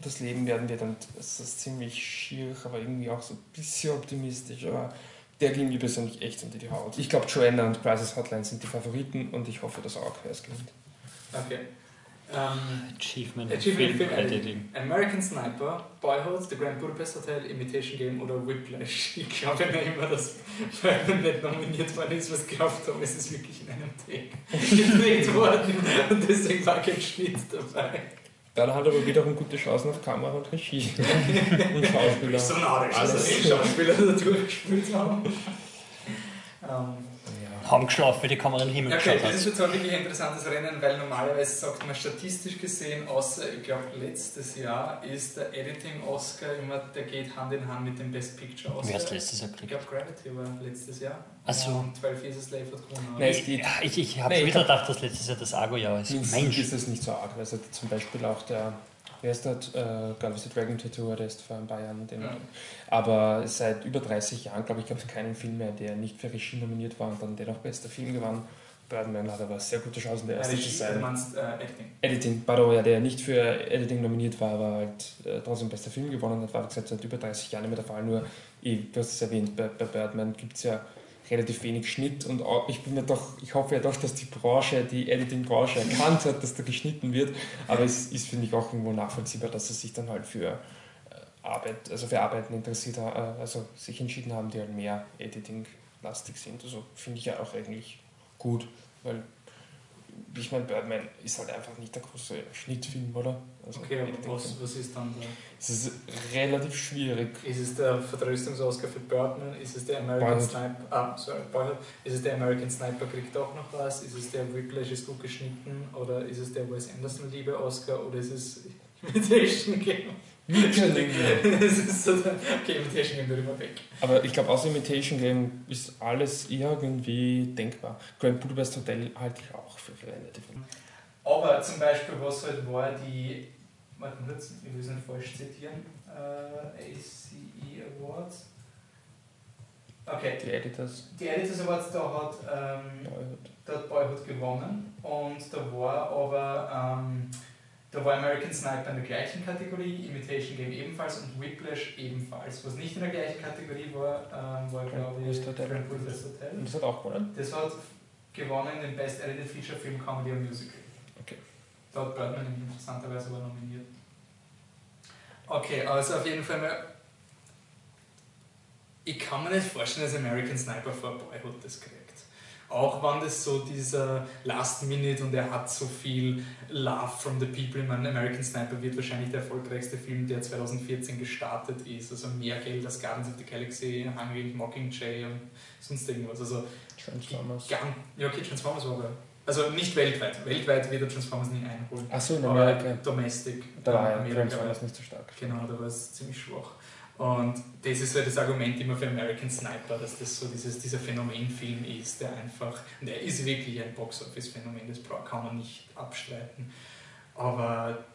das 0.00 0.20
Leben 0.20 0.46
werden 0.46 0.68
wird. 0.68 0.82
Und 0.82 0.96
es 1.18 1.40
ist 1.40 1.60
ziemlich 1.60 1.94
schier, 1.94 2.54
aber 2.64 2.78
irgendwie 2.78 3.10
auch 3.10 3.22
so 3.22 3.34
ein 3.34 3.38
bisschen 3.54 3.92
optimistisch. 3.92 4.64
Aber 4.66 4.92
der 5.40 5.50
ging 5.50 5.68
mir 5.68 5.78
persönlich 5.78 6.20
echt 6.20 6.42
unter 6.42 6.58
die 6.58 6.70
Haut. 6.70 6.98
Ich 6.98 7.08
glaube, 7.08 7.26
Joanna 7.26 7.66
und 7.66 7.82
Crisis 7.82 8.14
Hotline 8.16 8.44
sind 8.44 8.62
die 8.62 8.66
Favoriten 8.66 9.30
und 9.30 9.48
ich 9.48 9.62
hoffe, 9.62 9.80
dass 9.80 9.96
auch 9.96 10.22
Curse 10.22 10.42
gewinnt. 10.42 10.70
Okay. 11.32 11.60
Ähm, 12.32 12.94
Achievement, 12.96 13.52
Achievement 13.52 13.96
Film 13.96 14.08
Film 14.08 14.26
Editing. 14.26 14.68
American 14.74 15.20
Sniper, 15.20 15.84
Boyhood, 16.00 16.48
The 16.48 16.56
Grand 16.56 16.78
Budapest 16.78 17.16
Hotel, 17.16 17.44
Imitation 17.46 17.98
Game 17.98 18.22
oder 18.22 18.46
Whiplash. 18.46 19.16
Ich 19.16 19.40
glaube 19.40 19.66
nicht 19.66 19.86
immer, 19.86 20.06
dass 20.06 20.36
Batman 20.80 21.22
nicht 21.22 21.42
nominiert 21.42 21.96
worden 21.96 22.16
ist, 22.16 22.30
was 22.30 22.46
glaubt 22.46 22.86
habe, 22.86 23.02
es 23.02 23.16
ist 23.16 23.32
wirklich 23.32 23.62
in 23.62 23.72
einem 23.72 23.90
Take 23.96 24.76
gedreht 24.76 25.34
worden 25.34 25.74
und 26.10 26.28
deswegen 26.28 26.64
war 26.64 26.80
kein 26.80 27.00
Schnitt 27.00 27.38
dabei. 27.50 28.00
Dann 28.54 28.74
hat 28.74 28.84
er 28.84 28.92
aber 28.92 29.06
wiederum 29.06 29.34
gute 29.34 29.56
Chancen 29.56 29.90
auf 29.90 30.02
Kamera 30.02 30.32
und 30.32 30.52
Regie. 30.52 30.88
und 31.74 31.86
Schauspieler. 31.86 32.38
So 32.38 32.56
narrisch, 32.58 32.94
dass 32.94 33.10
Alles. 33.10 33.24
die 33.26 33.48
Schauspieler 33.48 33.94
da 33.94 34.12
durchgespielt 34.12 34.94
haben. 34.94 35.22
Ähm, 36.68 37.09
Haben 37.70 37.86
geschlafen, 37.86 38.28
die 38.28 38.36
Kamera 38.36 38.62
in 38.62 38.68
den 38.68 38.74
Himmel 38.74 38.92
Okay, 38.94 39.02
geschaut 39.04 39.22
das 39.22 39.28
hat. 39.28 39.34
ist 39.34 39.46
jetzt 39.46 39.60
auch 39.62 39.72
wirklich 39.72 39.92
ein 39.92 39.98
interessantes 40.00 40.44
Rennen, 40.46 40.76
weil 40.82 40.98
normalerweise 40.98 41.54
sagt 41.56 41.86
man 41.86 41.94
statistisch 41.94 42.58
gesehen, 42.58 43.06
außer 43.06 43.42
ich 43.56 43.62
glaube 43.62 43.84
letztes 44.00 44.56
Jahr, 44.56 45.02
ist 45.04 45.36
der 45.36 45.54
Editing-Oscar 45.56 46.54
immer, 46.62 46.78
der 46.94 47.04
geht 47.04 47.34
Hand 47.36 47.52
in 47.52 47.66
Hand 47.66 47.84
mit 47.84 47.98
dem 47.98 48.10
Best 48.10 48.36
Picture 48.38 48.72
Wer 48.74 48.80
Oscar. 48.80 48.94
hat 49.00 49.10
letztes 49.10 49.40
Jahr 49.40 49.50
Ich 49.50 49.56
gekriegt? 49.60 49.70
glaube 49.88 50.04
Gravity 50.04 50.36
war 50.36 50.62
letztes 50.62 51.00
Jahr. 51.00 51.24
Ach 51.46 51.54
so. 51.54 51.70
Und 51.70 51.96
12 51.98 52.24
Years 52.24 52.36
a 52.36 52.40
Slave 52.40 52.64
hat 52.64 52.88
gewonnen. 52.88 53.16
Nein, 53.18 53.32
geht. 53.44 53.60
Ja, 53.60 53.66
ich 53.82 53.98
ich 53.98 54.20
habe 54.20 54.34
Nee, 54.34 54.40
ich 54.40 54.46
wieder 54.46 54.62
gedacht, 54.62 54.88
dass 54.88 55.00
letztes 55.00 55.28
Jahr 55.28 55.36
das 55.38 55.54
Argo-Jahr 55.54 56.00
ist. 56.00 56.32
Mensch. 56.32 56.58
ist 56.58 56.72
es 56.72 56.86
nicht 56.86 57.02
so 57.02 57.12
arg. 57.12 57.30
Also 57.38 57.58
zum 57.70 57.88
Beispiel 57.88 58.24
auch 58.24 58.42
der, 58.42 58.72
wer 59.22 59.30
ist 59.32 59.44
der, 59.44 59.52
äh, 59.52 60.14
Girl 60.18 60.34
with 60.34 60.42
the 60.44 60.48
Dragon 60.50 60.78
Tattoo, 60.78 61.14
der 61.14 61.26
ist 61.26 61.42
vor 61.42 61.56
ein 61.56 61.66
paar 61.66 61.80
Jahren. 61.80 62.06
Den, 62.06 62.22
Ja. 62.22 62.36
Aber 62.88 63.46
seit 63.46 63.84
über 63.84 64.00
30 64.00 64.44
Jahren, 64.46 64.64
glaube 64.64 64.80
ich, 64.80 64.86
gab 64.86 64.98
es 64.98 65.06
keinen 65.06 65.34
Film 65.34 65.58
mehr, 65.58 65.72
der 65.72 65.96
nicht 65.96 66.20
für 66.20 66.32
Regie 66.32 66.56
nominiert 66.58 66.98
war 66.98 67.08
und 67.08 67.22
dann 67.22 67.36
dennoch 67.36 67.58
bester 67.58 67.88
Film 67.88 68.12
gewann. 68.12 68.42
Birdman 68.88 69.30
hat 69.30 69.40
aber 69.40 69.60
sehr 69.60 69.78
gute 69.78 70.00
Chancen, 70.00 70.26
der 70.26 70.38
erste 70.38 70.56
zu 70.56 70.62
Regie, 70.62 70.70
du 70.70 70.76
sein. 70.76 71.00
meinst 71.00 71.36
äh, 71.36 71.40
Acting. 71.40 71.86
Editing, 72.02 72.42
pardon, 72.44 72.74
ja, 72.74 72.82
der 72.82 72.98
nicht 72.98 73.20
für 73.20 73.40
Editing 73.70 74.02
nominiert 74.02 74.40
war, 74.40 74.54
aber 74.54 74.72
halt 74.72 75.04
äh, 75.24 75.40
trotzdem 75.44 75.68
bester 75.68 75.90
Film 75.92 76.10
gewonnen 76.10 76.42
hat, 76.42 76.52
war 76.52 76.64
wie 76.64 76.68
gesagt 76.68 76.88
seit 76.88 77.04
über 77.04 77.16
30 77.16 77.52
Jahren 77.52 77.62
nicht 77.62 77.70
mehr 77.70 77.76
der 77.76 77.84
Fall. 77.84 78.02
Nur, 78.02 78.26
ich, 78.62 78.90
du 78.90 78.98
hast 78.98 79.12
es 79.12 79.22
erwähnt, 79.22 79.54
bei, 79.54 79.68
bei 79.68 79.84
Birdman 79.84 80.32
gibt 80.36 80.56
es 80.56 80.64
ja 80.64 80.80
relativ 81.30 81.62
wenig 81.62 81.90
Schnitt 81.90 82.26
und 82.26 82.42
ich 82.68 82.82
bin 82.82 82.94
mir 82.94 83.02
doch, 83.02 83.40
ich 83.40 83.54
hoffe 83.54 83.76
ja 83.76 83.80
doch, 83.80 83.94
dass 83.96 84.14
die 84.14 84.24
Branche, 84.24 84.84
die 84.84 85.10
Editing-Branche 85.10 85.80
erkannt 85.80 86.24
hat, 86.24 86.42
dass 86.42 86.54
da 86.54 86.62
geschnitten 86.62 87.12
wird, 87.12 87.34
aber 87.68 87.80
es 87.80 88.10
ist, 88.10 88.28
finde 88.28 88.46
ich, 88.46 88.54
auch 88.54 88.72
irgendwo 88.72 88.92
nachvollziehbar, 88.92 89.50
dass 89.50 89.68
sie 89.68 89.74
sich 89.74 89.92
dann 89.92 90.08
halt 90.08 90.26
für 90.26 90.48
äh, 90.48 90.54
Arbeit, 91.42 91.90
also 91.90 92.08
für 92.08 92.20
Arbeiten 92.20 92.52
interessiert 92.52 92.98
haben, 92.98 93.38
äh, 93.38 93.40
also 93.40 93.64
sich 93.76 94.00
entschieden 94.00 94.32
haben, 94.32 94.50
die 94.50 94.58
halt 94.58 94.74
mehr 94.74 95.06
Editing-lastig 95.18 96.36
sind. 96.36 96.64
Also 96.64 96.84
finde 96.94 97.20
ich 97.20 97.26
ja 97.26 97.38
auch 97.38 97.54
eigentlich 97.54 98.00
gut, 98.36 98.66
weil 99.04 99.22
ich 100.36 100.52
meine, 100.52 100.64
Birdman 100.64 101.08
ist 101.24 101.38
halt 101.38 101.50
einfach 101.50 101.76
nicht 101.78 101.94
der 101.94 102.02
große 102.02 102.34
Schnittfilm, 102.52 103.14
oder? 103.14 103.40
Also 103.66 103.80
Okay, 103.80 104.00
aber 104.00 104.34
was, 104.34 104.60
was 104.60 104.76
ist 104.76 104.94
dann 104.94 105.14
da? 105.20 105.26
Es 105.58 105.70
ist 105.70 105.92
relativ 106.32 106.74
schwierig. 106.74 107.30
Ist 107.44 107.58
es 107.58 107.74
der 107.74 108.00
Vertröstungsoscar 108.00 108.88
für 108.88 109.00
Birdman? 109.00 109.60
Ist 109.60 109.76
es 109.76 109.86
der 109.86 109.98
American 109.98 110.34
Boyhood. 110.34 110.50
Sniper? 110.50 110.86
Ah, 110.90 111.16
sorry, 111.16 111.40
Boyhood. 111.52 111.78
Ist 112.04 112.14
es 112.14 112.22
der 112.22 112.34
American 112.34 112.70
Sniper 112.70 113.06
kriegt 113.06 113.36
auch 113.36 113.54
noch 113.54 113.72
was? 113.72 114.02
Ist 114.02 114.16
es 114.16 114.30
der 114.30 114.52
Whiplash 114.54 114.92
ist 114.92 115.06
gut 115.06 115.20
geschnitten? 115.20 115.88
Oder 115.94 116.24
ist 116.24 116.38
es 116.38 116.52
der 116.52 116.70
Wes 116.70 116.90
Anderson 116.94 117.30
Liebe 117.30 117.58
Oscar? 117.58 118.04
Oder 118.06 118.18
ist 118.18 118.32
es 118.32 118.60
Imitation 119.02 119.80
Game? 119.80 120.10
Es 121.60 121.78
ist 121.78 122.04
so 122.04 122.16
der, 122.16 122.32
okay, 122.62 122.76
Imitation 122.78 123.18
Game 123.18 123.28
darüber 123.28 123.58
weg. 123.58 123.70
Aber 124.00 124.22
ich 124.24 124.32
glaube, 124.32 124.48
außer 124.50 124.68
Imitation 124.68 125.18
Game 125.20 125.64
ist 125.68 125.92
alles 126.00 126.50
irgendwie 126.50 127.44
denkbar. 127.56 127.98
Grand 128.18 128.40
Budapest 128.40 128.76
Hotel 128.76 129.10
halte 129.18 129.42
ich 129.42 129.54
auch 129.54 129.78
für 129.78 129.92
Filme. 129.92 130.16
Aber 131.24 131.60
zum 131.62 131.78
Beispiel, 131.78 132.14
was 132.20 132.46
halt 132.46 132.70
war 132.72 132.90
die, 132.92 133.48
warte 133.98 134.16
kurz, 134.26 134.52
ich 134.64 134.72
will 134.72 134.80
es 134.80 134.88
nicht 134.88 135.06
falsch 135.06 135.36
zitieren, 135.36 135.84
äh, 136.08 136.82
ACE 136.82 137.36
Awards. 137.98 138.46
Okay, 140.06 140.38
Die 140.42 140.50
Editors, 140.50 141.08
die 141.20 141.28
Editors 141.28 141.60
Awards, 141.60 141.92
da 141.92 142.00
hat, 142.00 142.34
ähm, 142.82 143.04
Boyhood. 143.04 143.50
da 143.64 143.72
hat 143.74 143.88
Boyhood 143.88 144.26
gewonnen 144.26 144.94
und 145.02 145.38
da 145.52 145.72
war 145.72 146.10
aber 146.10 146.98
ähm, 147.00 147.30
Da 147.92 148.04
war 148.04 148.18
American 148.18 148.52
Sniper 148.52 148.90
in 148.90 148.96
der 148.96 149.04
gleichen 149.04 149.44
Kategorie, 149.44 150.06
Imitation 150.06 150.56
Game 150.56 150.70
ebenfalls 150.70 151.18
und 151.18 151.40
Whiplash 151.40 151.98
ebenfalls. 151.98 152.64
Was 152.64 152.74
nicht 152.74 152.94
in 152.94 153.00
der 153.00 153.10
gleichen 153.10 153.42
Kategorie 153.42 153.92
war, 153.92 154.22
ähm, 154.32 154.72
war 154.72 154.86
glaube 154.86 155.22
ich. 155.28 155.42
Grand 155.42 155.88
Budapest 155.88 156.26
Hotel. 156.26 156.50
Und 156.52 156.66
das 156.66 156.74
hat 156.74 156.82
auch 156.84 157.02
gewonnen. 157.02 157.34
Das 157.36 157.52
hat 157.52 157.72
gewonnen 158.32 158.80
den 158.80 158.96
Best 158.96 159.24
Edited 159.24 159.50
Feature 159.50 159.78
Film 159.78 159.98
Comedy 159.98 160.30
or 160.30 160.36
Musical. 160.36 160.78
Okay. 161.20 161.36
Da 161.92 162.00
hat 162.02 162.14
Birdman 162.14 162.46
interessanterweise 162.46 163.30
aber 163.30 163.38
nominiert. 163.40 163.86
Okay, 165.48 165.84
also 165.84 166.14
auf 166.14 166.26
jeden 166.26 166.44
Fall 166.44 166.60
mal. 166.60 166.84
Ich 169.04 169.18
kann 169.18 169.42
mir 169.42 169.50
nicht 169.50 169.66
vorstellen, 169.66 170.06
dass 170.06 170.16
American 170.16 170.56
Sniper 170.56 170.92
vor 170.92 171.18
Boyhood 171.18 171.64
das 171.64 171.80
kriegt. 171.80 171.99
Auch 172.70 173.02
wenn 173.02 173.20
das 173.20 173.42
so 173.42 173.64
dieser 173.64 174.26
Last 174.44 174.84
Minute 174.84 175.24
und 175.24 175.34
er 175.34 175.50
hat 175.50 175.68
so 175.68 175.86
viel 175.86 176.44
Love 176.68 177.12
from 177.18 177.40
the 177.40 177.46
People. 177.46 177.82
Ich 177.82 177.88
meine, 177.88 178.08
American 178.08 178.42
Sniper 178.44 178.80
wird 178.80 178.94
wahrscheinlich 178.96 179.30
der 179.30 179.40
erfolgreichste 179.40 179.98
Film, 179.98 180.26
der 180.26 180.40
2014 180.40 181.18
gestartet 181.18 181.84
ist. 181.86 182.12
Also 182.12 182.28
mehr 182.28 182.60
Geld 182.60 182.84
als 182.86 183.00
Guardians 183.00 183.28
of 183.28 183.34
the 183.38 183.44
Galaxy, 183.44 184.08
Hungry, 184.16 184.52
Mockingjay 184.54 185.24
und 185.24 185.40
sonst 185.80 186.08
irgendwas. 186.08 186.40
Also 186.40 186.64
Transformers. 187.04 187.68
Ja, 187.68 187.78
okay, 188.28 188.42
Transformers 188.42 188.86
war 188.86 188.98
aber. 188.98 189.10
Also 189.46 189.70
nicht 189.70 189.96
weltweit. 189.96 190.46
Weltweit 190.46 190.90
wird 190.92 191.02
er 191.02 191.08
Transformers 191.08 191.50
nie 191.50 191.64
einholen. 191.64 192.06
Achso, 192.08 192.36
in 192.36 192.44
Aber 192.44 192.60
Amerika. 192.60 192.92
Domestic. 193.02 193.64
Da 193.82 193.94
war 193.94 194.14
Amerika. 194.14 194.42
Transformers 194.42 194.82
nicht 194.82 194.94
so 194.94 195.02
stark. 195.02 195.32
Genau, 195.40 195.66
da 195.66 195.76
war 195.76 195.86
es 195.88 196.12
ziemlich 196.12 196.38
schwach. 196.38 196.74
Und 197.20 197.62
das 197.82 198.00
ist 198.00 198.16
halt 198.16 198.26
das 198.26 198.38
Argument 198.38 198.80
immer 198.80 198.96
für 198.96 199.06
American 199.06 199.50
Sniper, 199.50 199.98
dass 199.98 200.18
das 200.18 200.40
so 200.40 200.46
dieses, 200.46 200.78
dieser 200.78 200.98
Phänomenfilm 200.98 201.84
ist, 201.84 202.22
der 202.22 202.34
einfach, 202.34 202.80
und 202.98 203.08
er 203.08 203.20
ist 203.20 203.44
wirklich 203.44 203.78
ein 203.78 203.92
Box-Office-Phänomen, 203.92 204.88
das 204.88 205.00
kann 205.28 205.44
man 205.44 205.58
nicht 205.58 205.84
abstreiten. 205.94 206.72
Aber 207.34 208.06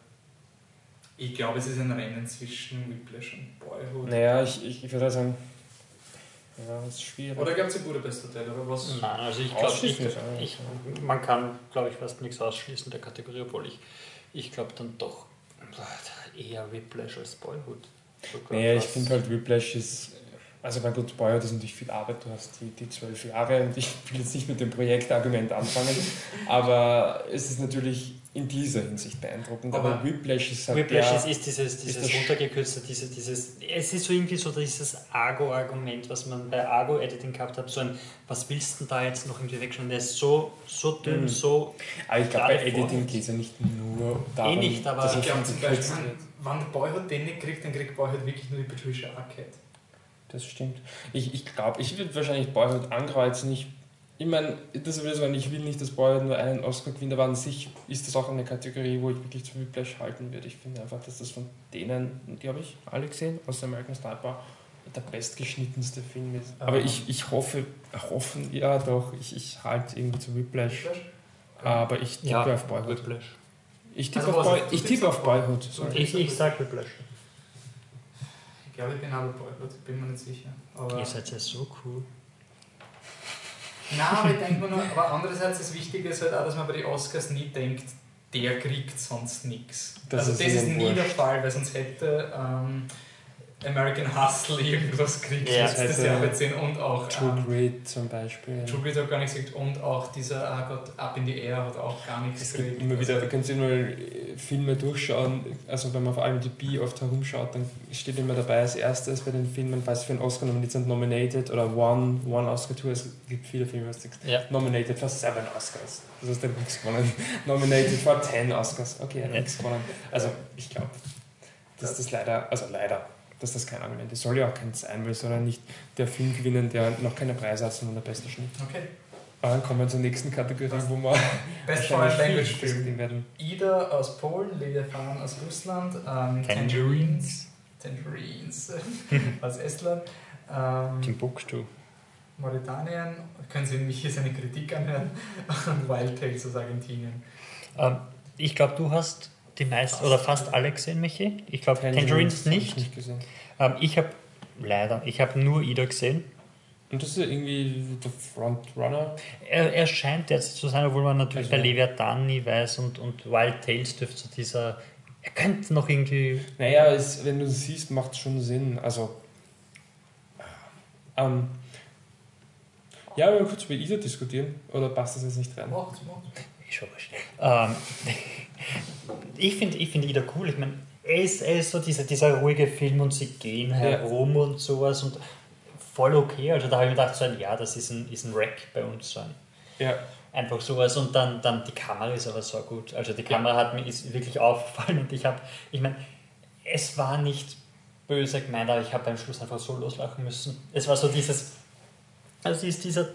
ich 1.16 1.36
glaube, 1.36 1.60
es 1.60 1.68
ist 1.68 1.78
ein 1.78 1.92
Rennen 1.92 2.26
zwischen 2.26 2.90
Whiplash 2.90 3.34
und 3.34 3.60
Boyhood. 3.60 4.10
Naja, 4.10 4.42
ich, 4.42 4.66
ich, 4.66 4.82
ich 4.82 4.90
würde 4.90 5.08
sagen, 5.08 5.36
ja, 6.58 6.80
das 6.84 6.94
ist 6.94 7.02
schwierig. 7.04 7.38
Oder 7.38 7.54
glaubt 7.54 7.72
ihr 7.76 7.82
Budapest 7.82 8.24
Hotel, 8.24 8.50
oder 8.50 8.68
was? 8.68 9.00
Nein, 9.00 9.20
also 9.20 9.40
ich 9.40 9.56
glaube, 9.56 10.10
man 11.02 11.22
kann, 11.22 11.56
glaube 11.70 11.90
ich, 11.90 11.94
fast 11.94 12.20
nichts 12.22 12.40
ausschließen 12.40 12.90
der 12.90 13.00
Kategorie, 13.00 13.42
obwohl 13.42 13.68
ich, 13.68 13.78
ich 14.32 14.50
glaube 14.50 14.72
dann 14.76 14.98
doch 14.98 15.26
eher 16.36 16.72
Whiplash 16.72 17.18
als 17.18 17.36
Boyhood. 17.36 17.86
Sogar 18.32 18.58
Naja, 18.58 18.74
ich 18.74 18.84
finde 18.84 19.10
halt 19.10 19.30
Whiplash 19.30 19.74
ist, 19.76 20.10
also 20.62 20.80
mein 20.80 20.94
gut, 20.94 21.16
Boyhood 21.16 21.44
ist 21.44 21.52
natürlich 21.52 21.74
viel 21.74 21.90
Arbeit, 21.90 22.16
du 22.24 22.30
hast 22.30 22.50
die, 22.60 22.70
die 22.70 22.88
zwölf 22.90 23.24
Jahre 23.24 23.62
und 23.62 23.76
ich 23.76 23.88
will 24.10 24.20
jetzt 24.20 24.34
nicht 24.34 24.48
mit 24.48 24.58
dem 24.60 24.70
Projektargument 24.70 25.52
anfangen, 25.52 25.96
aber 26.48 27.24
es 27.32 27.50
ist 27.50 27.60
natürlich 27.60 28.14
in 28.34 28.46
dieser 28.46 28.82
Hinsicht 28.82 29.18
beeindruckend, 29.18 29.74
aber, 29.74 29.94
Aber 29.94 30.04
Whiplash 30.04 30.52
ist 30.52 30.68
halt 30.68 30.76
Whiplash 30.76 31.08
der, 31.08 31.16
ist, 31.16 31.26
ist 31.26 31.46
dieses, 31.46 31.76
dieses 31.78 32.02
das- 32.02 32.14
runtergekürzte, 32.14 32.80
diese, 32.86 33.06
dieses, 33.06 33.52
es 33.74 33.92
ist 33.94 34.04
so 34.04 34.12
irgendwie 34.12 34.36
so 34.36 34.50
dieses 34.50 34.94
Argo-Argument, 35.10 36.10
was 36.10 36.26
man 36.26 36.50
bei 36.50 36.66
Argo-Editing 36.68 37.32
gehabt 37.32 37.56
hat, 37.56 37.70
so 37.70 37.80
ein, 37.80 37.98
was 38.28 38.50
willst 38.50 38.74
du 38.74 38.84
denn 38.84 38.88
da 38.88 39.04
jetzt 39.04 39.26
noch 39.26 39.38
irgendwie 39.38 39.58
wegschneiden? 39.58 39.88
Der 39.88 39.98
ist 40.00 40.16
so, 40.18 40.50
so 40.66 40.92
dünn, 40.98 41.22
Mhm. 41.22 41.28
so, 41.28 41.74
aber 42.08 42.18
ich 42.20 42.28
glaube 42.30 42.46
bei 42.48 42.66
Editing 42.66 43.06
geht 43.06 43.22
es 43.22 43.28
ja 43.28 43.32
nicht 43.34 43.54
nur 43.60 44.22
darum, 44.36 44.52
Eh 44.52 44.56
nicht, 44.56 44.86
aber 44.86 45.00
dass 45.02 45.16
Ich 45.16 45.22
glaube 45.22 45.42
zum 45.44 45.58
Beispiel. 45.60 45.94
Wenn, 46.40 46.58
der 46.58 46.66
Boyhood 46.66 47.10
den 47.10 47.24
nicht 47.24 47.40
kriegt, 47.40 47.64
dann 47.64 47.72
kriegt 47.72 47.96
Boyhood 47.96 48.24
wirklich 48.26 48.50
nur 48.50 48.60
die 48.60 48.66
Patricia 48.66 49.10
Arquette. 49.16 49.58
Das 50.28 50.44
stimmt. 50.44 50.78
Ich, 51.12 51.32
ich 51.32 51.44
glaube, 51.44 51.80
ich 51.80 51.96
würde 51.96 52.14
wahrscheinlich 52.14 52.52
Boyhood 52.52 52.90
ankreuzen. 52.90 53.52
Ich, 53.52 53.68
ich 54.18 54.26
meine, 54.26 54.56
das 54.72 54.96
so, 54.96 55.24
ein, 55.24 55.34
ich 55.34 55.50
will 55.50 55.60
nicht, 55.60 55.80
dass 55.80 55.90
Boyhood 55.90 56.24
nur 56.24 56.36
einen 56.36 56.64
Oscar 56.64 56.92
gewinnt, 56.92 57.12
aber 57.12 57.24
an 57.24 57.36
sich 57.36 57.68
ist 57.88 58.06
das 58.06 58.16
auch 58.16 58.28
eine 58.28 58.44
Kategorie, 58.44 59.00
wo 59.00 59.10
ich 59.10 59.16
wirklich 59.16 59.44
zu 59.44 59.58
Whiplash 59.60 59.96
halten 59.98 60.32
würde. 60.32 60.46
Ich 60.46 60.56
finde 60.56 60.82
einfach, 60.82 61.02
dass 61.02 61.18
das 61.18 61.30
von 61.30 61.48
denen, 61.72 62.20
die 62.42 62.48
habe 62.48 62.60
ich 62.60 62.76
alle 62.86 63.06
gesehen, 63.06 63.38
aus 63.46 63.62
American 63.62 63.94
Sniper, 63.94 64.40
der 64.94 65.00
bestgeschnittenste 65.00 66.00
Film 66.00 66.34
ist. 66.34 66.54
Aber 66.58 66.78
Ähm. 66.78 66.86
ich, 66.86 67.08
ich 67.08 67.30
hoffe, 67.30 67.64
hoffen, 68.10 68.52
ja 68.52 68.78
doch, 68.78 69.12
ich, 69.20 69.36
ich 69.36 69.62
halte 69.62 69.98
irgendwie 69.98 70.18
zu 70.18 70.34
Whiplash. 70.34 70.86
Aber 71.62 72.00
ich 72.00 72.18
tippe 72.18 72.30
ja, 72.30 72.54
auf 72.54 72.64
Boyhood. 72.64 72.98
Whiplash. 72.98 73.36
Ich 73.98 74.10
tippe 74.10 74.26
Also 74.26 74.38
auf, 74.40 74.46
Boy, 74.46 74.60
ich 74.70 74.82
tippe 74.82 75.08
auf 75.08 75.22
Boyhood. 75.22 75.62
Sorry. 75.64 75.96
Ich, 75.98 76.14
ich 76.14 76.34
sag 76.34 76.60
Whiplash. 76.60 76.86
Ich 78.68 78.72
glaube, 78.74 78.94
ich 78.94 79.00
bin 79.00 79.10
aber 79.10 79.28
Boyhood, 79.32 79.84
bin 79.86 80.00
mir 80.00 80.06
nicht 80.08 80.22
sicher. 80.22 80.50
Aber 80.76 80.98
Ihr 80.98 81.06
seid 81.06 81.30
ja 81.30 81.38
so 81.38 81.66
cool. 81.84 82.02
Nein, 83.96 84.00
aber 84.10 84.30
ich 84.32 84.38
denke 84.38 84.60
mir 84.60 84.68
nur, 84.68 84.82
aber 84.82 85.12
andererseits 85.12 85.58
das 85.58 85.72
Wichtige 85.72 86.08
ist 86.10 86.20
halt 86.20 86.34
auch, 86.34 86.44
dass 86.44 86.56
man 86.56 86.66
bei 86.66 86.74
den 86.74 86.86
Oscars 86.86 87.30
nie 87.30 87.46
denkt, 87.48 87.84
der 88.34 88.58
kriegt 88.58 88.98
sonst 89.00 89.44
nichts. 89.46 89.94
Das 90.10 90.20
Also 90.28 90.32
ist 90.32 90.40
das 90.42 90.62
ist 90.62 90.68
nie 90.68 90.92
der 90.92 91.04
wurscht. 91.04 91.16
Fall, 91.16 91.42
weil 91.42 91.50
sonst 91.50 91.72
hätte 91.72 92.32
ähm, 92.36 92.86
American 93.64 94.06
Hustle 94.14 94.60
irgendwas 94.60 95.22
gekriegt 95.22 95.48
Ja, 95.48 95.64
letztes 95.64 95.96
hätte 95.98 96.06
Jahr 96.06 96.20
bei 96.20 96.28
10 96.28 96.52
und 96.54 96.78
auch 96.78 97.08
True 97.08 97.34
ähm, 97.38 97.44
Grit 97.46 97.88
zum 97.88 98.06
Beispiel. 98.06 98.64
True 98.66 98.80
Grit 98.82 98.96
hat 98.96 99.08
gar 99.08 99.18
nichts 99.18 99.34
gekriegt 99.34 99.54
und 99.56 99.82
auch 99.82 100.12
dieser 100.12 100.46
ah 100.50 100.66
Gott, 100.68 100.92
Up 100.98 101.16
in 101.16 101.24
the 101.24 101.38
Air 101.38 101.64
hat 101.64 101.76
auch 101.78 102.06
gar 102.06 102.20
nichts 102.26 102.52
gekriegt. 102.52 102.82
immer 102.82 103.00
wieder, 103.00 103.14
da 103.14 103.20
Also, 103.20 103.28
kannst 103.30 103.48
du 103.48 103.52
immer 103.54 103.70
äh, 103.70 104.36
Filme 104.36 104.76
durchschauen, 104.76 105.44
also 105.66 105.92
wenn 105.94 106.04
man 106.04 106.14
auf 106.14 106.24
IMDb 106.24 106.78
oft 106.82 107.00
herumschaut, 107.00 107.54
dann 107.54 107.68
steht 107.90 108.18
immer 108.18 108.34
dabei 108.34 108.60
als 108.60 108.76
erstes 108.76 109.22
bei 109.22 109.30
den 109.30 109.50
Filmen, 109.50 109.82
falls 109.82 110.00
sie 110.00 110.06
für 110.08 110.12
einen 110.12 110.22
Oscar 110.22 110.44
nominiert 110.44 110.72
sind, 110.72 110.86
nominated 110.86 111.50
oder 111.50 111.64
one, 111.74 112.20
one 112.28 112.48
Oscar 112.50 112.76
Tour, 112.76 112.92
es 112.92 113.08
gibt 113.26 113.46
viele 113.46 113.64
Filme, 113.64 113.88
was 113.88 113.96
du 113.96 114.02
sagst, 114.08 114.20
Ja. 114.26 114.42
nominated 114.50 114.98
for 114.98 115.08
seven 115.08 115.42
Oscars, 115.56 116.02
das 116.20 116.28
heißt, 116.30 116.44
er 116.44 116.50
hat 116.50 116.58
nichts 116.58 116.82
gewonnen, 116.82 117.10
nominated 117.46 117.98
for 118.00 118.20
ten 118.20 118.52
Oscars, 118.52 119.00
okay, 119.00 119.20
er 119.20 119.24
hat 119.28 119.32
nichts 119.32 119.56
gewonnen. 119.56 119.80
Also 120.12 120.28
ich 120.58 120.68
glaube, 120.68 120.88
dass 121.80 121.96
das 121.96 122.10
leider, 122.10 122.50
also 122.50 122.66
leider, 122.70 123.06
dass 123.40 123.52
das 123.52 123.66
kein 123.66 123.82
Argument 123.82 124.10
ist, 124.12 124.22
soll 124.22 124.38
ja 124.38 124.48
auch 124.48 124.54
kein 124.54 124.72
sein, 124.72 125.04
weil 125.04 125.10
es 125.10 125.20
soll 125.20 125.30
ja 125.30 125.38
nicht 125.38 125.60
der 125.98 126.06
Film 126.06 126.36
gewinnen, 126.36 126.70
der 126.70 126.92
noch 127.02 127.14
keine 127.14 127.34
Preise 127.34 127.66
hat, 127.66 127.72
sondern 127.72 127.96
der 127.96 128.10
beste 128.10 128.28
Schnitt. 128.28 128.48
okay. 128.62 128.82
Aber 129.42 129.52
dann 129.52 129.62
kommen 129.62 129.80
wir 129.80 129.88
zur 129.88 130.00
nächsten 130.00 130.30
Kategorie, 130.30 130.70
wo 130.88 130.96
wir 130.96 131.14
Best 131.66 131.84
Foreign 131.84 132.18
Language 132.18 132.56
Film. 132.56 132.98
werden. 132.98 133.26
Ida 133.38 133.88
aus 133.90 134.16
Polen, 134.16 134.58
Leviathan 134.58 135.20
aus 135.22 135.36
Russland, 135.44 135.94
ähm, 135.94 136.42
Tangerines. 136.42 137.48
Tangerines 137.78 138.72
aus 139.40 139.58
Estland, 139.58 140.02
ähm, 140.50 141.02
Timbuktu. 141.02 141.64
Mauretanien, 142.38 143.14
können 143.48 143.66
Sie 143.66 143.78
mich 143.78 144.00
hier 144.00 144.10
seine 144.10 144.32
Kritik 144.32 144.74
anhören, 144.76 145.10
und 145.66 145.88
Wild 145.88 146.18
Tales 146.18 146.46
aus 146.46 146.56
Argentinien. 146.56 147.22
Ähm, 147.78 147.98
ich 148.36 148.54
glaube, 148.54 148.74
du 148.76 148.90
hast 148.90 149.30
die 149.58 149.64
meisten 149.64 150.04
oder 150.04 150.18
fast 150.18 150.52
alle 150.52 150.70
gesehen, 150.72 151.00
Michi. 151.00 151.42
Ich 151.50 151.62
glaube, 151.62 151.80
Tangerines 151.80 152.44
Tangerines 152.44 152.46
hab 152.46 152.52
ich 152.52 152.76
nicht. 152.76 152.96
nicht. 152.96 153.18
Ähm, 153.58 153.74
ich 153.80 153.96
habe 153.98 154.10
leider, 154.60 155.02
ich 155.04 155.20
habe 155.20 155.38
nur 155.38 155.62
Ida 155.62 155.84
gesehen. 155.84 156.24
Und 156.92 157.02
das 157.02 157.10
ist 157.10 157.16
ja 157.18 157.24
irgendwie 157.24 157.84
der 158.02 158.10
Frontrunner. 158.12 159.16
Er, 159.48 159.74
er 159.74 159.86
scheint 159.86 160.30
jetzt 160.30 160.56
zu 160.56 160.68
sein, 160.68 160.86
obwohl 160.86 161.02
man 161.02 161.16
natürlich 161.16 161.46
Also- 161.52 161.56
bei 161.62 161.68
Leviathan 161.68 162.26
nie 162.26 162.44
weiß 162.44 162.78
und, 162.78 162.98
und 162.98 163.26
Wild 163.26 163.62
Tales 163.64 163.96
dürfte 163.96 164.16
so 164.18 164.28
dieser. 164.34 164.80
Er 165.22 165.30
könnte 165.32 165.74
noch 165.74 165.88
irgendwie. 165.88 166.40
Naja, 166.58 166.86
es, 166.92 167.24
wenn 167.24 167.40
du 167.40 167.46
es 167.46 167.62
siehst, 167.62 167.90
macht 167.90 168.12
es 168.12 168.18
schon 168.18 168.40
Sinn. 168.40 168.78
Also, 168.78 169.16
ähm, 171.16 171.48
ja, 173.16 173.32
wir 173.32 173.44
kurz 173.44 173.64
über 173.64 173.74
Ida 173.74 173.96
diskutieren. 173.96 174.54
Oder 174.72 174.90
passt 174.90 175.16
das 175.16 175.24
jetzt 175.24 175.38
nicht 175.38 175.56
rein? 175.58 175.70
Macht's, 175.70 176.00
macht's. 176.06 176.40
Ist 176.68 176.74
schon 176.74 176.88
wurscht. 176.92 177.10
Ähm, 177.40 177.74
ich 179.36 179.56
finde 179.56 179.76
ich 179.78 179.90
find 179.90 180.04
Ida 180.04 180.22
cool. 180.36 180.48
Ich 180.48 180.58
meine, 180.58 180.74
er 181.02 181.22
ist, 181.22 181.42
er 181.42 181.58
ist 181.58 181.70
so 181.70 181.78
dieser, 181.78 182.04
dieser 182.04 182.40
ruhige 182.40 182.66
Film 182.66 183.00
und 183.00 183.12
sie 183.12 183.26
gehen 183.26 183.72
herum 183.72 184.36
und 184.36 184.58
sowas 184.58 185.02
und 185.02 185.18
voll 185.94 186.14
okay. 186.14 186.52
Also 186.52 186.68
da 186.68 186.76
habe 186.76 186.86
ich 186.86 186.90
mir 186.90 186.96
gedacht, 186.96 187.16
so 187.16 187.24
ein, 187.24 187.38
ja, 187.38 187.56
das 187.56 187.76
ist 187.76 187.90
ein, 187.90 188.10
ist 188.10 188.24
ein 188.24 188.32
Rack 188.34 188.68
bei 188.74 188.84
uns. 188.84 189.10
So 189.10 189.20
ein, 189.20 189.34
Ja, 189.78 189.94
einfach 190.32 190.60
sowas 190.60 190.96
und 190.96 191.14
dann, 191.14 191.40
dann 191.40 191.64
die 191.64 191.72
Kamera 191.72 192.12
ist 192.12 192.26
aber 192.26 192.42
so 192.42 192.58
gut. 192.60 192.92
Also 192.94 193.12
die 193.12 193.22
Kamera 193.22 193.56
hat 193.56 193.74
mir 193.74 193.86
ist 193.86 194.12
wirklich 194.12 194.38
aufgefallen 194.38 194.98
und 194.98 195.12
ich 195.12 195.24
habe, 195.24 195.40
ich 195.72 195.80
meine, 195.80 195.96
es 196.64 196.98
war 196.98 197.18
nicht 197.18 197.56
böse 198.06 198.40
gemeint, 198.40 198.68
aber 198.70 198.80
ich 198.80 198.92
habe 198.92 199.04
beim 199.04 199.16
Schluss 199.16 199.40
einfach 199.40 199.58
so 199.58 199.76
loslachen 199.76 200.24
müssen. 200.24 200.58
Es 200.72 200.86
war 200.86 200.96
so 200.96 201.08
dieses, 201.08 201.52
also 202.42 202.66
ist 202.66 202.84
dieser, 202.84 203.08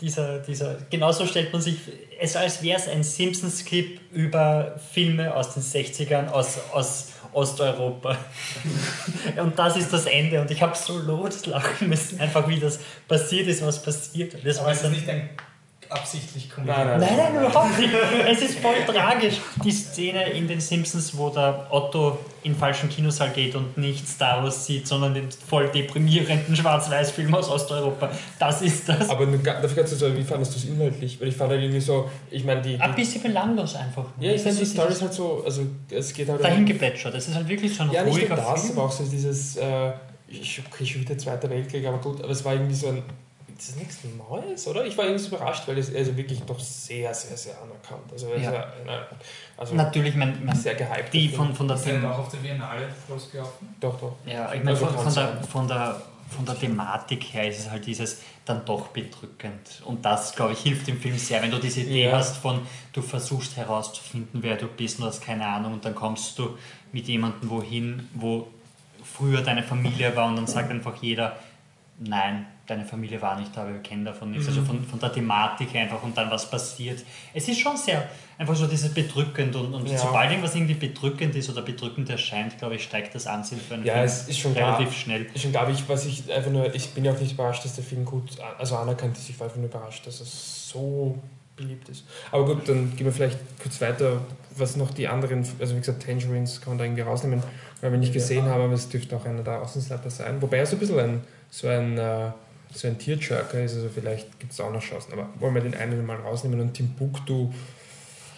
dieser, 0.00 0.38
dieser, 0.40 0.76
genauso 0.90 1.26
stellt 1.26 1.52
man 1.52 1.62
sich, 1.62 1.76
es 2.18 2.36
als 2.36 2.62
wäre 2.62 2.78
es 2.78 2.88
ein 2.88 3.02
Simpsons-Clip 3.02 4.00
über 4.12 4.78
Filme 4.92 5.34
aus 5.34 5.54
den 5.54 5.62
60ern 5.62 6.28
aus, 6.28 6.58
aus 6.72 7.12
Osteuropa. 7.32 8.16
und 9.36 9.58
das 9.58 9.76
ist 9.76 9.92
das 9.92 10.06
Ende 10.06 10.40
und 10.40 10.50
ich 10.50 10.62
habe 10.62 10.76
so 10.76 10.98
loslachen 10.98 11.88
müssen, 11.88 12.20
einfach 12.20 12.48
wie 12.48 12.58
das 12.58 12.78
passiert 13.08 13.46
ist, 13.46 13.64
was 13.64 13.82
passiert. 13.82 14.36
Das 14.44 14.58
Aber 14.58 14.66
war 14.66 14.72
ist 14.72 14.84
das 14.84 14.90
nicht 14.90 15.08
ein 15.08 15.30
absichtlich 15.90 16.48
Nein, 16.56 16.66
nein. 16.66 17.00
Nein, 17.00 17.16
nein, 17.16 17.44
überhaupt 17.44 17.78
nicht. 17.78 17.92
Es 18.28 18.40
ist 18.42 18.58
voll 18.60 18.74
tragisch. 18.86 19.36
Die 19.64 19.70
Szene 19.70 20.30
in 20.30 20.48
den 20.48 20.60
Simpsons, 20.60 21.16
wo 21.16 21.30
der 21.30 21.66
Otto 21.70 22.18
in 22.42 22.52
den 22.52 22.58
falschen 22.58 22.88
Kinosaal 22.88 23.30
geht 23.30 23.54
und 23.54 23.76
nicht 23.76 24.08
Star 24.08 24.42
Wars 24.42 24.66
sieht, 24.66 24.86
sondern 24.86 25.14
den 25.14 25.28
voll 25.30 25.68
deprimierenden 25.68 26.54
Schwarz-Weiß-Film 26.56 27.34
aus 27.34 27.48
Osteuropa. 27.48 28.10
Das 28.38 28.62
ist 28.62 28.88
das. 28.88 29.08
Aber 29.10 29.26
dafür 29.26 29.68
kannst 29.76 29.92
du 29.92 29.96
sagen, 29.96 30.16
wie 30.16 30.22
fandest 30.22 30.54
du 30.54 30.58
es 30.58 30.64
inhaltlich? 30.64 31.20
Weil 31.20 31.28
ich 31.28 31.36
fand 31.36 31.50
halt 31.50 31.60
irgendwie 31.62 31.80
so, 31.80 32.10
ich 32.30 32.44
meine, 32.44 32.62
die. 32.62 32.78
Ein 32.80 32.90
die 32.94 33.02
bisschen 33.02 33.22
belanglos 33.22 33.74
einfach. 33.74 34.04
ja, 34.20 34.32
ich 34.32 34.42
finde 34.42 34.54
die 34.56 34.60
Das 34.60 34.68
ist 34.68 34.74
Story 34.74 34.92
ist 34.92 35.02
halt 35.02 35.12
so, 35.14 35.42
also 35.44 35.62
es 35.90 36.12
geht 36.12 36.28
halt. 36.28 36.42
dahin 36.42 36.64
geplätschert. 36.64 37.14
Es 37.14 37.28
ist 37.28 37.34
halt 37.34 37.48
wirklich 37.48 37.74
so 37.74 37.82
ein 37.82 37.90
Ja, 37.92 38.02
nicht 38.04 38.12
nur 38.12 38.20
ruhiger 38.22 38.36
das, 38.36 38.60
Film. 38.66 38.78
aber 38.78 38.86
auch 38.86 38.92
so 38.92 39.04
dieses, 39.04 39.56
äh, 39.56 39.92
ich, 40.28 40.62
okay, 40.72 40.86
schon 40.86 41.02
wieder 41.02 41.18
Zweiter 41.18 41.50
Weltkrieg, 41.50 41.86
aber 41.86 41.98
gut, 41.98 42.20
aber 42.22 42.30
es 42.30 42.44
war 42.44 42.52
irgendwie 42.54 42.74
so 42.74 42.88
ein, 42.88 43.02
das 43.56 43.68
ist 43.70 43.78
nichts 43.78 43.98
Neues, 44.16 44.66
oder? 44.66 44.84
Ich 44.84 44.96
war 44.98 45.04
irgendwie 45.06 45.24
so 45.24 45.34
überrascht, 45.34 45.66
weil 45.66 45.78
es 45.78 45.94
also 45.94 46.16
wirklich 46.16 46.42
doch 46.42 46.60
sehr, 46.60 47.12
sehr, 47.14 47.36
sehr 47.36 47.54
anerkannt. 47.60 48.12
Also, 48.12 48.32
ist 48.32 48.42
Ja. 48.44 48.72
na, 48.84 49.06
also 49.56 49.74
Natürlich, 49.74 50.14
mein, 50.14 50.44
mein, 50.44 50.54
sehr 50.56 50.74
gehypt. 50.74 51.12
die 51.12 51.28
von, 51.28 51.46
Film. 51.46 51.56
von 51.56 51.68
der 51.68 51.76
Ist 51.76 51.86
der 51.86 52.12
auch 52.12 52.18
auf 52.18 52.28
der 52.28 52.38
Biennale 52.38 52.88
losgelaufen? 53.08 53.74
Doch, 53.80 53.98
doch. 54.00 54.16
Ja, 54.26 54.52
ich 54.52 54.58
meine, 54.62 54.70
Also 54.70 54.86
von, 54.86 54.98
von, 55.04 55.14
der, 55.14 55.42
von, 55.46 55.68
der, 55.68 56.02
von 56.28 56.44
der 56.46 56.58
Thematik 56.58 57.24
her 57.32 57.48
ist 57.48 57.60
es 57.60 57.70
halt 57.70 57.86
dieses 57.86 58.20
dann 58.44 58.64
doch 58.64 58.88
bedrückend. 58.88 59.82
Und 59.84 60.04
das, 60.04 60.34
glaube 60.36 60.52
ich, 60.52 60.60
hilft 60.60 60.86
dem 60.86 61.00
Film 61.00 61.16
sehr, 61.18 61.42
wenn 61.42 61.50
du 61.50 61.58
diese 61.58 61.80
Idee 61.80 62.04
Ja. 62.10 62.18
hast 62.18 62.36
von, 62.36 62.60
du 62.92 63.00
versuchst 63.02 63.56
herauszufinden, 63.56 64.42
wer 64.42 64.56
du 64.56 64.66
bist 64.66 64.98
und 65.00 65.06
hast 65.06 65.20
keine 65.22 65.46
Ahnung 65.46 65.72
und 65.74 65.84
dann 65.84 65.94
kommst 65.94 66.38
du 66.38 66.56
mit 66.92 67.08
jemandem 67.08 67.48
wohin, 67.50 68.08
wo 68.14 68.48
früher 69.02 69.40
deine 69.40 69.62
Familie 69.62 70.14
war 70.14 70.26
und 70.28 70.36
dann 70.36 70.46
sagt 70.46 70.70
einfach 70.70 70.94
jeder, 71.02 71.36
nein, 71.98 72.46
deine 72.66 72.84
Familie 72.84 73.20
war 73.22 73.38
nicht 73.38 73.56
da, 73.56 73.66
wir 73.66 73.78
kennen 73.78 74.04
davon 74.04 74.30
nichts. 74.32 74.48
Also 74.48 74.62
von, 74.62 74.84
von 74.84 74.98
der 74.98 75.12
Thematik 75.12 75.74
einfach 75.74 76.02
und 76.02 76.16
dann 76.16 76.30
was 76.30 76.50
passiert. 76.50 77.04
Es 77.32 77.48
ist 77.48 77.58
schon 77.60 77.76
sehr, 77.76 78.08
einfach 78.38 78.54
so 78.56 78.66
dieses 78.66 78.92
bedrückend 78.92 79.54
und, 79.56 79.72
und 79.74 79.88
Ja. 79.88 79.98
sobald 79.98 80.30
irgendwas 80.30 80.54
irgendwie 80.54 80.74
bedrückend 80.74 81.34
ist 81.36 81.48
oder 81.48 81.62
bedrückend 81.62 82.10
erscheint, 82.10 82.58
glaube 82.58 82.74
ich, 82.76 82.82
steigt 82.82 83.14
das 83.14 83.26
Ansehen 83.26 83.60
für 83.60 83.74
einen 83.74 83.84
Ja, 83.84 83.94
Film 83.94 84.04
es 84.04 84.28
ist 84.28 84.38
schon 84.38 84.52
relativ 84.52 84.92
schnell. 84.92 85.26
Ich 85.34 85.50
glaube, 85.50 85.72
ich, 85.72 85.88
was 85.88 86.04
ich 86.06 86.30
einfach 86.32 86.50
nur, 86.50 86.74
ich 86.74 86.90
bin 86.90 87.04
ja 87.04 87.12
auch 87.12 87.20
nicht 87.20 87.32
überrascht, 87.32 87.64
dass 87.64 87.74
der 87.76 87.84
Film 87.84 88.04
gut, 88.04 88.30
also 88.58 88.76
anerkannt 88.76 89.16
ist. 89.16 89.28
Ich 89.30 89.38
war 89.38 89.46
einfach 89.46 89.58
nur 89.58 89.68
überrascht, 89.68 90.06
dass 90.06 90.20
es 90.20 90.68
so 90.68 91.18
beliebt 91.56 91.88
ist. 91.88 92.04
Aber 92.32 92.44
gut, 92.44 92.68
dann 92.68 92.94
gehen 92.96 93.06
wir 93.06 93.12
vielleicht 93.12 93.38
kurz 93.62 93.80
weiter, 93.80 94.20
was 94.56 94.76
noch 94.76 94.90
die 94.92 95.08
anderen, 95.08 95.46
also 95.58 95.74
wie 95.74 95.78
gesagt, 95.80 96.02
Tangerines 96.04 96.60
kann 96.60 96.72
man 96.72 96.78
da 96.78 96.84
irgendwie 96.84 97.02
rausnehmen, 97.02 97.42
weil 97.80 97.92
wir 97.92 97.98
nicht 97.98 98.12
gesehen 98.12 98.44
haben, 98.46 98.62
aber 98.62 98.72
es 98.74 98.88
dürfte 98.88 99.16
auch 99.16 99.24
einer 99.24 99.42
der 99.42 99.62
Außenseiter 99.62 100.10
sein. 100.10 100.40
Wobei 100.42 100.58
er 100.58 100.66
so 100.66 100.76
ein 100.76 100.78
bisschen 100.80 100.98
ein, 100.98 101.24
so 101.50 101.68
ein, 101.68 101.96
äh, 101.96 102.30
so 102.72 102.88
ein 102.88 102.98
Tearjerker 102.98 103.62
ist, 103.62 103.74
also 103.74 103.88
vielleicht 103.88 104.38
gibt 104.38 104.52
es 104.52 104.60
auch 104.60 104.72
noch 104.72 104.82
Chancen. 104.82 105.12
Aber 105.12 105.28
wollen 105.38 105.54
wir 105.54 105.62
den 105.62 105.74
einen 105.74 106.04
mal 106.04 106.16
rausnehmen 106.16 106.60
und 106.60 106.74
Timbuktu, 106.74 107.50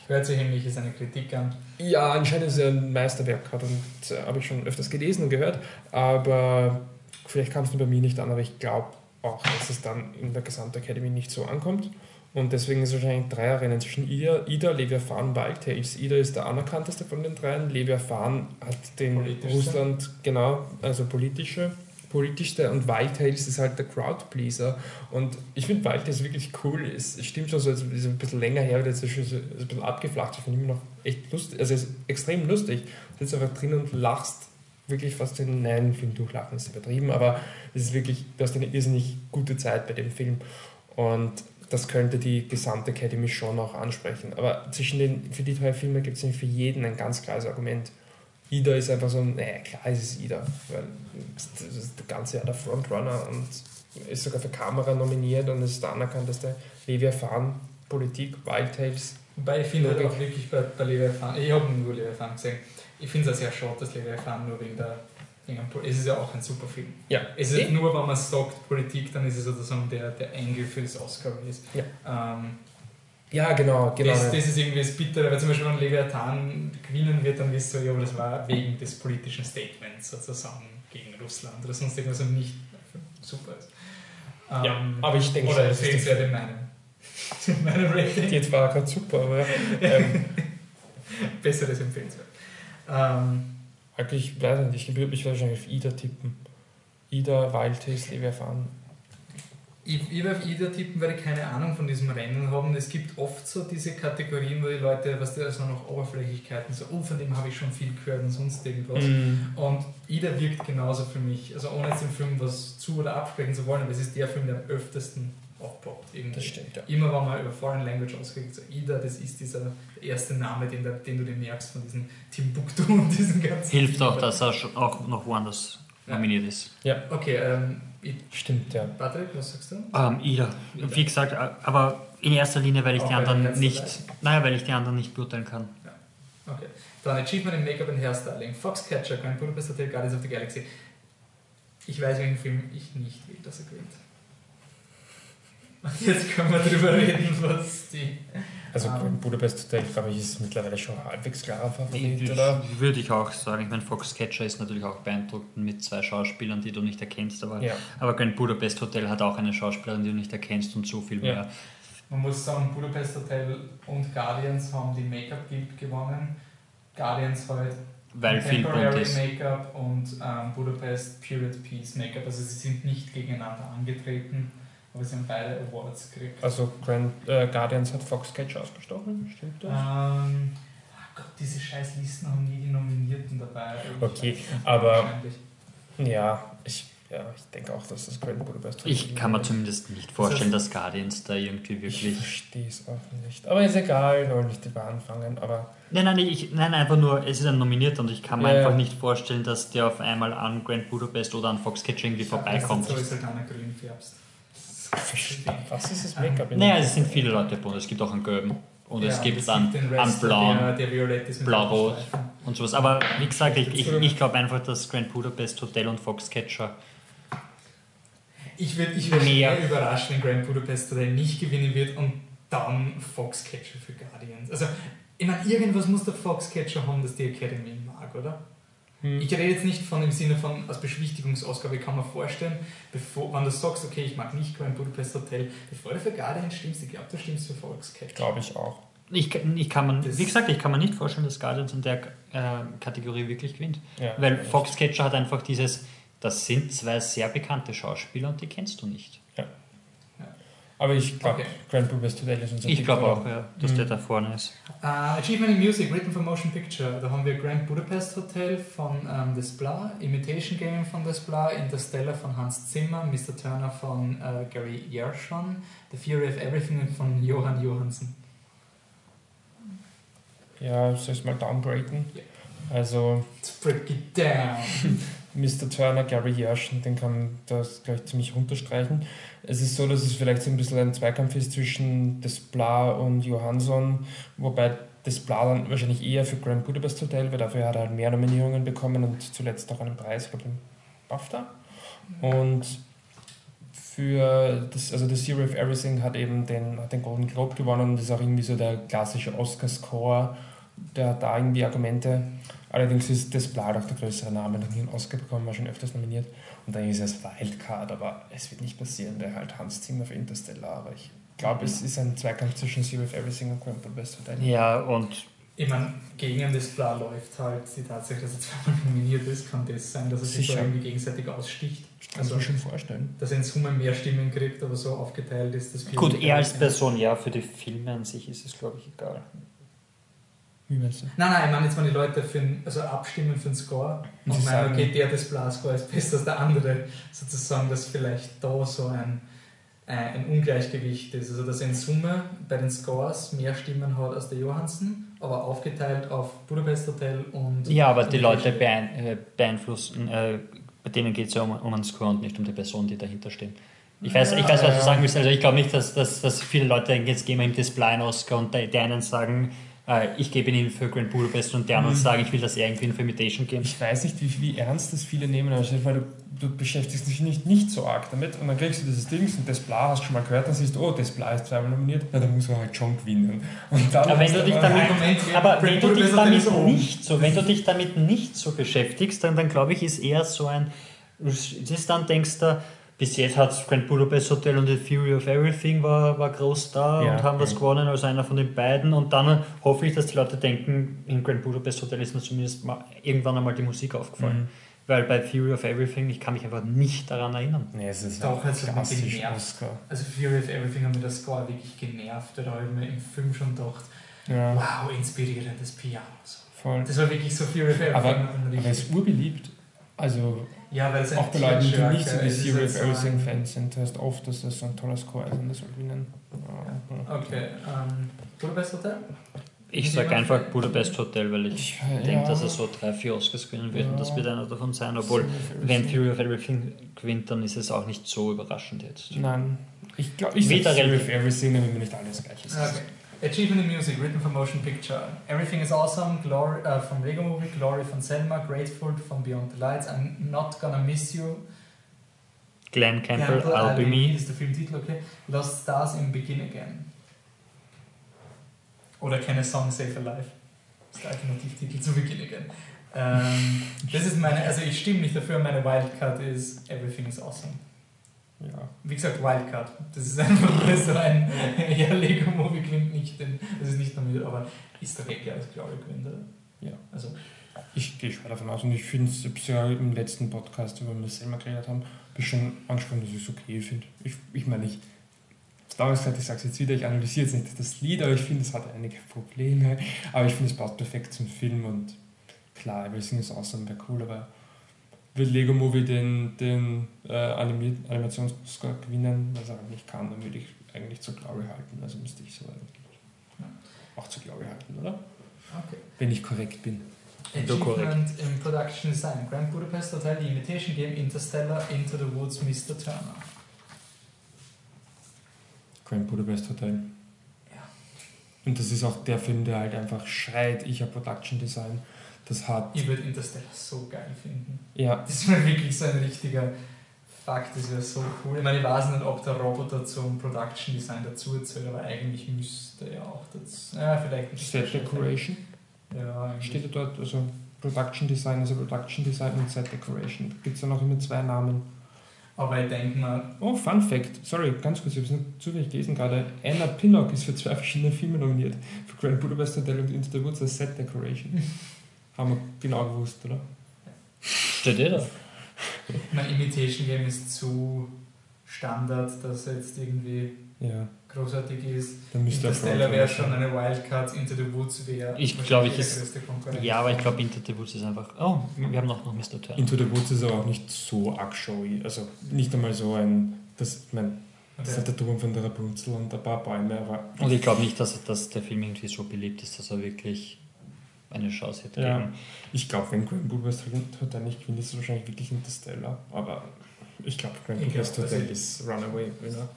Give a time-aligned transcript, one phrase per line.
[0.06, 1.54] Hört sich nämlich ist eine Kritik an.
[1.76, 5.28] ja, anscheinend ist er ein Meisterwerk, hat und äh, habe ich schon öfters gelesen und
[5.28, 5.58] gehört,
[5.92, 6.80] aber
[7.26, 8.86] vielleicht kam es nur bei mir nicht an, aber ich glaube
[9.20, 11.90] auch, dass es dann in der Gesamtakademie nicht so ankommt.
[12.34, 15.98] Und deswegen ist es wahrscheinlich ein Dreierrennen zwischen Ida, Ida Leviathan, Wildtails.
[15.98, 17.68] Ida ist der anerkannteste von den dreien.
[17.70, 19.38] Leviathan hat den.
[19.50, 21.72] Russland, genau, also politische,
[22.08, 22.70] politischste.
[22.70, 24.78] Und Wildtails ist halt der Crowdpleaser.
[25.10, 26.84] Und ich finde Wildtails wirklich cool.
[26.84, 29.82] Es stimmt schon so, es ist ein bisschen länger her, jetzt ist ist ein bisschen
[29.82, 30.34] abgeflacht.
[30.38, 31.60] Ich finde immer noch echt lustig.
[31.60, 32.82] Also es ist extrem lustig.
[33.18, 34.48] Du sitzt einfach drin und lachst
[34.88, 37.40] wirklich fast den nein, Film durchlachen ist übertrieben, aber
[37.74, 40.38] es ist wirklich, du hast eine irrsinnig gute Zeit bei dem Film.
[40.96, 41.32] Und
[41.70, 44.32] das könnte die gesamte Academy schon auch ansprechen.
[44.36, 47.44] Aber zwischen den, für die drei Filme gibt es nicht für jeden ein ganz klares
[47.46, 47.92] Argument.
[48.50, 50.84] Ida ist einfach so ein, naja, klar ist es Ida, weil
[51.34, 53.46] das ist das ganze Jahr der Frontrunner und
[54.10, 56.54] ist sogar für Kamera nominiert und ist der anerkannteste
[56.86, 57.54] Leviathan,
[57.88, 59.14] Politik, Wild Tales.
[59.36, 62.56] Wobei ich finde halt auch wirklich bei, bei Leviathan, ich habe nur Leviathan gesehen,
[62.98, 64.98] ich finde es auch sehr schade, dass Leviathan nur wegen der
[65.82, 66.92] es ist ja auch ein super Film.
[67.08, 67.70] Ja, Es ist Eh?
[67.70, 71.62] nur, wenn man sagt Politik, dann ist es sozusagen der, der Engel für das Oscar-Race.
[71.72, 71.84] Ja.
[72.34, 72.50] Ähm,
[73.30, 74.12] ja genau, genau.
[74.12, 77.74] das, das ist irgendwie das Bittere, weil zum Beispiel wenn Leviathan gewinnen wird, dann wirst
[77.74, 82.20] du, ja, aber das war wegen des politischen Statements sozusagen gegen Russland oder sonst irgendwas
[82.20, 82.54] und nicht
[83.20, 83.70] super ist.
[84.50, 86.58] ja, Ähm, aber ich denke schon, oder empfehlenswert in meinem,
[87.46, 88.28] in meinem Rating.
[88.28, 89.44] die jetzt war gerade super, aber
[89.80, 90.24] ähm,
[91.42, 92.26] Besseres empfehlenswert.
[92.88, 93.44] Ähm,
[93.96, 96.36] eigentlich, ich weiß nicht, ich würde mich wahrscheinlich auf Ida tippen.
[97.10, 98.68] Ida, Wild Tales, Leviathan.
[99.90, 102.76] Ich, ich werde tippen, weil ich keine Ahnung von diesem Rennen haben.
[102.76, 106.84] Es gibt oft so diese Kategorien, wo die Leute, was du, also noch Oberflächlichkeiten, so,
[106.92, 109.02] oh, von dem habe ich schon viel gehört und sonst irgendwas.
[109.02, 109.46] Mhm.
[109.56, 111.54] Und Ida wirkt genauso für mich.
[111.54, 114.28] Also ohne jetzt dem Film was zu- oder absprechen zu wollen, aber es ist der
[114.28, 116.14] Film, der am öftesten aufpoppt.
[116.14, 116.34] Irgendwie.
[116.34, 116.82] Das stimmt, ja.
[116.86, 119.72] Immer wenn man über Foreign Language ausgeht, so Ida, das ist dieser
[120.02, 123.70] erste Name, den, der, den du dir merkst von diesem Timbuktu und diesen ganzen.
[123.70, 126.14] Hilft auch, dass er auch noch woanders Ja.
[126.16, 126.72] nominiert ist.
[127.10, 127.80] Okay, ähm,
[128.32, 128.84] Stimmt, ja.
[128.84, 129.76] Patrick, was sagst du?
[129.94, 130.48] Ähm, Ida.
[130.74, 133.82] Wie gesagt, äh, aber in erster Linie, weil ich Auch die anderen nicht,
[134.22, 135.68] naja, weil ich die anderen nicht beurteilen kann.
[136.46, 136.66] Okay.
[137.04, 140.64] Dann Achievement in Make-up and Hairstyling, Foxcatcher, Grand Budapest Hotel, Guardians of the Galaxy.
[141.86, 143.92] Ich weiß, welchen Film ich nicht will, dass er gewinnt.
[145.82, 148.18] Und jetzt können wir drüber reden, was die.
[148.72, 148.88] Also.
[148.88, 152.62] Grand Budapest Hotel, glaube ich, ist mittlerweile schon halbwegs klarer Favorit, oder?
[152.78, 153.62] Würde ich auch sagen.
[153.62, 157.62] Ich meine, Foxcatcher ist natürlich auch beeindruckend mit zwei Schauspielern, die du nicht erkennst, aber,
[157.62, 157.74] Ja.
[157.98, 161.24] aber Grand Budapest Hotel hat auch eine Schauspielerin, die du nicht erkennst und so viel
[161.24, 161.34] Ja.
[161.34, 161.48] mehr.
[162.10, 163.56] Man muss sagen, Budapest Hotel
[163.86, 166.36] und Guardians haben die Make-up Guild gewonnen.
[166.96, 167.74] Guardians halt
[168.14, 169.16] Weil ist.
[169.16, 172.24] Make-up und ähm, Budapest Period Piece Make-up.
[172.24, 174.50] Also sie sind nicht gegeneinander angetreten,
[174.98, 176.42] aber sie haben beide Awards gekriegt.
[176.42, 179.70] Also Grand äh, Guardians hat Foxcatcher ausgestochen, stimmt das?
[179.70, 180.52] Ähm,
[180.96, 183.76] ach Gott, diese scheiß Listen haben nie die Nominierten dabei.
[184.00, 185.34] Okay, Ich weiß nicht, aber- wahrscheinlich.
[185.98, 190.12] Ja, ich, ja, ich denke auch, dass das Grand Budapest Ich kann mir zumindest nicht
[190.12, 192.14] vorstellen, dass Guardians da irgendwie Ich wirklich.
[192.16, 193.46] verstehe es auch nicht.
[193.48, 195.36] Aber ist egal, wollen nicht drüber anfangen.
[195.38, 198.52] Aber Nein, nein, ich, nein, einfach nur, es ist ein Nominierter und ich kann mir
[198.52, 198.76] Ja, einfach ja.
[198.76, 202.42] nicht vorstellen, dass der auf einmal an Grand Budapest oder an Foxcatcher irgendwie Ich glaub,
[202.44, 202.84] vorbeikommt.
[202.86, 204.14] So ist halt einer grün färbst.
[205.68, 206.50] Was ist das Make-up?
[206.52, 207.76] in Naja, es sind viele Leute bunt.
[207.76, 208.56] Es gibt auch einen gelben.
[208.88, 211.96] Und es Ja, gibt es dann den einen blauen der, der Blau-Rot
[212.46, 212.72] und sowas.
[212.72, 216.74] Aber wie gesagt, ich, ich, ich glaube einfach, dass Grand Budapest Hotel und Foxcatcher
[218.56, 219.62] Ich würde ich werd Mehr.
[219.62, 222.14] überrascht, wenn Grand Budapest Hotel nicht gewinnen wird und
[222.48, 224.50] dann Foxcatcher für Guardians.
[224.50, 224.64] Also,
[225.18, 228.40] ich meine, irgendwas muss der Foxcatcher haben, das die Academy mag, oder?
[229.00, 229.20] Hm.
[229.20, 232.58] Ich rede jetzt nicht von im Sinne von als Beschwichtigungsausgabe, ich kann mir vorstellen,
[232.92, 236.54] bevor, wenn du sagst, okay, ich mag nicht Grand Budapest Hotel, bevor du für Guardians
[236.54, 238.14] stimmst, ich glaube, du stimmst für Foxcatcher.
[238.14, 238.78] Glaube ich auch.
[239.10, 241.82] Ich, ich kann man, Das- wie gesagt, ich kann mir nicht vorstellen, dass Guardians in
[241.82, 243.78] der äh, Kategorie wirklich gewinnt.
[244.00, 244.14] Ja.
[244.18, 245.86] Weil Foxcatcher hat einfach dieses,
[246.20, 249.17] das sind zwei sehr bekannte Schauspieler und die kennst du nicht.
[250.80, 251.48] Aber ich glaube, Okay.
[251.70, 253.76] Grand Budapest Hotel ist unser Ich glaube auch, ja, dass Mhm.
[253.78, 254.54] der da vorne ist.
[254.80, 254.86] Uh,
[255.18, 257.00] Achievement in Music, Written for Motion Picture.
[257.00, 262.36] Da haben wir Grand Budapest Hotel von ähm, Desplat, Imitation Game von Desplat, Interstellar von
[262.36, 263.36] Hans Zimmer, Mr.
[263.36, 265.56] Turner von äh, Gary Yershon,
[265.90, 268.14] The Fury of Everything von Johann Johansson.
[270.60, 272.04] Ja, soll ich mal downgraden?
[272.14, 272.22] Ja.
[272.76, 274.56] Also Let's break it down.
[275.38, 275.70] Mr.
[275.70, 279.02] Turner, Gary Jerschen, den kann man das gleich ziemlich runterstreichen.
[279.44, 283.22] Es ist so, dass es vielleicht so ein bisschen ein Zweikampf ist zwischen Desplat und
[283.22, 284.00] Johansson,
[284.36, 284.76] wobei
[285.06, 288.64] Desplat dann wahrscheinlich eher für Grand Budapest Hotel, weil dafür hat er halt mehr Nominierungen
[288.64, 290.58] bekommen und zuletzt auch einen Preis, ich glaube den
[291.08, 291.46] BAFTA.
[292.20, 292.66] Und
[293.72, 297.90] für das, also The Theory of Everything hat eben den, hat den Golden Globe gewonnen
[297.90, 300.36] und ist auch irgendwie so der klassische Oscar-Score,
[300.96, 302.22] der hat da irgendwie Argumente.
[302.70, 305.94] Allerdings ist Desplat auch der größere Name, noch nie einen Oscar bekommen, war schon öfters
[305.94, 306.26] nominiert.
[306.66, 310.14] Und dann ist es Wildcard, aber es wird nicht passieren, weil halt Hans Zimmer für
[310.14, 314.18] Interstellar, aber ich glaube, es ist ein Zweikampf zwischen Theory of Everything und Grand Budapest
[314.20, 314.42] Hotel.
[314.42, 315.08] Ja, und
[315.56, 319.90] Ich meine, gegen Desplat läuft halt die Tatsache, dass er zweimal nominiert ist, kann das
[319.92, 320.64] sein, dass er sich da Sicher.
[320.64, 321.84] irgendwie gegenseitig aussticht.
[322.00, 323.14] Ich kann es mir schon vorstellen.
[323.18, 326.52] Dass er in Summe mehr Stimmen kriegt, aber so aufgeteilt ist, dass gut, er als
[326.52, 329.22] Person, ja, für die Filme an sich ist es, glaube ich, egal.
[330.68, 331.06] Wie meinst du?
[331.16, 334.02] Nein, nein, ich meine jetzt, wenn die Leute für den, also abstimmen für den Score
[334.26, 336.76] Und und sie meinen, sagen- okay, der des Score ist besser als der andere,
[337.10, 339.20] sozusagen, dass vielleicht da so ein,
[339.86, 341.30] äh, ein Ungleichgewicht ist.
[341.30, 345.42] Also, dass er in Summe bei den Scores mehr Stimmen hat als der Johansen, aber
[345.44, 347.66] aufgeteilt auf Budapest Hotel und.
[347.68, 350.38] Ja, aber die Leute beein äh, beeinflussen, äh,
[350.84, 352.98] bei denen geht es ja um, um einen Score und nicht um die Person, die
[352.98, 353.56] dahinter steht.
[354.00, 355.16] Ich weiß, ich weiß was du sagen willst.
[355.16, 357.84] Also ich glaube nicht, dass, dass, dass viele Leute denken, jetzt geben wir ihm Display
[357.94, 359.50] einen Oscar und die, die einen sagen,
[359.88, 362.00] äh, ich gebe ihn für Grand Budapest und die anderen Mhm.
[362.00, 363.62] sagen, ich will, dass er irgendwie für Imitation Game.
[363.62, 366.02] Ich weiß nicht, wie, wie ernst das viele nehmen, aber vor, du,
[366.40, 369.48] du beschäftigst dich nicht, nicht so arg damit und dann kriegst du dieses Ding und
[369.48, 372.18] Desplat hast du schon mal gehört, dann siehst du, oh, Desplat ist zweimal nominiert, na,
[372.20, 373.40] dann muss er halt schon gewinnen.
[373.70, 377.20] Und dann Aber wenn du dich damit, Moment, aber wenn du dich damit nicht so,
[377.20, 380.70] wenn du dich damit nicht so beschäftigst, dann, dann glaube ich, ist eher so ein,
[381.24, 382.60] sitzt dann denkst du,
[382.98, 387.02] bis jetzt hat Grand Budapest Hotel und The Fury of Everything war, war groß da
[387.02, 387.56] Ja, und haben was ja.
[387.58, 391.22] gewonnen als einer von den beiden und dann hoffe ich, dass die Leute denken, in
[391.22, 394.42] Grand Budapest Hotel ist mir zumindest mal irgendwann einmal die Musik aufgefallen.
[394.42, 394.48] Mhm.
[394.88, 397.66] Weil bei Fury of Everything, ich kann mich einfach nicht daran erinnern.
[397.74, 399.36] Nee, es ist Doch, es hat mich genervt.
[399.36, 399.68] Oscar.
[399.88, 402.30] Also Fury of Everything hat mir der Score wirklich genervt.
[402.36, 403.84] Da habe ich mir im Film schon gedacht,
[404.26, 406.04] Ja, wow, inspirierendes Piano.
[406.24, 406.38] So.
[406.62, 406.82] voll.
[406.86, 407.94] Das war wirklich so Fury of Everything.
[407.94, 409.50] Aber, aber es ist urbeliebt.
[409.98, 413.20] Also ja, weil es auch bei Leuten, die nicht so die Theory of Everything ein-
[413.20, 416.06] Fans sind, heißt oft, dass das so ein toller Score ist und das soll gewinnen.
[416.32, 417.16] Ja.
[417.16, 418.10] Okay, ähm,
[418.40, 418.96] Budapest Hotel?
[419.70, 422.26] Ich sage einfach Budapest Hotel, weil ich Ich, denke, ja.
[422.26, 424.16] dass er so drei, vier Oscars gewinnen wird und das Ja.
[424.16, 425.24] wird einer davon sein, obwohl
[425.62, 429.14] wenn Theory of Everything gewinnt, dann ist es auch nicht so überraschend jetzt.
[429.16, 429.58] Nein,
[429.98, 432.56] ich glaube, ich Theory of Everything, damit mir nicht alles gleich ist.
[432.56, 432.80] Okay.
[433.20, 435.02] Achievement in Music, Written for Motion Picture.
[435.28, 439.58] Everything is Awesome, Glory, äh, von Lego Movie, Glory von Selma, Grateful von Beyond the
[439.58, 441.36] Lights, I'm Not Gonna Miss You,
[442.70, 444.14] Glenn Campbell, I'll Be Me.
[444.14, 445.00] ist der Filmtitel, okay.
[445.26, 446.92] Lost Stars in Begin Again.
[449.00, 450.30] Oder Can a Song Save a Life?
[450.90, 452.44] Das ist der Alternativtitel zu Begin Again.
[452.94, 453.62] Ähm,
[453.92, 457.52] das ist meine, also ich stimme nicht dafür, meine Wildcard ist Everything is Awesome.
[458.40, 458.68] Ja.
[458.84, 459.72] Wie gesagt, Wildcard.
[459.94, 461.30] Das ist einfach so ein,
[461.76, 464.46] ja, Lego Movie klingt nicht, denn, das ist nicht nominiert, aber
[464.80, 466.18] ist doch eh klar, dass Glory gewinnt, oder?
[466.60, 466.72] Ja.
[466.92, 467.14] Also,
[467.74, 470.80] Ich gehe schwer davon aus und ich finde es, ich hab's ja im letzten Podcast,
[470.80, 471.82] über das selber geredet haben,
[472.18, 473.86] schon angesprochen, dass ich es okay finde.
[474.02, 474.78] Ich, ich meine, ich
[475.78, 478.20] damals gesagt, ich sage es jetzt wieder, ich analysiere jetzt nicht das Lied, aber ich
[478.20, 479.78] finde, es hat einige Probleme.
[480.12, 481.94] Aber ich finde, es passt perfekt zum Film und
[482.54, 484.28] klar, Everything is Awesome wäre cool, aber
[485.18, 490.46] wird Lego Movie den, den äh, Animations-Oscar gewinnen, was er nicht kann, dann würde ich
[490.72, 491.78] eigentlich zur Glory halten.
[491.82, 492.78] Also müsste ich so eigentlich
[493.96, 494.98] auch zur Glory halten, oder?
[495.56, 495.76] okay.
[495.98, 496.80] Wenn ich korrekt bin.
[497.34, 499.26] Achievement im Production Design.
[499.28, 502.78] Grand Budapest Hotel, The Imitation Game, Interstellar, Into the Woods, Mr.
[502.78, 503.14] Turner.
[505.84, 506.80] Grand Budapest Hotel.
[507.50, 507.68] Ja.
[508.46, 511.82] Und das ist auch der Film, der halt einfach schreit, ich habe Production Design.
[512.28, 512.70] Das hat.
[512.74, 514.58] Ich würde Interstellar so geil finden.
[514.74, 516.52] Ja, Das wäre wirklich so ein richtiger
[517.24, 518.38] Fakt, das wäre so cool.
[518.38, 522.28] Ich meine, ich weiß nicht, ob der Roboter zum Production Design dazu zählt, aber eigentlich
[522.28, 523.76] müsste er auch dazu.
[523.76, 524.38] Ja, vielleicht.
[524.38, 525.36] Set Decoration
[525.94, 526.46] Ja, eigentlich.
[526.46, 527.22] steht ja dort, also
[527.60, 530.30] Production Design, also Production Design und Set Decoration.
[530.30, 531.62] Da gibt es ja noch immer zwei Namen.
[532.36, 535.68] Aber ich denke mal, Oh, Fun Fact, sorry, ganz kurz, ich habe es nicht zufällig
[535.70, 536.24] gelesen gerade.
[536.44, 538.54] Anna Pinnock ist für zwei verschiedene Filme nominiert.
[538.86, 541.42] Für Grand Budapest Hotel und Into the Woods als Set Decoration.
[542.18, 543.40] Haben wir genau gewusst, oder?
[544.20, 545.06] Steht eh da.
[546.12, 547.88] mein Imitation Game ist zu
[548.44, 551.96] Standard, dass er jetzt irgendwie Ja, großartig ist.
[552.12, 555.74] dann müsste er Interstellar wäre schon eine Wildcard, Into the Woods wäre Ich glaube, ich
[555.74, 556.62] der ist- größte Konkurrent.
[556.64, 558.08] Ja, aber ich glaube, Into the Woods ist einfach.
[558.18, 559.40] Oh, wir haben noch, noch Mr.
[559.40, 559.58] Turner.
[559.58, 561.80] Into the Woods ist aber auch nicht so arg showy.
[561.84, 563.34] Also nicht einmal so ein.
[563.56, 564.18] Das, mein,
[564.56, 564.78] das Okay.
[564.78, 567.04] hat der Turm von der Rapunzel und ein paar Bäume, aber.
[567.20, 570.38] Und ich glaube nicht, dass, dass der Film irgendwie so beliebt ist, dass er wirklich
[571.10, 571.80] eine Chance hätte.
[571.80, 572.08] Ja.
[572.52, 573.64] Ich glaube, wenn Grand Budapest
[574.00, 575.98] Hotel nicht gewinnt, ist es wahrscheinlich wirklich Interstellar.
[576.12, 576.44] Aber
[577.04, 579.48] ich glaube, Ich glaub, Budapest das Hotel ist- ist Runaway Winner.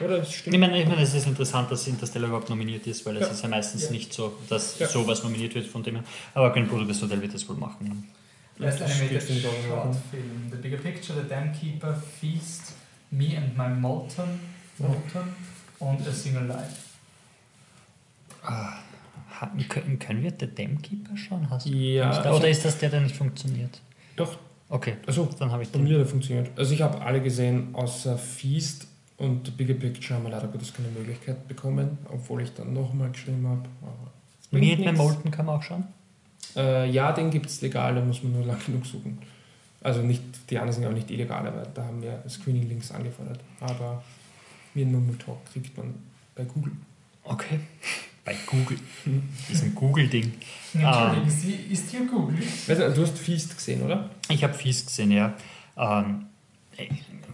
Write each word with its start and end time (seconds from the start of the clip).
Oder 0.00 0.22
Ich 0.22 0.38
stimmt. 0.38 0.58
meine, 0.58 0.80
ich 0.82 0.88
meine, 0.88 1.02
es 1.02 1.14
ist 1.14 1.26
interessant, 1.26 1.70
dass 1.70 1.86
Interstellar 1.86 2.28
überhaupt 2.28 2.50
nominiert 2.50 2.84
ist, 2.86 3.06
weil 3.06 3.16
es 3.16 3.22
Ja. 3.28 3.32
ist 3.32 3.42
ja 3.42 3.48
meistens 3.48 3.84
Ja. 3.84 3.90
nicht 3.92 4.12
so, 4.12 4.36
dass 4.48 4.78
Ja. 4.78 4.88
sowas 4.88 5.22
nominiert 5.22 5.54
wird 5.54 5.66
von 5.68 5.82
dem 5.84 5.96
her. 5.96 6.04
Aber 6.34 6.52
Grand 6.52 6.68
Budapest 6.68 7.02
Hotel 7.02 7.20
wird 7.22 7.32
das 7.34 7.48
wohl 7.48 7.56
machen. 7.56 8.08
Best 8.58 8.82
Animated? 8.82 9.22
Short 9.42 9.96
Film. 10.10 10.50
The 10.50 10.56
Bigger 10.58 10.76
Picture, 10.78 11.20
The 11.22 11.28
Dam 11.28 11.52
Keeper, 11.52 12.00
Feast, 12.20 12.72
Me 13.10 13.36
and 13.36 13.56
My 13.56 13.68
Molten, 13.68 14.40
Molten 14.78 15.34
und 15.80 16.06
A 16.08 16.12
Single 16.12 16.46
Life. 16.46 16.74
Ah, 18.42 18.78
können, 19.68 19.98
können 19.98 20.22
wir 20.22 20.32
The 20.38 20.46
Dam 20.54 20.80
Keeper 20.82 21.16
schon? 21.16 21.48
Hast 21.50 21.66
du 21.66 21.70
Ja, 21.70 22.10
Oder 22.20 22.30
also- 22.32 22.46
ist 22.46 22.64
das 22.64 22.78
der, 22.78 22.90
der 22.90 23.00
nicht 23.00 23.16
funktioniert? 23.16 23.80
Doch. 24.16 24.38
Okay, 24.68 24.96
Also, 25.06 25.28
dann 25.38 25.52
habe 25.52 25.62
ich 25.62 25.68
bei 25.70 25.78
den. 25.78 25.86
mir 25.86 25.94
hat 25.94 26.06
er 26.06 26.06
funktioniert. 26.06 26.50
Also, 26.56 26.72
ich 26.74 26.82
habe 26.82 27.00
alle 27.02 27.22
gesehen, 27.22 27.68
außer 27.74 28.16
Feast 28.18 28.86
und 29.18 29.46
The 29.46 29.52
Bigger 29.52 29.74
Picture 29.74 30.16
haben 30.16 30.24
wir 30.24 30.30
leider 30.30 30.48
Gottes 30.48 30.72
keine 30.72 30.88
Möglichkeit 30.88 31.46
bekommen, 31.46 31.98
obwohl 32.10 32.42
ich 32.42 32.52
dann 32.54 32.72
nochmal 32.72 33.10
geschrieben 33.10 33.46
habe. 33.46 33.62
My 34.50 34.60
nichts. 34.76 34.96
Molten 34.98 35.30
kann 35.30 35.46
man 35.46 35.56
auch 35.58 35.62
schon. 35.62 35.84
Äh, 36.56 36.90
ja, 36.90 37.12
den 37.12 37.30
gibt 37.30 37.46
es 37.46 37.60
legal, 37.60 37.94
da 37.94 38.00
muss 38.00 38.22
man 38.22 38.32
nur 38.32 38.44
lang 38.46 38.58
genug 38.64 38.86
suchen. 38.86 39.18
Also 39.82 40.00
nicht, 40.00 40.22
die 40.50 40.56
anderen 40.58 40.72
sind 40.80 40.86
auch 40.90 40.94
nicht 40.96 41.10
illegal, 41.10 41.46
aber 41.46 41.62
da 41.74 41.84
haben 41.84 42.00
wir 42.00 42.22
Screening-Links 42.28 42.90
angefordert. 42.90 43.40
Aber 43.60 44.02
mir 44.72 44.86
Mumble 44.86 45.18
Talk 45.18 45.44
kriegt 45.52 45.76
man 45.76 45.94
bei 46.34 46.44
Google. 46.44 46.72
Okay. 47.22 47.60
Bei 48.24 48.34
Google. 48.46 48.78
Diesem 49.48 49.74
Google-Ding. 49.74 50.32
Entschuldigen 50.72 51.30
Sie, 51.30 51.54
ist 51.70 51.90
hier 51.90 52.06
Google? 52.06 52.38
Weißt 52.38 52.80
du, 52.80 52.92
du 52.92 53.02
hast 53.02 53.18
Feast 53.18 53.56
gesehen, 53.56 53.82
oder? 53.82 54.10
Ich 54.30 54.42
habe 54.42 54.54
fies 54.54 54.86
gesehen, 54.86 55.10
ja. 55.10 55.34
Ähm, 55.76 56.26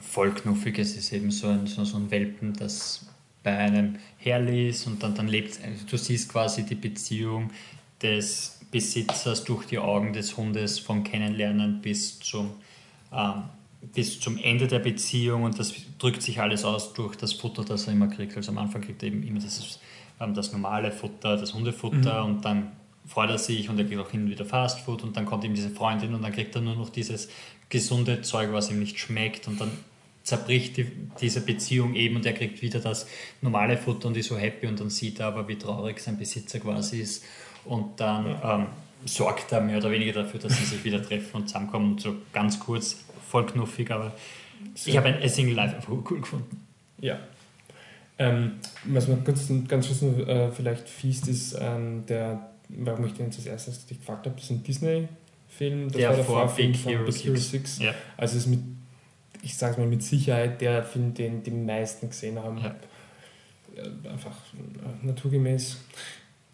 voll 0.01 0.33
knuffig. 0.33 0.79
Es 0.79 0.97
ist 0.97 1.13
eben 1.13 1.31
so 1.31 1.47
ein, 1.47 1.67
so, 1.67 1.85
so 1.85 1.97
ein 1.97 2.11
Welpen, 2.11 2.55
das 2.55 3.07
bei 3.43 3.57
einem 3.57 3.97
Herrli 4.19 4.69
ist 4.69 4.87
und 4.87 5.03
dann, 5.03 5.15
dann 5.15 5.29
lebt 5.29 5.59
also 5.65 5.87
Du 5.89 5.97
siehst 5.97 6.29
quasi 6.29 6.65
die 6.65 6.75
Beziehung 6.75 7.51
des 8.03 8.59
Besitzers 8.71 9.45
durch 9.45 9.67
die 9.67 9.79
Augen 9.79 10.13
des 10.13 10.37
Hundes 10.37 10.79
vom 10.79 11.05
Kennenlernen 11.05 11.81
bis 11.81 12.19
zum, 12.21 12.51
ähm, 13.13 13.45
bis 13.95 14.21
zum 14.21 14.37
Ende 14.39 14.69
der 14.69 14.79
Beziehung 14.79 15.45
und 15.45 15.59
das 15.59 15.73
drückt 15.99 16.23
sich 16.23 16.41
alles 16.41 16.65
aus 16.65 16.93
durch 16.93 17.17
das 17.17 17.33
Futter, 17.33 17.65
das 17.65 17.87
er 17.87 17.95
immer 17.95 18.09
kriegt. 18.09 18.37
Also 18.37 18.53
am 18.53 18.59
Anfang 18.59 18.83
kriegt 18.83 19.03
er 19.03 19.09
eben 19.09 19.23
immer 19.23 19.41
dieses, 19.41 19.65
ähm, 19.75 19.90
das 20.35 20.53
normale 20.53 20.93
Futter, 20.93 21.37
das 21.37 21.55
Hundefutter 21.55 22.25
und 22.25 22.45
dann 22.45 22.73
freut 23.07 23.31
er 23.31 23.39
sich 23.39 23.69
und 23.69 23.79
er 23.79 23.85
kriegt 23.85 24.01
auch 24.01 24.11
hin 24.11 24.25
und 24.25 24.31
wieder 24.31 24.45
Fastfood 24.45 25.03
und 25.03 25.17
dann 25.17 25.27
kommt 25.27 25.45
ihm 25.45 25.55
diese 25.55 25.71
Freundin 25.71 26.15
und 26.15 26.23
dann 26.23 26.33
kriegt 26.33 26.55
er 26.55 26.61
nur 26.61 26.77
noch 26.77 26.91
dieses 26.91 27.29
gesunde 27.69 28.23
Zeug, 28.23 28.53
was 28.53 28.71
ihm 28.71 28.79
nicht 28.79 28.99
schmeckt 28.99 29.49
und 29.49 29.61
dann 29.61 29.71
zerbricht 30.23 30.77
die, 30.77 30.87
diese 31.21 31.41
Beziehung 31.41 31.95
eben 31.95 32.17
und 32.17 32.27
er 32.27 32.35
kriegt 32.35 32.61
wieder 32.63 32.79
das 32.79 33.07
normale 33.41 33.77
Futter 33.77 34.09
und 34.09 34.17
ist 34.17 34.29
so 34.29 34.37
happy 34.37 34.67
und 34.67 34.79
dann 34.79 34.91
sieht 34.91 35.21
er 35.21 35.29
aber, 35.29 35.49
wie 35.49 35.57
traurig 35.57 35.99
sein 35.99 36.19
Besitzer 36.19 36.61
quasi 36.61 37.01
ist 37.01 37.25
und 37.65 37.99
dann 37.99 38.27
ähm, 38.45 38.67
sorgt 39.07 39.51
er 39.53 39.61
mehr 39.61 39.79
oder 39.79 39.91
weniger 39.91 40.13
dafür, 40.13 40.41
dass 40.41 40.57
sie 40.59 40.65
sich 40.65 40.85
wieder 40.85 41.03
treffen 41.03 41.37
und 41.37 41.49
zusammenkommen 41.49 41.93
und 41.93 42.01
so 42.01 42.17
ganz 42.33 42.61
kurz, 42.61 43.05
voll 43.29 43.47
knuffig, 43.47 43.91
aber 43.91 44.13
ich 44.85 44.97
habe 44.97 45.09
ein 45.09 45.29
Single 45.29 45.55
Life 45.55 45.77
einfach 45.77 45.93
cool 46.11 46.21
gefunden. 46.21 46.67
Ja. 47.01 47.19
Ähm, 48.21 48.53
was 48.85 49.09
man 49.09 49.25
ganz, 49.25 49.51
ganz 49.67 49.87
kurz 49.89 50.03
äh, 50.03 50.51
vielleicht 50.51 50.89
fiest 50.89 51.27
ist, 51.27 51.57
ähm, 51.59 52.05
der, 52.07 52.51
warum 52.69 53.07
ich 53.07 53.15
den 53.15 53.27
jetzt 53.27 53.39
als 53.39 53.47
erstes 53.47 53.87
gefragt 53.87 54.27
habe, 54.27 54.35
das 54.37 54.45
ist 54.45 54.51
ein 54.51 54.63
Disney-Film, 54.63 55.89
das 55.89 55.97
Der 55.97 56.09
war 56.11 56.17
der 56.17 56.25
vor 56.25 56.41
Vorfilm 56.41 56.75
von 56.75 56.93
Hero 56.93 57.05
Big 57.05 57.25
Hero 57.25 57.35
6. 57.37 57.51
6. 57.51 57.79
Ja. 57.79 57.95
Also 58.19 58.37
ist 58.37 58.47
mit, 58.47 58.61
ich 59.43 59.57
sag's 59.57 59.79
mal 59.79 59.87
mit 59.87 60.03
Sicherheit 60.03 60.61
der 60.61 60.83
Film, 60.83 61.15
den 61.15 61.43
die 61.43 61.51
meisten 61.51 62.11
gesehen 62.11 62.39
haben. 62.39 62.59
Ja. 62.59 62.75
Äh, 63.77 64.09
Einfach 64.09 64.37
äh, 64.55 65.07
naturgemäß. 65.07 65.79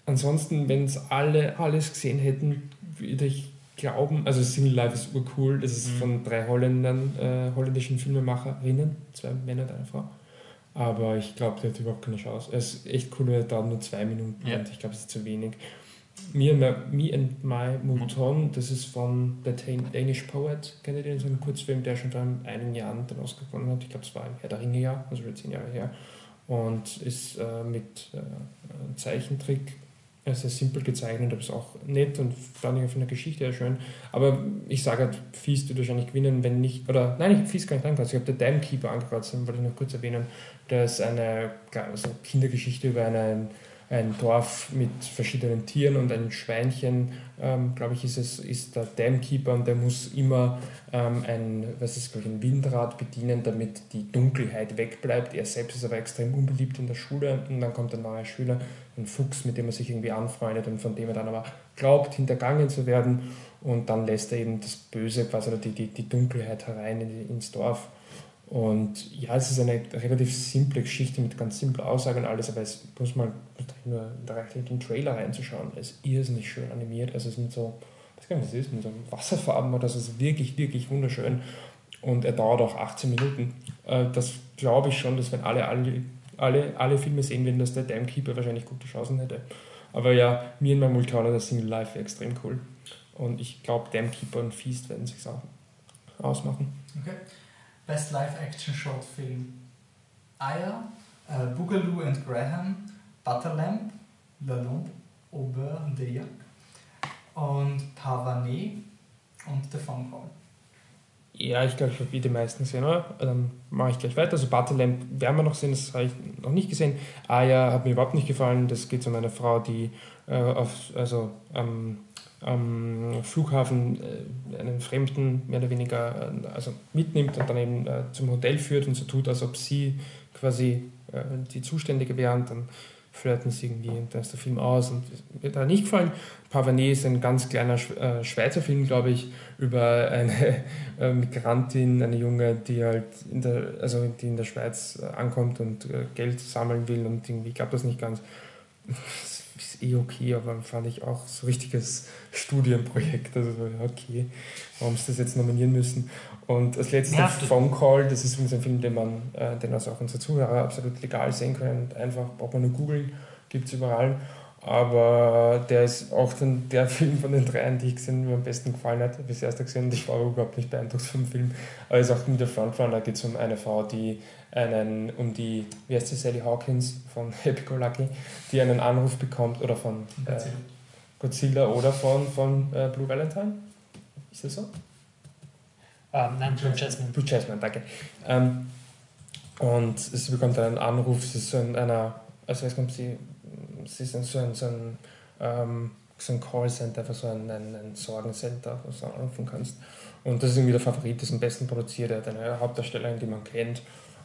Ansonsten, 0.07 0.69
wenn 0.69 0.85
es 0.85 0.99
alle 1.11 1.59
alles 1.59 1.93
gesehen 1.93 2.21
hätten, 2.21 2.71
würde 2.99 3.27
ich 3.27 3.51
glauben, 3.77 4.23
also 4.25 4.41
Single 4.43 4.73
Life 4.73 4.95
ist 4.95 5.15
urcool, 5.15 5.59
das 5.61 5.73
ist 5.77 5.89
Mhm. 5.95 5.99
von 5.99 6.25
drei 6.25 6.47
Holländern, 6.47 7.13
äh, 7.21 7.51
holländischen 7.57 7.99
Filmemacherinnen, 7.99 8.95
zwei 9.13 9.33
Männer 9.45 9.63
und 9.65 9.73
eine 9.73 9.85
Frau. 9.85 10.09
Aber 10.77 11.17
ich 11.17 11.35
glaube, 11.37 11.59
der 11.61 11.71
hat 11.71 11.81
überhaupt 11.81 12.05
keine 12.05 12.19
Chance. 12.19 12.51
Er 12.53 12.59
ist 12.59 12.87
echt 12.87 13.11
cool, 13.19 13.31
er 13.31 13.45
dauert 13.45 13.67
nur 13.69 13.81
zwei 13.81 14.05
Minuten 14.05 14.47
Ja. 14.47 14.59
und 14.59 14.69
ich 14.69 14.79
glaube, 14.79 14.95
es 14.95 15.01
ist 15.03 15.11
zu 15.11 15.25
wenig. 15.25 15.53
Me 16.33 16.51
and, 16.51 16.61
my, 16.61 17.09
Me 17.09 17.15
and 17.15 17.43
My 17.45 17.79
Mouton, 17.83 18.51
das 18.53 18.71
ist 18.71 18.87
von 18.87 19.39
The 19.45 19.53
Dan- 19.53 19.91
Danish 19.93 20.23
Poet, 20.25 20.75
kennt 20.83 20.97
ihr 20.99 21.03
den? 21.03 21.19
So 21.19 21.27
ein 21.29 21.41
Kurzfilm, 21.41 21.83
der 21.83 21.97
schon 21.97 22.11
vor 22.13 22.23
einigen 22.45 22.75
Jahren 22.75 23.07
den 23.07 23.19
Oscar 23.21 23.45
gewonnen 23.47 23.71
hat. 23.71 23.83
Ich 23.83 23.89
glaube, 23.91 24.05
es 24.05 24.15
war 24.15 24.27
im 24.27 24.35
Herr 24.41 24.49
der 24.49 24.61
Ringe 24.61 24.81
Jahr, 24.81 25.05
also 25.11 25.23
schon 25.23 25.37
zehn 25.37 25.51
Jahre 25.51 25.71
her. 25.71 25.91
Und 26.47 26.99
ist 26.99 27.39
äh, 27.39 27.65
mit 27.65 28.11
äh, 28.15 28.97
Zeichentrick 28.97 29.75
äh, 30.27 30.35
sehr 30.35 30.51
simpel 30.51 30.83
gezeichnet, 30.83 31.33
aber 31.33 31.41
ist 31.41 31.51
auch 31.51 31.77
nett 31.87 32.19
und 32.19 32.35
fand 32.35 32.83
ich 32.83 32.91
von 32.91 33.01
der 33.01 33.09
Geschichte 33.09 33.45
her 33.45 33.53
schön. 33.53 33.77
Aber 34.11 34.45
ich 34.69 34.83
sage 34.83 35.05
halt, 35.05 35.19
Fies 35.33 35.69
wird 35.69 35.79
wahrscheinlich 35.79 36.09
gewinnen, 36.09 36.43
wenn 36.43 36.61
nicht, 36.61 36.89
oder 36.89 37.17
nein, 37.19 37.31
ich 37.31 37.39
habe 37.39 37.49
Fies 37.49 37.67
gar 37.67 37.77
nicht 37.77 37.87
angekreuzt, 37.87 38.13
ich 38.13 38.21
habe 38.21 38.33
The 38.33 38.37
Dam 38.37 38.61
Keeper 38.61 38.91
angekreuzt, 38.91 39.33
den 39.33 39.47
wollte 39.47 39.61
ich 39.61 39.69
noch 39.69 39.77
kurz 39.77 39.95
erwähnen. 39.95 40.27
Das 40.67 40.95
ist 40.95 41.01
eine 41.07 41.53
also 41.73 42.09
Kindergeschichte 42.25 42.89
über 42.89 43.07
einen, 43.07 43.51
ein 43.89 44.15
Dorf 44.19 44.73
mit 44.73 44.91
verschiedenen 45.05 45.65
Tieren 45.65 45.97
und 45.97 46.11
ein 46.11 46.33
Schweinchen, 46.33 47.13
ähm, 47.41 47.75
glaube 47.75 47.95
ich, 47.95 48.05
ist 48.05 48.17
es, 48.17 48.41
ist 48.41 48.75
der 48.75 48.85
Damkeeper 48.85 49.55
und 49.55 49.67
der 49.67 49.77
muss 49.77 50.13
immer 50.15 50.59
ähm, 50.93 51.25
ein, 51.27 51.67
was 51.79 51.97
ist, 51.97 52.13
glaube 52.13 52.27
ich, 52.27 52.35
ein 52.35 52.43
Windrad 52.43 52.99
bedienen, 52.99 53.43
damit 53.45 53.93
die 53.93 54.11
Dunkelheit 54.11 54.77
wegbleibt. 54.77 55.35
Er 55.35 55.47
selbst 55.47 55.77
ist 55.77 55.85
aber 55.85 55.99
extrem 55.99 56.35
unbeliebt 56.35 56.79
in 56.79 56.89
der 56.89 56.95
Schule 56.95 57.45
und 57.49 57.61
dann 57.61 57.73
kommt 57.73 57.95
ein 57.95 58.03
neuer 58.03 58.25
Schüler, 58.25 58.61
ein 58.97 59.07
Fuchs, 59.07 59.45
mit 59.45 59.57
dem 59.57 59.67
er 59.67 59.73
sich 59.73 59.89
irgendwie 59.91 60.11
anfreundet 60.11 60.67
und 60.67 60.81
von 60.81 60.97
dem 60.97 61.09
er 61.09 61.15
dann 61.15 61.29
aber 61.29 61.45
glaubt, 61.77 62.15
hintergangen 62.15 62.69
zu 62.69 62.87
werden 62.87 63.31
und 63.61 63.89
dann 63.89 64.07
lässt 64.07 64.33
er 64.33 64.39
eben 64.39 64.61
das 64.61 64.77
Böse, 64.77 65.27
quasi 65.27 65.57
die, 65.59 65.71
die, 65.71 65.87
die 65.89 66.09
Dunkelheit 66.09 66.67
herein 66.67 67.01
in 67.01 67.29
ins 67.29 67.53
Dorf. 67.53 67.89
Und 68.49 69.13
ja, 69.21 69.35
es 69.35 69.51
ist 69.51 69.59
eine 69.59 69.83
relativ 69.93 70.33
simple 70.33 70.83
Geschichte 70.83 71.21
mit 71.21 71.37
ganz 71.37 71.59
simpler 71.59 71.87
Aussage 71.87 72.21
und 72.21 72.27
alles, 72.27 72.49
aber 72.49 72.61
es 72.63 72.85
muss 72.99 73.17
man 73.17 73.33
nur 73.85 74.13
da 74.25 74.35
reicht 74.35 74.55
den 74.55 74.81
Trailer 74.81 75.17
reinzuschauen. 75.17 75.73
Es 75.77 75.93
ist 75.93 76.07
irrsinnig 76.07 76.51
schön 76.51 76.71
animiert. 76.71 77.13
Also 77.15 77.29
es 77.29 77.35
ist 77.35 77.43
mit 77.43 77.53
so, 77.53 77.75
weiß 78.17 78.29
gar 78.29 78.37
nicht, 78.37 78.49
was 78.49 78.55
ist, 78.55 78.73
mit 78.73 78.83
so 78.83 78.91
Wasserfarben 79.11 79.73
oder 79.75 79.89
so. 79.89 79.99
Es 79.99 80.09
ist 80.09 80.21
wirklich, 80.21 80.57
wirklich 80.59 80.91
wunderschön. 80.91 81.41
Und 82.03 82.25
er 82.25 82.33
dauert 82.33 82.61
auch 82.61 82.77
18 82.77 83.11
Minuten. 83.11 83.55
Äh, 83.85 84.07
Das 84.13 84.35
glaube 84.57 84.91
ich 84.91 84.99
schon, 84.99 85.17
dass 85.17 85.33
wenn 85.33 85.43
alle, 85.43 85.67
alle, 85.67 86.03
alle, 86.37 86.79
alle 86.79 86.99
Filme 86.99 87.23
sehen 87.23 87.45
würden, 87.45 87.59
dass 87.59 87.75
der 87.75 87.83
Damekeeper 87.83 88.37
wahrscheinlich 88.37 88.65
gute 88.65 88.87
Chancen 88.87 89.19
hätte. 89.19 89.41
Aber 89.93 90.13
ja, 90.13 90.53
mir 90.61 90.75
in 90.75 90.79
meinem 90.79 90.93
Multicolor, 90.93 91.33
das 91.33 91.49
Single 91.49 91.67
Life 91.67 91.99
extrem 91.99 92.35
cool. 92.45 92.61
Und 93.15 93.41
ich 93.41 93.63
glaube, 93.63 93.89
Damekeeper 93.93 94.41
und 94.41 94.55
Feast 94.55 94.89
werden 94.89 95.07
sich 95.07 95.17
auch 95.27 95.43
ausmachen. 96.23 96.73
Okay. 97.01 97.17
Best 97.87 98.13
Live-Action-Short-Film. 98.13 99.53
Aya, 100.39 100.83
äh, 101.29 101.47
Boogaloo 101.57 102.03
and 102.03 102.27
Graham, 102.27 102.77
Butterlamp, 103.25 103.93
La 104.47 104.57
Lampe 104.57 104.91
au 105.33 105.45
beurre 105.45 105.91
de 105.97 106.15
Yak 106.15 106.25
und 107.35 107.79
Pavané 107.95 108.83
und 109.47 109.63
The 109.71 109.79
Phone 109.79 110.11
Call. 110.11 110.31
Ja, 111.39 111.65
ich 111.65 111.77
glaube, 111.77 111.93
ich 111.93 112.01
habe 112.01 112.19
die 112.19 112.29
meisten 112.31 112.65
gesehen, 112.65 112.83
oder? 112.83 113.15
Dann 113.19 113.51
mache 113.71 113.91
ich 113.91 113.99
gleich 113.99 114.17
weiter. 114.17 114.33
Also 114.33 114.47
Butterlamp 114.47 115.05
werden 115.11 115.37
wir 115.37 115.43
noch 115.43 115.55
sehen, 115.55 115.71
das 115.71 115.93
habe 115.93 116.05
ich 116.05 116.13
noch 116.43 116.51
nicht 116.51 116.71
gesehen. 116.71 116.99
Aya 117.29 117.73
hat 117.73 117.85
mir 117.85 117.93
überhaupt 117.93 118.15
nicht 118.15 118.27
gefallen. 118.27 118.69
Das 118.69 118.89
geht 118.89 119.07
um 119.07 119.15
eine 119.15 119.29
Frau, 119.29 119.59
die 119.59 119.91
äh, 120.27 120.35
auf, 120.35 120.93
also 120.95 121.31
am, 121.53 121.99
am 122.41 123.23
Flughafen 123.23 123.99
äh, 124.53 124.59
einen 124.59 124.81
Fremden 124.81 125.43
mehr 125.49 125.59
oder 125.59 125.71
weniger 125.71 126.33
äh, 126.45 126.47
also 126.49 126.73
mitnimmt 126.93 127.37
und 127.39 127.49
dann 127.49 127.57
eben 127.57 127.87
äh, 127.87 128.03
zum 128.13 128.31
Hotel 128.31 128.59
führt 128.59 128.87
und 128.87 128.95
so 128.95 129.05
tut, 129.05 129.29
als 129.29 129.43
ob 129.43 129.57
sie 129.57 129.99
quasi 130.35 130.91
die 131.55 131.63
Zuständige 131.63 132.17
wäre 132.17 132.35
und 132.35 132.51
dann 132.51 132.69
flirten 133.13 133.51
sie 133.51 133.67
irgendwie 133.67 133.91
und 133.91 134.13
dann 134.13 134.23
ist 134.23 134.33
der 134.33 134.41
Film 134.41 134.59
aus 134.59 134.91
und 134.91 135.05
mir 135.41 135.53
hat 135.55 135.69
nicht 135.69 135.85
gefallen. 135.85 136.11
Pavané 136.53 136.91
ist 136.91 137.07
ein 137.07 137.21
ganz 137.21 137.49
kleiner 137.49 137.79
Schweizer 137.79 138.61
Film, 138.61 138.87
glaube 138.87 139.11
ich, 139.11 139.29
über 139.57 140.11
eine 140.11 140.65
Migrantin, 141.15 142.03
eine 142.03 142.17
Junge, 142.17 142.57
die 142.57 142.85
halt 142.85 143.05
in 143.31 143.41
der, 143.41 143.75
also 143.81 144.05
die 144.21 144.27
in 144.27 144.37
der 144.37 144.45
Schweiz 144.45 144.99
ankommt 145.17 145.61
und 145.61 145.87
Geld 146.17 146.41
sammeln 146.41 146.89
will 146.89 147.07
und 147.07 147.27
irgendwie 147.27 147.53
klappt 147.53 147.73
das 147.73 147.85
nicht 147.85 148.01
ganz. 148.01 148.21
Ist 149.57 149.83
eh 149.83 149.95
okay, 149.95 150.35
aber 150.35 150.61
fand 150.63 150.87
ich 150.87 151.03
auch 151.03 151.27
so 151.27 151.47
richtiges 151.47 152.09
Studienprojekt. 152.33 153.37
Also 153.37 153.51
okay, 153.83 154.27
warum 154.79 154.95
ist 154.95 155.09
das 155.09 155.19
jetzt 155.19 155.37
nominieren 155.37 155.73
müssen? 155.73 156.11
Und 156.47 156.79
als 156.79 156.93
letztes 156.93 157.19
ja, 157.19 157.27
Phone 157.29 157.71
Call, 157.71 158.09
das 158.09 158.25
ist 158.25 158.35
übrigens 158.35 158.55
ein 158.55 158.63
Film, 158.63 158.81
den 158.81 158.95
man, 158.95 159.23
äh, 159.35 159.57
den 159.57 159.73
also 159.73 159.91
auch 159.91 160.01
unsere 160.01 160.19
Zuhörer 160.19 160.65
absolut 160.65 161.01
legal 161.03 161.33
sehen 161.33 161.55
können. 161.55 161.91
Einfach 161.95 162.29
braucht 162.39 162.53
man 162.53 162.63
nur 162.63 162.71
googeln, 162.71 163.13
gibt 163.49 163.67
es 163.67 163.73
überall. 163.73 164.21
Aber 164.67 165.65
der 165.69 165.85
ist 165.85 166.13
auch 166.13 166.33
dann 166.33 166.69
der 166.69 166.89
Film 166.89 167.19
von 167.19 167.31
den 167.31 167.45
dreien, 167.45 167.79
die 167.79 167.87
ich 167.87 167.97
gesehen 167.97 168.19
habe, 168.19 168.31
mir 168.31 168.35
am 168.35 168.43
besten 168.43 168.73
gefallen 168.73 169.01
hat. 169.01 169.13
Es 169.29 169.41
erst 169.41 169.59
gesehen 169.59 169.85
und 169.85 169.95
ich 169.95 170.09
war 170.09 170.21
überhaupt 170.21 170.57
nicht 170.57 170.71
beeindruckt 170.71 171.05
vom 171.05 171.25
Film. 171.25 171.53
Aber 171.89 171.99
es 171.99 172.11
ist 172.11 172.17
auch 172.17 172.27
mit 172.27 172.41
der 172.41 172.49
Frontrunner, 172.49 173.01
geht 173.01 173.15
es 173.15 173.25
um 173.25 173.37
eine 173.37 173.57
Frau, 173.57 173.85
die 173.85 174.21
einen, 174.51 175.11
um 175.11 175.33
die, 175.33 175.67
wie 175.87 175.95
heißt 175.95 176.09
sie, 176.09 176.17
Sally 176.17 176.41
Hawkins 176.41 176.97
von 177.15 177.33
Happy 177.45 177.63
Go 177.63 177.77
Lucky, 177.77 178.09
die 178.51 178.61
einen 178.61 178.81
Anruf 178.81 179.17
bekommt, 179.17 179.63
oder 179.63 179.77
von 179.77 180.03
äh, 180.25 180.41
Godzilla 181.21 181.69
oder 181.69 181.93
von, 181.93 182.27
von 182.27 182.73
äh, 182.75 182.89
Blue 182.89 183.09
Valentine. 183.09 183.53
Ist 184.33 184.45
das 184.45 184.55
so? 184.57 184.63
Um, 186.11 186.39
nein, 186.41 186.57
Blue 186.57 186.73
Jasmine. 186.75 187.11
Blue 187.13 187.25
Jasmine, 187.25 187.61
danke. 187.61 187.83
Ähm, 188.27 188.67
und 189.61 190.01
sie 190.01 190.33
bekommt 190.33 190.59
einen 190.59 190.77
Anruf, 190.77 191.25
sie 191.25 191.39
ist 191.39 191.51
so 191.51 191.59
in 191.59 191.77
einer, 191.77 192.21
also 192.49 192.67
ich 192.67 192.73
weiß 192.73 192.79
nicht, 192.79 192.97
sie, 192.97 193.17
sie 193.87 194.05
ist 194.05 194.15
in 194.15 194.23
so 194.23 194.39
ein, 194.39 194.55
so 194.55 194.67
ein, 194.67 194.99
ähm, 195.41 195.91
so 196.19 196.33
ein 196.33 196.41
Callcenter, 196.41 197.01
einfach 197.01 197.15
so 197.15 197.29
ein, 197.29 197.51
ein, 197.51 197.75
ein 197.75 197.95
Sorgencenter, 197.95 198.79
wo 198.85 198.91
du 198.91 199.13
anrufen 199.13 199.47
kannst. 199.47 199.77
Und 200.25 200.43
das 200.43 200.51
ist 200.51 200.57
irgendwie 200.57 200.73
der 200.73 200.81
Favorit, 200.81 201.17
das 201.17 201.29
ist 201.29 201.35
am 201.35 201.41
besten 201.41 201.67
produziert, 201.67 202.11
er 202.11 202.19
hat 202.19 202.29
eine 202.29 202.59
Hauptdarstellerin, 202.59 203.19
die 203.19 203.27
man 203.27 203.45
kennt. 203.45 203.83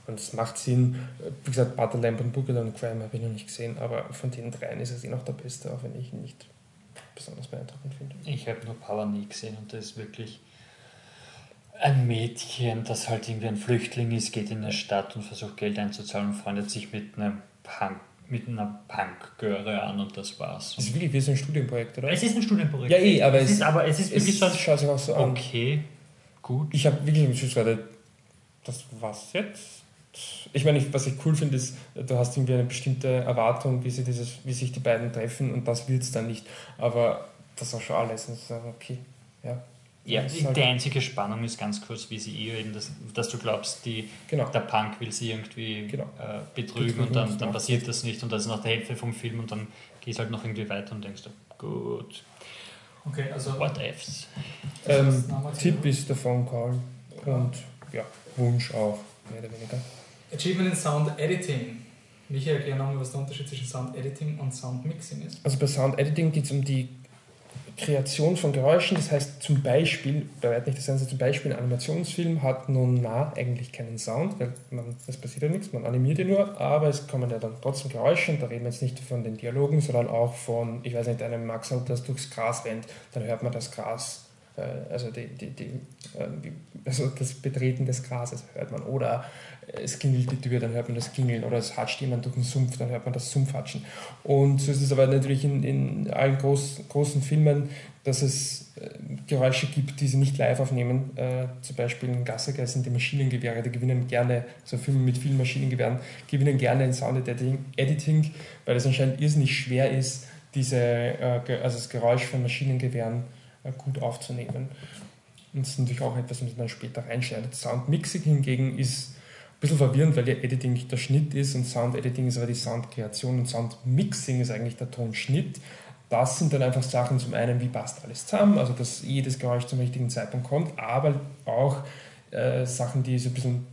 Und 0.07 0.19
es 0.19 0.33
macht 0.33 0.57
Sinn. 0.57 0.95
Wie 1.43 1.51
gesagt, 1.51 1.75
Butterlamp 1.75 2.19
und 2.21 2.33
Boogaloo 2.33 2.61
und 2.61 2.75
Crime 2.75 3.03
habe 3.03 3.15
ich 3.15 3.21
noch 3.21 3.29
nicht 3.29 3.47
gesehen, 3.47 3.77
aber 3.77 4.11
von 4.11 4.31
den 4.31 4.49
dreien 4.49 4.79
ist 4.79 4.91
es 4.91 5.03
eh 5.03 5.09
noch 5.09 5.23
der 5.23 5.33
beste, 5.33 5.71
auch 5.71 5.83
wenn 5.83 5.97
ich 5.99 6.11
ihn 6.11 6.21
nicht 6.21 6.47
besonders 7.13 7.47
beeindruckend 7.47 7.93
finde. 7.93 8.15
Ich 8.25 8.47
habe 8.47 8.65
nur 8.65 8.79
Power 8.79 9.05
nie 9.05 9.27
gesehen 9.27 9.55
und 9.57 9.71
das 9.71 9.85
ist 9.85 9.97
wirklich 9.97 10.39
ein 11.79 12.07
Mädchen, 12.07 12.83
das 12.83 13.09
halt 13.09 13.27
irgendwie 13.27 13.47
ein 13.47 13.57
Flüchtling 13.57 14.11
ist, 14.11 14.31
geht 14.31 14.51
in 14.51 14.63
eine 14.63 14.71
Stadt 14.71 15.15
und 15.15 15.23
versucht 15.23 15.57
Geld 15.57 15.77
einzuzahlen 15.79 16.29
und 16.29 16.33
freundet 16.35 16.69
sich 16.69 16.91
mit 16.91 17.17
einem 17.17 17.41
Punk 17.63 17.99
mit 18.31 18.47
einer 18.47 18.81
Punk-Göre 18.87 19.81
an 19.83 19.99
und 19.99 20.15
das 20.15 20.39
war's. 20.39 20.75
Das 20.75 20.85
ist 20.85 20.93
wirklich 20.93 21.11
wie 21.11 21.19
so 21.19 21.31
ein 21.31 21.37
Studienprojekt, 21.37 21.97
oder? 21.97 22.09
Es 22.09 22.23
ist 22.23 22.35
ein 22.35 22.41
Studienprojekt. 22.41 22.91
Ja, 22.91 22.97
eh, 22.97 23.21
aber 23.21 23.39
es, 23.39 23.45
es 23.45 23.51
ist, 23.51 23.61
aber 23.61 23.85
es 23.85 23.99
ist 23.99 24.11
wirklich 24.11 24.39
so. 24.39 24.49
Schaut 24.49 24.79
sich 24.79 24.89
auch 24.89 24.97
so 24.97 25.13
an. 25.15 25.31
Okay, 25.31 25.83
gut. 26.41 26.73
Ich 26.73 26.85
habe 26.85 27.05
wirklich 27.05 27.25
im 27.25 27.35
Schluss 27.35 27.53
gerade, 27.53 27.87
das 28.63 28.85
war's 28.99 29.29
jetzt. 29.33 29.81
Ich 30.53 30.65
meine, 30.65 30.81
was 30.93 31.07
ich 31.07 31.13
cool 31.25 31.35
finde, 31.35 31.55
ist, 31.55 31.75
du 31.95 32.17
hast 32.17 32.35
irgendwie 32.35 32.53
eine 32.53 32.63
bestimmte 32.63 33.07
Erwartung, 33.07 33.83
wie, 33.83 33.89
sie 33.89 34.03
dieses, 34.03 34.39
wie 34.43 34.53
sich 34.53 34.71
die 34.71 34.79
beiden 34.79 35.11
treffen 35.11 35.53
und 35.53 35.67
das 35.67 35.87
wird 35.87 36.01
es 36.01 36.11
dann 36.11 36.27
nicht. 36.27 36.45
Aber 36.77 37.27
das 37.55 37.73
war 37.73 37.81
schon 37.81 37.95
alles. 37.95 38.27
Und 38.27 38.37
so, 38.37 38.55
okay, 38.75 38.97
ja. 39.43 39.61
Ja, 40.03 40.23
die 40.23 40.63
einzige 40.63 40.99
Spannung 40.99 41.43
ist 41.43 41.59
ganz 41.59 41.79
kurz, 41.79 42.09
wie 42.09 42.17
sie 42.17 42.31
ihr 42.31 42.55
eben, 42.55 42.73
das, 42.73 42.91
dass 43.13 43.29
du 43.29 43.37
glaubst, 43.37 43.85
die, 43.85 44.09
genau. 44.27 44.49
der 44.49 44.61
Punk 44.61 44.99
will 44.99 45.11
sie 45.11 45.29
irgendwie 45.29 45.87
genau. 45.87 46.05
äh, 46.17 46.39
betrügen, 46.55 46.87
betrügen, 46.87 46.99
und 47.01 47.15
dann, 47.15 47.37
dann 47.37 47.51
passiert 47.51 47.87
das 47.87 48.03
nicht 48.03 48.23
und 48.23 48.31
das 48.31 48.43
ist 48.43 48.47
nach 48.47 48.63
der 48.63 48.71
Hälfte 48.71 48.95
vom 48.95 49.13
Film 49.13 49.39
und 49.39 49.51
dann 49.51 49.67
gehst 50.01 50.17
halt 50.17 50.31
noch 50.31 50.43
irgendwie 50.43 50.67
weiter 50.67 50.93
und 50.95 51.03
denkst, 51.03 51.21
gut. 51.59 52.23
Okay, 53.05 53.31
also. 53.31 53.59
What 53.59 53.77
ifs? 53.77 54.27
Ähm, 54.87 55.23
Tipp 55.59 55.85
ist 55.85 56.09
der 56.09 56.15
Phone 56.15 56.47
Call 56.47 56.79
und 57.25 57.51
ja, 57.91 58.03
Wunsch 58.37 58.73
auch, 58.73 58.99
mehr 59.29 59.39
oder 59.39 59.51
weniger. 59.51 59.77
Achievement 60.33 60.71
in 60.71 60.75
Sound 60.75 61.19
Editing. 61.19 61.77
Michael, 62.29 62.57
erklär 62.57 62.75
nochmal, 62.77 62.99
was 62.99 63.11
der 63.11 63.19
Unterschied 63.19 63.47
zwischen 63.47 63.67
Sound 63.67 63.95
Editing 63.95 64.39
und 64.39 64.53
Sound 64.53 64.85
Mixing 64.85 65.21
ist. 65.21 65.39
Also 65.43 65.57
bei 65.59 65.67
Sound 65.67 65.99
Editing 65.99 66.31
geht 66.31 66.45
es 66.45 66.51
um 66.51 66.63
die 66.63 66.87
Kreation 67.77 68.37
von 68.37 68.51
Geräuschen. 68.51 68.95
Das 68.95 69.11
heißt 69.11 69.41
zum 69.41 69.61
Beispiel, 69.61 70.27
bei 70.41 70.49
weitem 70.49 70.65
nicht 70.65 70.79
das 70.79 70.87
Ganze, 70.87 71.07
zum 71.07 71.17
Beispiel 71.17 71.51
ein 71.51 71.59
Animationsfilm 71.59 72.41
hat 72.41 72.69
nun 72.69 73.01
na 73.01 73.33
eigentlich 73.35 73.71
keinen 73.71 73.97
Sound, 73.97 74.39
weil 74.39 74.53
man, 74.69 74.95
es 75.07 75.17
passiert 75.17 75.43
ja 75.43 75.49
nichts, 75.49 75.73
man 75.73 75.85
animiert 75.85 76.19
ja 76.19 76.25
nur, 76.25 76.59
aber 76.59 76.87
es 76.87 77.07
kommen 77.07 77.29
ja 77.29 77.39
dann 77.39 77.55
trotzdem 77.61 77.91
Geräusche 77.91 78.31
und 78.31 78.41
da 78.41 78.47
reden 78.47 78.63
wir 78.63 78.71
jetzt 78.71 78.81
nicht 78.81 78.99
von 78.99 79.23
den 79.23 79.37
Dialogen, 79.37 79.81
sondern 79.81 80.07
auch 80.07 80.33
von, 80.33 80.79
ich 80.83 80.93
weiß 80.93 81.07
nicht, 81.07 81.21
einem 81.21 81.45
Max 81.45 81.73
das 81.87 82.03
durchs 82.03 82.29
Gras 82.29 82.65
rennt, 82.65 82.85
dann 83.13 83.23
hört 83.23 83.43
man 83.43 83.51
das 83.51 83.71
Gras 83.71 84.20
also, 84.89 85.11
die, 85.11 85.27
die, 85.27 85.49
die, 85.51 85.71
ähm, 86.19 86.41
also 86.85 87.07
das 87.17 87.33
Betreten 87.33 87.85
des 87.85 88.03
Grases 88.03 88.43
hört 88.53 88.71
man. 88.71 88.83
Oder 88.83 89.25
es 89.81 89.97
klingelt 89.97 90.31
die 90.31 90.41
Tür, 90.41 90.59
dann 90.59 90.73
hört 90.73 90.89
man 90.89 90.95
das 90.95 91.13
Klingeln. 91.13 91.43
Oder 91.43 91.57
es 91.57 91.77
hatscht 91.77 92.01
jemand 92.01 92.25
durch 92.25 92.35
den 92.35 92.43
Sumpf, 92.43 92.77
dann 92.77 92.89
hört 92.89 93.05
man 93.05 93.13
das 93.13 93.31
Sumpfhatschen. 93.31 93.85
Und 94.23 94.59
so 94.59 94.71
ist 94.71 94.81
es 94.81 94.91
aber 94.91 95.07
natürlich 95.07 95.45
in, 95.45 95.63
in 95.63 96.11
allen 96.11 96.37
groß, 96.37 96.81
großen 96.89 97.21
Filmen, 97.21 97.69
dass 98.03 98.21
es 98.21 98.71
äh, 98.75 98.89
Geräusche 99.27 99.67
gibt, 99.67 100.01
die 100.01 100.07
sie 100.07 100.17
nicht 100.17 100.37
live 100.37 100.59
aufnehmen. 100.59 101.15
Äh, 101.15 101.45
zum 101.61 101.75
Beispiel 101.75 102.09
in 102.09 102.25
Gassager 102.25 102.65
sind 102.67 102.85
die 102.85 102.89
Maschinengewehre, 102.89 103.61
die 103.61 103.71
gewinnen 103.71 104.07
gerne, 104.07 104.45
so 104.63 104.77
Filme 104.77 104.99
mit 104.99 105.17
vielen 105.17 105.37
Maschinengewehren, 105.37 105.99
gewinnen 106.29 106.57
gerne 106.57 106.85
in 106.85 106.93
Sound 106.93 107.27
Editing, 107.27 108.31
weil 108.65 108.75
es 108.75 108.85
anscheinend 108.85 109.21
irrsinnig 109.21 109.57
schwer 109.57 109.91
ist, 109.91 110.27
diese, 110.55 110.77
äh, 110.77 111.41
also 111.63 111.77
das 111.77 111.89
Geräusch 111.89 112.23
von 112.23 112.41
Maschinengewehren 112.41 113.19
äh, 113.19 113.40
gut 113.77 114.01
aufzunehmen. 114.01 114.69
Und 115.53 115.63
das 115.63 115.73
ist 115.73 115.79
natürlich 115.79 116.01
auch 116.01 116.17
etwas, 116.17 116.43
was 116.45 116.57
man 116.57 116.69
später 116.69 117.07
reinschneidet. 117.07 117.53
Soundmixing 117.55 118.23
hingegen 118.23 118.77
ist 118.77 119.09
ein 119.09 119.59
bisschen 119.59 119.77
verwirrend, 119.77 120.15
weil 120.15 120.27
ja 120.27 120.35
Editing 120.35 120.87
der 120.87 120.97
Schnitt 120.97 121.33
ist 121.33 121.55
und 121.55 121.65
Sound 121.65 121.95
Editing 121.95 122.27
ist 122.27 122.37
aber 122.37 122.47
die 122.47 122.55
Soundkreation 122.55 123.39
und 123.39 123.47
Soundmixing 123.47 124.41
ist 124.41 124.51
eigentlich 124.51 124.77
der 124.77 124.89
Tonschnitt. 124.89 125.59
Das 126.09 126.39
sind 126.39 126.51
dann 126.51 126.63
einfach 126.63 126.83
Sachen 126.83 127.19
zum 127.19 127.33
einen, 127.33 127.61
wie 127.61 127.67
passt 127.67 128.03
alles 128.03 128.25
zusammen, 128.25 128.57
also 128.57 128.73
dass 128.73 129.01
jedes 129.03 129.39
Geräusch 129.39 129.65
zum 129.65 129.79
richtigen 129.79 130.09
Zeitpunkt 130.09 130.47
kommt, 130.47 130.77
aber 130.77 131.21
auch 131.45 131.83
äh, 132.31 132.65
Sachen, 132.65 133.03
die 133.03 133.17
so 133.17 133.29
ein 133.29 133.33
bisschen 133.33 133.67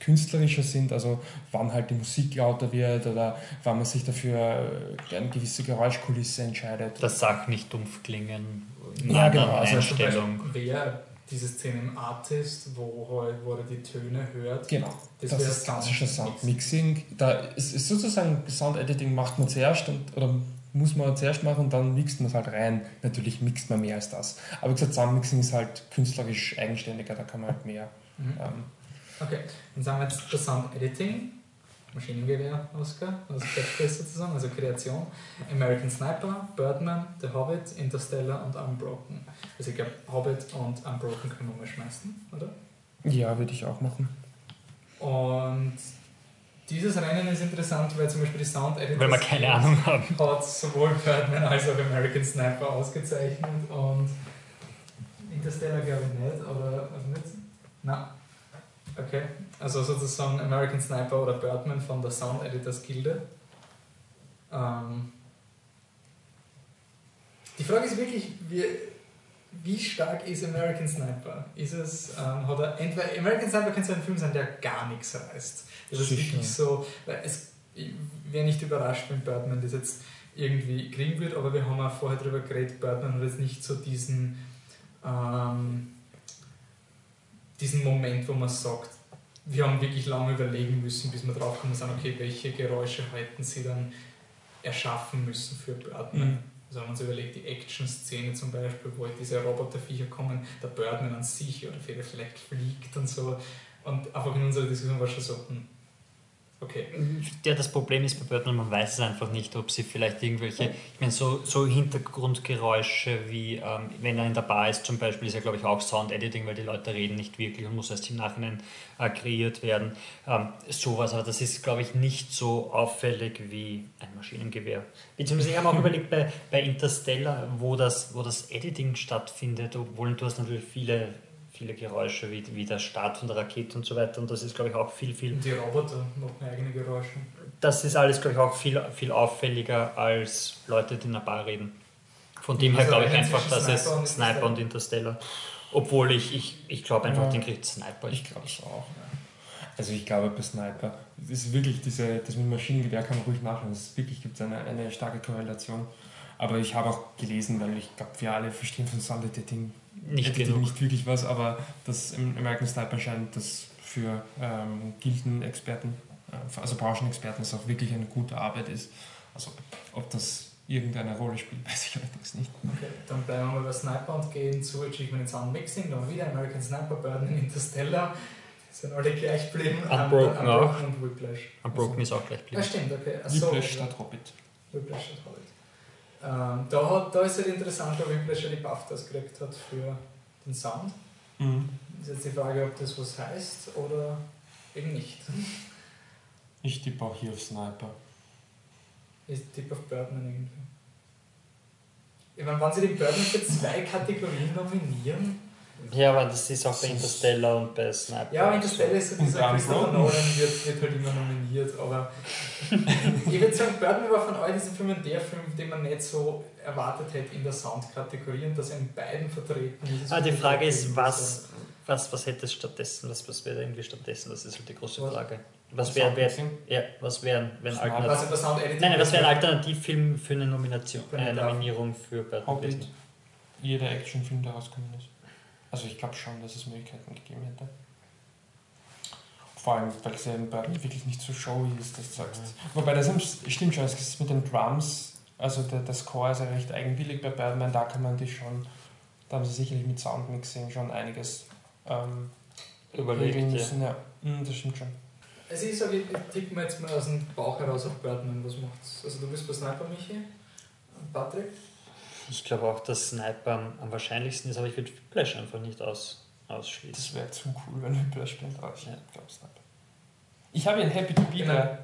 künstlerischer 0.00 0.62
sind, 0.62 0.92
also 0.92 1.20
wann 1.52 1.72
halt 1.72 1.90
die 1.90 1.94
Musik 1.94 2.34
lauter 2.36 2.72
wird 2.72 3.06
oder 3.06 3.36
wann 3.64 3.76
man 3.76 3.84
sich 3.84 4.04
dafür 4.04 4.70
eine 5.14 5.28
gewisse 5.28 5.64
Geräuschkulisse 5.64 6.42
entscheidet. 6.42 7.02
Das 7.02 7.18
sagt 7.18 7.48
nicht 7.48 7.72
dumpf 7.72 8.02
klingen. 8.02 8.62
Ja, 9.04 9.28
genau. 9.28 9.56
Also 9.56 9.76
Einstellung. 9.76 10.40
Wer 10.52 11.02
diese 11.30 11.48
Szene 11.48 11.80
im 11.80 11.98
Artist, 11.98 12.76
wo, 12.76 13.22
halt, 13.22 13.36
wo 13.44 13.54
er 13.54 13.64
die 13.64 13.82
Töne 13.82 14.26
hört. 14.32 14.68
Genau. 14.68 14.92
Das, 15.20 15.30
das 15.30 15.42
ist 15.42 15.64
klassischer 15.64 16.06
Soundmixing. 16.06 17.02
Da 17.16 17.32
ist, 17.32 17.74
ist 17.74 17.88
sozusagen 17.88 18.44
Sound 18.48 18.76
Editing 18.76 19.14
macht 19.14 19.38
man 19.38 19.48
zuerst 19.48 19.88
und, 19.88 20.16
oder 20.16 20.34
muss 20.72 20.94
man 20.94 21.16
zuerst 21.16 21.42
machen 21.42 21.64
und 21.64 21.72
dann 21.72 21.94
mixt 21.94 22.20
man 22.20 22.28
es 22.28 22.34
halt 22.34 22.48
rein. 22.48 22.82
Natürlich 23.02 23.40
mixt 23.40 23.70
man 23.70 23.80
mehr 23.80 23.96
als 23.96 24.10
das. 24.10 24.38
Aber 24.60 24.70
wie 24.70 24.74
gesagt, 24.74 24.94
Soundmixing 24.94 25.40
ist 25.40 25.52
halt 25.52 25.82
künstlerisch 25.90 26.58
eigenständiger, 26.58 27.14
da 27.14 27.24
kann 27.24 27.40
man 27.40 27.50
halt 27.50 27.66
mehr. 27.66 27.88
Mhm. 28.18 28.34
Ähm, 28.38 28.64
okay, 29.18 29.40
dann 29.74 29.84
sagen 29.84 29.98
wir 29.98 30.04
jetzt 30.04 30.22
das 30.32 30.44
Sound 30.44 30.76
Editing. 30.76 31.32
Maschinengewehr, 31.96 32.68
Oscar, 32.78 33.20
also 33.26 33.40
Catchphrase 33.40 34.02
sozusagen, 34.02 34.32
also 34.34 34.48
Kreation. 34.50 35.06
American 35.50 35.90
Sniper, 35.90 36.46
Birdman, 36.54 37.06
The 37.20 37.28
Hobbit, 37.32 37.72
Interstellar 37.78 38.44
und 38.44 38.54
Unbroken. 38.54 39.26
Also 39.58 39.70
ich 39.70 39.76
glaube, 39.76 39.92
Hobbit 40.12 40.46
und 40.52 40.84
Unbroken 40.84 41.30
können 41.30 41.50
wir 41.50 41.56
mal 41.56 41.66
schmeißen, 41.66 42.28
oder? 42.32 42.50
Ja, 43.04 43.36
würde 43.38 43.52
ich 43.52 43.64
auch 43.64 43.80
machen. 43.80 44.08
Und 44.98 45.72
dieses 46.68 47.00
Rennen 47.00 47.28
ist 47.28 47.40
interessant, 47.40 47.96
weil 47.98 48.10
zum 48.10 48.20
Beispiel 48.20 48.40
die 48.40 48.44
Sound 48.44 48.78
Editors 48.78 49.10
wir 49.10 49.18
keine 49.18 49.54
Ahnung 49.54 49.86
haben. 49.86 50.04
hat 50.18 50.44
sowohl 50.44 50.90
Birdman 51.02 51.44
als 51.44 51.66
auch 51.66 51.78
American 51.78 52.24
Sniper 52.24 52.72
ausgezeichnet 52.72 53.70
und 53.70 54.10
Interstellar 55.32 55.80
glaube 55.80 56.02
ich 56.12 56.20
nicht, 56.20 56.46
oder 56.46 56.88
also 56.92 57.06
nicht? 57.08 57.24
Nein. 57.82 58.04
Okay, 58.98 59.22
also 59.58 59.82
sozusagen 59.82 60.40
American 60.40 60.80
Sniper 60.80 61.22
oder 61.22 61.34
Birdman 61.34 61.80
von 61.80 62.02
der 62.02 62.10
Sound 62.10 62.44
Editors 62.44 62.82
Gilde. 62.82 63.22
Ähm, 64.52 65.12
die 67.58 67.64
Frage 67.64 67.86
ist 67.86 67.96
wirklich, 67.96 68.32
wie, 68.48 68.64
wie 69.64 69.78
stark 69.78 70.28
ist 70.28 70.44
American 70.44 70.86
Sniper? 70.86 71.46
Ist 71.54 71.72
es, 71.72 72.10
ähm, 72.18 72.46
hat 72.46 72.58
er, 72.58 72.78
entweder 72.78 73.08
American 73.18 73.48
Sniper 73.48 73.70
kann 73.70 73.84
so 73.84 73.94
ein 73.94 74.02
Film 74.02 74.18
sein, 74.18 74.32
der 74.32 74.44
gar 74.60 74.88
nichts 74.88 75.14
reißt. 75.14 75.64
Das 75.90 76.00
ist 76.00 76.08
Sicher. 76.08 76.22
wirklich 76.22 76.48
so, 76.48 76.86
weil 77.06 77.22
es 77.24 77.52
ich 77.76 77.92
wäre 78.30 78.44
nicht 78.44 78.62
überrascht, 78.62 79.04
wenn 79.10 79.20
Birdman 79.20 79.60
das 79.60 79.72
jetzt 79.72 80.02
irgendwie 80.34 80.90
kriegen 80.90 81.20
wird, 81.20 81.34
aber 81.34 81.52
wir 81.52 81.64
haben 81.64 81.78
auch 81.80 81.92
vorher 81.92 82.18
darüber 82.18 82.40
geredet, 82.40 82.80
Birdman 82.80 83.14
hat 83.14 83.22
jetzt 83.22 83.38
nicht 83.38 83.62
so 83.62 83.76
diesen, 83.76 84.38
ähm, 85.04 85.94
diesen 87.60 87.84
Moment, 87.84 88.26
wo 88.28 88.32
man 88.32 88.48
sagt, 88.48 88.90
wir 89.46 89.66
haben 89.66 89.80
wirklich 89.80 90.06
lange 90.06 90.34
überlegen 90.34 90.82
müssen, 90.82 91.10
bis 91.10 91.26
wir 91.26 91.32
drauf 91.32 91.60
kommen 91.60 91.74
sind, 91.74 91.90
okay, 91.90 92.14
welche 92.18 92.50
Geräusche 92.50 93.02
hätten 93.12 93.42
sie 93.42 93.62
dann 93.62 93.92
erschaffen 94.62 95.24
müssen 95.24 95.56
für 95.56 95.72
Birdman. 95.72 96.30
Mhm. 96.30 96.38
Also 96.68 96.80
wenn 96.80 96.88
man 96.88 96.96
sich 96.96 97.06
überlegt, 97.06 97.36
die 97.36 97.46
Action-Szene 97.46 98.32
zum 98.34 98.50
Beispiel, 98.50 98.90
wo 98.96 99.06
halt 99.06 99.14
diese 99.20 99.40
Roboterviecher 99.42 100.06
kommen, 100.06 100.44
der 100.60 100.68
Birdman 100.68 101.14
an 101.14 101.22
sich 101.22 101.66
oder 101.66 101.76
vielleicht 101.78 102.38
fliegt 102.38 102.96
und 102.96 103.08
so. 103.08 103.40
Und 103.84 104.12
einfach 104.14 104.34
in 104.34 104.42
unserer 104.42 104.66
Diskussion 104.66 104.98
war 104.98 105.06
schon 105.06 105.22
so, 105.22 105.46
hm, 105.48 105.64
okay. 106.66 106.86
Ja, 107.44 107.54
das 107.54 107.70
Problem 107.70 108.04
ist 108.04 108.18
bei 108.18 108.26
Birdman, 108.26 108.56
man 108.56 108.70
weiß 108.70 108.94
es 108.94 109.00
einfach 109.00 109.30
nicht, 109.30 109.54
ob 109.56 109.70
sie 109.70 109.82
vielleicht 109.82 110.22
irgendwelche, 110.22 110.64
ich 110.64 111.00
meine, 111.00 111.12
so, 111.12 111.40
so 111.44 111.66
Hintergrundgeräusche 111.66 113.28
wie, 113.28 113.56
ähm, 113.56 113.90
wenn 114.00 114.18
er 114.18 114.26
in 114.26 114.34
der 114.34 114.42
Bar 114.42 114.68
ist 114.68 114.84
zum 114.84 114.98
Beispiel, 114.98 115.28
ist 115.28 115.34
ja 115.34 115.40
glaube 115.40 115.56
ich 115.56 115.64
auch 115.64 115.80
Sound 115.80 116.12
Editing, 116.12 116.46
weil 116.46 116.54
die 116.54 116.62
Leute 116.62 116.92
reden 116.92 117.14
nicht 117.14 117.38
wirklich 117.38 117.66
und 117.66 117.74
muss 117.74 117.90
erst 117.90 118.10
im 118.10 118.16
Nachhinein 118.16 118.62
äh, 118.98 119.08
kreiert 119.08 119.62
werden. 119.62 119.92
Ähm, 120.26 120.48
sowas, 120.68 121.14
aber 121.14 121.22
das 121.22 121.40
ist 121.40 121.62
glaube 121.62 121.82
ich 121.82 121.94
nicht 121.94 122.32
so 122.32 122.72
auffällig 122.72 123.50
wie 123.50 123.84
ein 124.00 124.08
Maschinengewehr. 124.16 124.84
Beziehungsweise 125.16 125.50
ich 125.50 125.58
habe 125.58 125.68
auch 125.68 125.78
überlegt 125.78 126.10
bei, 126.10 126.32
bei 126.50 126.62
Interstellar, 126.62 127.48
wo 127.58 127.76
das, 127.76 128.14
wo 128.14 128.22
das 128.22 128.50
Editing 128.50 128.96
stattfindet, 128.96 129.76
obwohl 129.76 130.14
du 130.14 130.26
hast 130.26 130.38
natürlich 130.38 130.64
viele 130.64 131.14
viele 131.56 131.74
Geräusche, 131.74 132.30
wie, 132.30 132.44
wie 132.54 132.64
der 132.64 132.78
Start 132.78 133.16
von 133.18 133.28
der 133.28 133.36
Rakete 133.36 133.76
und 133.78 133.84
so 133.86 133.96
weiter. 133.96 134.20
Und 134.20 134.30
das 134.30 134.42
ist, 134.42 134.54
glaube 134.54 134.70
ich, 134.70 134.76
auch 134.76 134.92
viel, 134.92 135.14
viel 135.14 135.32
Und 135.34 135.44
die 135.44 135.52
Roboter 135.52 135.96
machen 136.16 136.36
eigene 136.50 136.70
Geräusche. 136.72 137.10
das 137.60 137.84
ist 137.84 137.96
alles, 137.96 138.20
glaube 138.20 138.32
ich, 138.34 138.38
auch 138.38 138.54
viel, 138.54 138.80
viel 138.94 139.10
auffälliger 139.12 139.96
als 139.96 140.56
Leute, 140.66 140.96
die 140.96 141.06
in 141.08 141.16
einer 141.16 141.24
Bar 141.24 141.46
reden. 141.46 141.72
Von 142.40 142.58
dem 142.58 142.72
her 142.72 142.80
Also 142.80 142.92
glaube 142.92 143.06
ich 143.06 143.12
einfach, 143.12 143.48
dass 143.48 143.64
Sniper 143.64 143.96
und 143.96 144.04
es 144.04 144.14
Sniper 144.14 144.46
und 144.46 144.58
Interstellar. 144.58 145.18
Obwohl 145.72 146.12
ich, 146.12 146.34
ich, 146.34 146.56
ich 146.68 146.84
glaube 146.84 147.06
einfach, 147.08 147.24
Ja. 147.24 147.30
den 147.30 147.40
kriegt 147.42 147.64
Sniper. 147.64 148.08
Ich 148.10 148.22
glaube 148.24 148.46
es 148.46 148.62
auch. 148.62 148.84
Also 149.78 149.92
ich 149.92 150.06
glaube 150.06 150.30
bei 150.30 150.42
Sniper, 150.42 150.94
das 151.16 151.30
ist 151.30 151.52
wirklich 151.52 151.80
diese, 151.82 152.18
das 152.18 152.36
mit 152.36 152.48
Maschinengewehr 152.48 153.02
kann 153.02 153.18
man 153.18 153.26
ruhig 153.26 153.42
nachschauen. 153.42 153.72
Es 153.72 153.96
wirklich 153.96 154.22
gibt 154.22 154.40
eine, 154.40 154.58
eine 154.58 154.90
starke 154.90 155.18
Korrelation. 155.18 155.86
Aber 156.38 156.58
ich 156.58 156.74
habe 156.74 156.90
auch 156.90 157.16
gelesen, 157.16 157.60
weil 157.60 157.76
ich 157.78 157.94
glaube, 157.96 158.12
wir 158.20 158.32
alle 158.34 158.50
verstehen 158.52 158.86
von 158.86 159.00
Sound 159.00 159.24
Editing 159.24 159.72
Nicht 160.08 160.28
Editing 160.30 160.46
genug. 160.46 160.60
nicht 160.62 160.80
wirklich 160.80 161.06
was, 161.06 161.24
aber 161.24 161.58
das 161.84 162.12
im 162.12 162.36
American 162.38 162.66
Sniper 162.66 162.98
scheint 162.98 163.34
das 163.36 163.66
für 163.82 164.22
ähm, 164.40 164.94
Gildenexperten, 165.00 165.94
äh, 166.32 166.60
also 166.60 166.76
Branchenexperten, 166.76 167.42
das 167.42 167.54
auch 167.54 167.66
wirklich 167.66 167.92
eine 167.92 168.04
gute 168.06 168.36
Arbeit 168.36 168.68
ist. 168.68 168.90
Also 169.34 169.52
ob 169.92 170.08
das 170.10 170.50
irgendeine 170.68 171.16
Rolle 171.16 171.36
spielt, 171.38 171.64
weiß 171.68 171.86
ich 171.88 171.96
allerdings 171.96 172.34
nicht. 172.34 172.50
Okay, 172.64 172.86
dann 173.08 173.22
bleiben 173.22 173.48
wir 173.52 173.60
mal 173.60 173.64
bei 173.64 173.72
Sniper 173.72 174.14
und 174.16 174.32
gehen 174.32 174.62
zu 174.62 174.82
Achievement 174.84 175.22
in 175.22 175.28
Sound 175.28 175.52
Mixing. 175.52 175.90
Da 175.90 175.96
haben 175.96 176.08
wir 176.08 176.14
wieder 176.14 176.30
American 176.30 176.62
Sniper, 176.62 176.96
Birdman, 176.96 177.38
Interstellar. 177.38 178.14
Sind 178.70 178.92
alle 178.92 179.10
gleich 179.14 179.50
geblieben. 179.52 179.78
Unbroken 179.90 180.36
Ähm, 180.42 180.48
auch. 180.48 180.82
und 180.82 181.02
Whiplash. 181.02 181.40
Unbroken 181.62 182.00
ist 182.02 182.12
auch 182.12 182.26
gleich 182.26 182.40
Ah, 182.40 182.42
geblieben. 182.42 182.62
stimmt, 182.64 182.92
okay. 182.92 183.18
Ach 183.24 183.30
so, 183.30 183.46
Whiplash 183.46 183.64
ja. 183.76 183.84
statt 183.84 183.98
Hobbit. 183.98 184.32
Whiplash 184.72 185.04
statt 185.04 185.18
Hobbit. 185.24 185.45
Ähm, 186.22 186.66
da, 186.68 186.90
hat, 186.90 187.14
da 187.14 187.20
ist 187.22 187.36
halt 187.36 187.48
interessant, 187.48 187.98
weil 187.98 188.16
Whiplash 188.16 188.44
ja 188.44 188.50
die 188.50 188.56
BAFTAs 188.56 189.08
gekriegt 189.08 189.40
hat 189.40 189.54
für 189.54 189.96
den 190.44 190.54
Sound. 190.54 190.92
Mhm. 191.38 191.68
Ist 192.00 192.08
jetzt 192.08 192.24
die 192.24 192.30
Frage, 192.30 192.64
ob 192.64 192.78
das 192.78 192.98
was 192.98 193.18
heißt 193.18 193.76
oder 193.76 194.16
eben 194.74 194.92
nicht. 194.92 195.18
Ich 196.62 196.82
tippe 196.82 197.04
auch 197.04 197.14
hier 197.14 197.32
auf 197.32 197.40
Sniper. 197.40 197.90
Ich 199.28 199.40
tippe 199.54 199.74
auf 199.74 199.82
Birdman 199.82 200.24
irgendwie. 200.24 200.50
Ich 202.36 202.44
meine, 202.44 202.60
wenn 202.60 202.72
sie 202.72 202.80
den 202.82 202.96
Birdman 202.96 203.24
für 203.24 203.44
zwei 203.46 203.82
Kategorien 203.82 204.54
nominieren, 204.54 205.40
Ja, 205.92 206.10
aber 206.10 206.24
das 206.24 206.50
ist 206.50 206.66
auch 206.66 206.80
bei 206.80 206.88
Interstellar 206.88 207.56
und 207.56 207.74
bei 207.74 207.92
Sniper. 207.92 208.32
Ja, 208.32 208.52
Interstellar 208.52 208.92
ist 208.92 209.10
so 209.10 209.24
dieser 209.24 209.50
Christopher. 209.52 209.92
Nolan 209.92 210.12
wird, 210.36 210.66
wird 210.66 210.82
halt 210.82 210.94
immer 210.94 211.12
nominiert, 211.12 211.78
aber 211.78 212.10
ich 212.70 213.40
würde 213.40 213.54
sagen, 213.54 213.74
Birdman 213.78 214.10
war 214.10 214.26
von 214.26 214.34
all 214.36 214.52
diesen 214.52 214.74
Filmen 214.74 215.02
der 215.02 215.20
Film, 215.20 215.42
den 215.56 215.68
man 215.68 215.82
nicht 215.82 216.02
so 216.02 216.44
erwartet 216.64 217.06
hätte 217.12 217.34
in 217.34 217.44
der 217.44 217.52
Soundkategorie 217.52 218.46
und 218.46 218.58
dass 218.58 218.70
er 218.70 218.78
in 218.78 218.92
beiden 218.92 219.30
vertreten 219.30 219.86
ist. 220.02 220.12
Ah, 220.12 220.20
die 220.20 220.32
Frage 220.32 220.66
ist, 220.66 220.94
was, 220.96 221.48
was, 221.86 222.12
was 222.12 222.26
hätte 222.26 222.46
es 222.46 222.52
stattdessen? 222.52 223.08
Was, 223.08 223.26
was 223.28 223.44
wäre 223.44 223.60
irgendwie 223.60 223.82
stattdessen? 223.82 224.30
Das 224.30 224.44
ist 224.44 224.58
halt 224.58 224.68
die 224.68 224.74
große 224.74 225.02
Was? 225.02 225.14
Frage. 225.14 225.40
Was 225.72 225.94
wäre, 225.94 226.14
wär, 226.16 226.30
ja, 226.68 226.80
was 227.00 227.22
wären, 227.22 227.50
wenn. 227.60 227.76
Alternativ 227.76 228.30
Also. 228.30 228.56
Nein, 228.56 228.78
nein, 228.80 229.00
was 229.00 229.12
wäre 229.12 229.26
ein 229.26 229.36
Alternativfilm 229.36 230.18
für 230.18 230.34
eine 230.34 230.46
Nomination, 230.46 231.02
eine 231.12 231.34
Nominierung 231.34 231.94
für 231.94 232.22
Birdman 232.22 232.60
gewesen? 232.60 232.86
jeder 233.62 233.90
Actionfilm, 233.90 234.42
der 234.42 234.52
rausgekommen 234.52 234.90
ist. 234.98 235.08
Also 235.70 235.86
ich 235.86 235.98
glaube 235.98 236.14
schon, 236.14 236.40
dass 236.40 236.56
es 236.56 236.66
Möglichkeiten 236.66 237.14
gegeben 237.14 237.42
hätte. 237.42 237.68
Vor 239.56 239.74
allem, 239.74 239.92
weil 240.04 240.14
es 240.14 240.24
ja 240.24 240.34
in 240.34 240.48
Birdman 240.48 240.82
wirklich 240.82 241.04
nicht 241.06 241.20
so 241.20 241.32
showy 241.32 241.70
ist, 241.80 241.98
dass 241.98 242.08
du 242.08 242.14
sagst. 242.22 242.54
Wobei 242.74 242.94
das 242.94 243.10
stimmt 243.48 243.74
schon, 243.74 243.84
es 243.84 243.98
ist 243.98 244.20
mit 244.20 244.30
den 244.30 244.44
Drums, 244.44 245.14
also 245.38 245.62
der, 245.62 245.80
der 245.80 245.94
Score 245.94 246.30
ist 246.30 246.38
ja 246.38 246.46
recht 246.46 246.70
eigenwillig 246.70 247.20
bei 247.20 247.30
Birdman, 247.30 247.72
da 247.72 247.84
kann 247.84 248.02
man 248.02 248.16
die 248.16 248.28
schon, 248.28 248.66
da 249.28 249.36
haben 249.36 249.44
sie 249.44 249.52
sicherlich 249.52 249.86
mit 249.86 249.98
Soundmixing 249.98 250.70
schon 250.70 250.90
einiges 250.90 251.46
ähm, 251.86 252.30
Überlegt, 252.92 253.34
regeln 253.34 253.50
ja. 253.50 253.56
müssen. 253.56 253.82
Ja. 253.82 253.96
Mm, 254.22 254.44
das 254.44 254.54
stimmt 254.54 254.78
schon. 254.78 254.88
Also 255.50 255.66
ich 255.66 255.78
sage, 255.78 255.96
ich 255.98 256.06
tippe 256.32 256.54
mir 256.54 256.62
jetzt 256.62 256.80
mal 256.80 256.90
aus 256.92 257.06
dem 257.06 257.24
Bauch 257.34 257.58
heraus 257.58 257.86
auf 257.86 257.94
Birdman, 257.96 258.44
was 258.44 258.56
macht's? 258.58 259.02
Also 259.04 259.18
du 259.20 259.28
bist 259.28 259.46
bei 259.46 259.52
Sniper, 259.52 259.86
Michi? 259.88 260.22
Patrick? 261.12 261.52
Ich 262.30 262.44
glaube 262.44 262.64
auch, 262.64 262.80
dass 262.80 263.10
Sniper 263.10 263.52
am, 263.52 263.72
am 263.80 263.92
wahrscheinlichsten 263.92 264.50
ist, 264.50 264.56
aber 264.58 264.66
ich 264.66 264.76
würde 264.76 264.90
Flash 265.10 265.36
einfach 265.36 265.60
nicht 265.60 265.80
aus, 265.80 266.24
ausschließen. 266.48 266.92
Das 266.92 267.14
wäre 267.14 267.30
zu 267.30 267.48
cool, 267.48 267.82
wenn 267.82 267.94
Whiplash 267.94 268.32
spielt, 268.32 268.56
aber 268.58 268.72
ich 268.76 268.84
Ja. 268.86 268.92
glaube 269.12 269.26
nicht. 269.28 269.40
Ich 270.52 270.66
habe 270.66 270.80
ein 270.80 270.90
Happy 270.90 271.14
to 271.14 271.22
Be 271.22 271.38
Genau. 271.38 271.52
there 271.52 271.78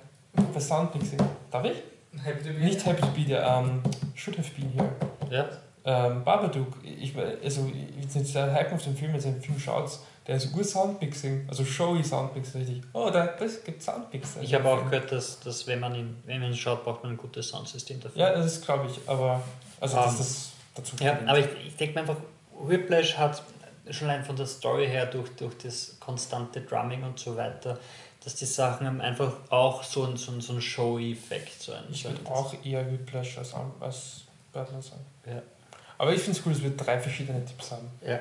bei 0.54 0.60
Soundmixing. 0.60 1.18
Darf 1.50 1.64
ich? 1.66 1.76
Happy 2.22 2.42
to 2.42 2.48
be 2.54 2.60
Nicht 2.60 2.84
Happy 2.86 3.00
to 3.02 3.08
Be 3.08 3.24
there, 3.26 3.42
ähm, 3.46 3.82
Should 4.14 4.38
Have 4.38 4.48
Been 4.56 4.70
Here. 4.72 4.90
Ja, 5.30 5.48
Ähm, 5.84 6.22
Babadook, 6.22 6.68
ich, 6.84 7.12
also 7.42 7.68
jetzt 8.00 8.14
nicht 8.14 8.32
der 8.36 8.52
Hype 8.52 8.72
auf 8.72 8.84
den 8.84 8.96
Film, 8.96 9.14
jetzt 9.14 9.24
den 9.24 9.42
Film 9.42 9.58
schaut, 9.58 9.90
der 10.28 10.36
ist 10.36 10.52
gut 10.52 10.64
Soundmixing, 10.64 11.46
also 11.48 11.64
showy 11.64 12.04
Soundmixing, 12.04 12.60
richtig. 12.60 12.82
Oh, 12.92 13.10
da 13.12 13.26
das 13.26 13.64
gibt 13.64 13.82
Soundmixing. 13.82 14.42
ich 14.44 14.54
habe 14.54 14.68
auch 14.68 14.84
gehört, 14.88 15.10
dass, 15.10 15.40
dass 15.40 15.66
wenn, 15.66 15.80
man 15.80 15.96
ihn, 15.96 16.22
wenn 16.24 16.40
man 16.40 16.50
ihn 16.52 16.56
schaut, 16.56 16.84
braucht 16.84 17.02
man 17.02 17.12
ein 17.14 17.16
gutes 17.16 17.48
Soundsystem 17.48 17.98
dafür. 17.98 18.16
Ja, 18.20 18.32
das 18.32 18.46
ist 18.46 18.64
glaube 18.64 18.86
ich, 18.92 19.00
aber 19.08 19.42
also 19.82 19.96
Ähm, 19.98 20.02
dass 20.04 20.18
das 20.18 20.50
dazu 20.74 20.96
Ja, 21.00 21.18
aber 21.26 21.38
ich, 21.38 21.46
ich 21.68 21.76
denke 21.76 21.94
mir 21.94 22.00
einfach, 22.00 22.16
Whiplash 22.64 23.16
hat 23.18 23.42
schon 23.90 24.08
allein 24.08 24.24
von 24.24 24.36
der 24.36 24.46
Story 24.46 24.86
her, 24.86 25.06
durch, 25.06 25.28
durch 25.36 25.56
das 25.58 25.96
konstante 26.00 26.60
Drumming 26.62 27.02
und 27.02 27.18
so 27.18 27.36
weiter, 27.36 27.78
dass 28.24 28.36
die 28.36 28.46
Sachen 28.46 28.86
haben 28.86 29.00
einfach 29.00 29.32
auch 29.50 29.82
so 29.82 30.04
einen 30.04 30.16
so 30.16 30.30
einen- 30.30 30.40
so 30.40 30.52
einen 30.52 30.62
Showy-Effekt. 30.62 31.60
So 31.60 31.72
einen, 31.72 31.86
ich 31.90 32.04
würde 32.04 32.24
auch 32.30 32.54
eher 32.64 32.90
Whiplash 32.90 33.36
als, 33.38 33.52
als 33.80 34.20
Birdman 34.52 34.80
sagen. 34.80 35.04
Ja. 35.26 35.42
Aber 35.98 36.12
ich 36.14 36.20
finde 36.20 36.38
es 36.38 36.46
cool, 36.46 36.52
dass 36.52 36.62
wir 36.62 36.70
drei 36.76 36.98
verschiedene 37.00 37.44
Tipps 37.44 37.72
haben. 37.72 37.88
Ja, 38.06 38.20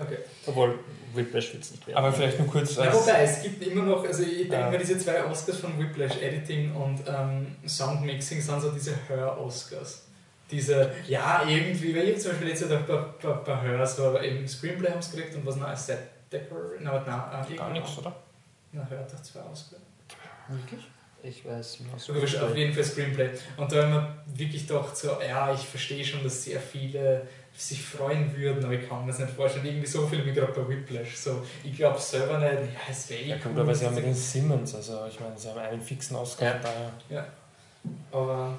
Okay. 0.00 0.18
obwohl 0.46 0.78
Whiplash 1.12 1.52
wird 1.52 1.64
es 1.64 1.72
nicht 1.72 1.86
werden. 1.86 1.98
Aber 1.98 2.12
vielleicht 2.12 2.38
nur 2.38 2.48
kurz 2.48 2.76
Ja, 2.76 2.84
als, 2.84 2.94
wobei, 2.94 3.22
es 3.24 3.42
gibt 3.42 3.62
immer 3.66 3.82
noch, 3.84 4.04
also 4.04 4.22
ich 4.22 4.48
denke 4.48 4.70
mir, 4.70 4.78
diese 4.78 4.96
zwei 4.98 5.22
Oscars 5.24 5.58
von 5.58 5.78
Whiplash, 5.78 6.16
Editing 6.16 6.74
und 6.74 7.00
ähm, 7.06 7.56
Soundmixing, 7.66 8.40
sind 8.40 8.60
so 8.62 8.70
diese 8.70 8.94
Hör-Oscars. 9.08 10.02
Diese, 10.50 10.92
ja, 11.08 11.42
irgendwie, 11.48 11.96
weil 11.96 12.10
ich 12.10 12.20
zum 12.20 12.32
Beispiel 12.32 12.48
letztes 12.48 12.70
Jahr 12.70 12.80
bei, 12.80 12.96
bei, 13.22 13.32
bei 13.32 13.62
Hör 13.62 13.86
so 13.86 14.18
eben 14.20 14.46
Screenplay 14.46 14.90
haben 14.90 15.00
sie 15.00 15.16
gekriegt 15.16 15.34
und 15.34 15.46
was 15.46 15.56
noch 15.56 15.68
als 15.68 15.86
Set 15.86 15.98
Decor, 16.30 16.72
nein, 16.80 17.02
nein, 17.06 17.46
äh, 17.50 17.56
gar 17.56 17.70
nichts, 17.70 17.98
oder? 17.98 18.14
Na, 18.72 18.86
Hör 18.88 18.98
hat 18.98 19.12
doch 19.12 19.22
zwei 19.22 19.40
Oscars. 19.40 19.80
Wirklich? 20.48 20.88
ich 21.22 21.44
weiß 21.44 21.80
nicht. 21.80 22.00
So, 22.00 22.14
wurscht, 22.14 22.38
auf 22.38 22.56
jeden 22.56 22.72
Fall 22.72 22.84
Screenplay. 22.84 23.30
Und 23.56 23.70
da 23.70 23.82
haben 23.82 23.92
wir 23.92 24.16
wirklich 24.34 24.66
gedacht, 24.66 24.96
so, 24.96 25.18
ja, 25.26 25.52
ich 25.52 25.60
verstehe 25.60 26.04
schon, 26.04 26.22
dass 26.24 26.44
sehr 26.44 26.60
viele 26.60 27.26
sich 27.56 27.82
freuen 27.82 28.34
würden, 28.36 28.64
aber 28.64 28.74
ich 28.74 28.88
kann 28.88 29.02
mir 29.02 29.08
das 29.08 29.20
nicht 29.20 29.32
vorstellen. 29.32 29.66
Irgendwie 29.66 29.86
so 29.86 30.06
viel 30.06 30.24
wie 30.24 30.32
gerade 30.32 30.52
bei 30.52 30.68
Whiplash. 30.68 31.16
So, 31.16 31.44
ich 31.62 31.76
glaube 31.76 31.98
selber 32.00 32.38
nicht, 32.38 32.72
ja, 32.72 32.80
es 32.90 33.08
wäre 33.10 33.20
eh 33.20 33.28
Ja, 33.28 33.36
cool, 33.44 33.52
gut, 33.52 33.60
aber 33.60 33.74
sie 33.74 33.86
haben 33.86 33.94
mit 33.94 34.04
den 34.04 34.14
Simmons, 34.14 34.74
also 34.74 35.06
ich 35.08 35.20
meine, 35.20 35.38
sie 35.38 35.48
haben 35.48 35.58
einen 35.58 35.82
fixen 35.82 36.16
Oscar. 36.16 36.46
Ja. 36.46 36.60
Daher. 37.10 37.26
Aber 38.10 38.58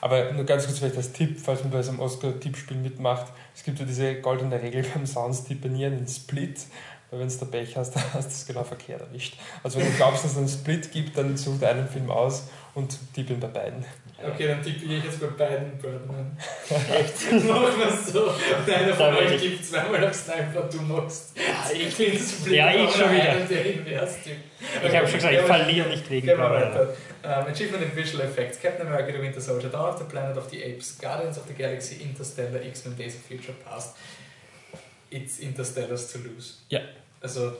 Aber 0.00 0.32
nur 0.32 0.44
ganz 0.44 0.66
kurz 0.66 0.78
vielleicht 0.78 0.96
als 0.96 1.12
Tipp, 1.12 1.40
falls 1.40 1.62
man 1.62 1.72
bei 1.72 1.82
so 1.82 1.90
einem 1.90 2.00
Oscar-Tippspiel 2.00 2.76
mitmacht, 2.76 3.32
es 3.54 3.62
gibt 3.64 3.78
ja 3.78 3.84
diese 3.84 4.20
goldene 4.20 4.60
Regel 4.60 4.84
beim 4.94 5.06
Sounds 5.06 5.44
tippen 5.44 5.72
nie 5.72 5.86
einen 5.86 6.06
Split, 6.06 6.60
Weil 7.10 7.20
wenn 7.20 7.28
du 7.28 7.34
da 7.36 7.46
Pech 7.46 7.76
hast, 7.76 7.90
dann 7.96 8.04
hast 8.14 8.28
du 8.28 8.32
es 8.32 8.46
genau 8.46 8.64
verkehrt 8.64 9.00
erwischt. 9.00 9.36
Also 9.62 9.78
wenn 9.78 9.86
du 9.86 9.96
glaubst, 9.96 10.24
dass 10.24 10.32
es 10.32 10.38
einen 10.38 10.48
Split 10.48 10.90
gibt, 10.92 11.16
dann 11.16 11.36
such 11.36 11.62
einen 11.62 11.88
Film 11.88 12.10
aus 12.10 12.44
und 12.74 12.98
tippeln 13.14 13.40
bei 13.40 13.48
beiden. 13.48 13.84
Okay, 14.22 14.48
dann 14.48 14.62
tippe 14.62 14.84
ich 14.86 15.04
jetzt 15.04 15.20
bei 15.20 15.26
beiden 15.26 15.76
Birdman. 15.78 16.36
Echt? 16.70 17.32
Machen 17.44 17.78
wir 17.78 17.88
es 17.88 18.06
so. 18.12 18.20
Will 18.26 19.26
euch 19.26 19.32
ich- 19.34 19.42
gibt 19.42 19.64
zweimal 19.66 20.06
auf 20.08 20.14
Sniper, 20.14 20.62
du 20.72 20.80
machst. 20.82 21.36
ich- 21.74 21.96
bin 21.96 22.18
Split. 22.18 22.54
Ja, 22.56 22.70
ich 22.74 22.90
schon 22.92 23.12
wieder. 23.12 23.34
Der. 23.48 23.66
Ich 23.66 24.96
habe 24.96 25.06
schon 25.06 25.16
gesagt, 25.16 25.34
ich 25.34 25.40
verliere 25.40 25.88
nicht 25.90 26.10
wegen 26.10 26.26
Gehen 26.26 26.38
wir 26.38 26.50
weiter. 26.50 26.88
Um, 27.22 27.30
Achievement 27.52 27.82
in 27.82 27.94
Visual 27.96 28.24
Effects, 28.24 28.60
Captain 28.60 28.86
America 28.86 29.12
The 29.12 29.20
Winter 29.20 29.40
Soldier, 29.40 29.68
Dawn 29.68 29.90
of 29.90 29.98
the 29.98 30.04
Planet 30.04 30.36
of 30.38 30.48
the 30.50 30.62
Apes, 30.64 30.96
Guardians 30.98 31.36
of 31.36 31.44
the 31.48 31.54
Galaxy, 31.54 31.96
Interstellar, 32.02 32.62
X-Men 32.62 32.96
Days 32.96 33.16
of 33.16 33.22
Future 33.22 33.52
Past. 33.64 33.96
It's 35.10 35.38
Interstellars 35.40 36.10
to 36.12 36.18
lose. 36.18 36.54
Ja. 36.68 36.80
Also 37.20 37.52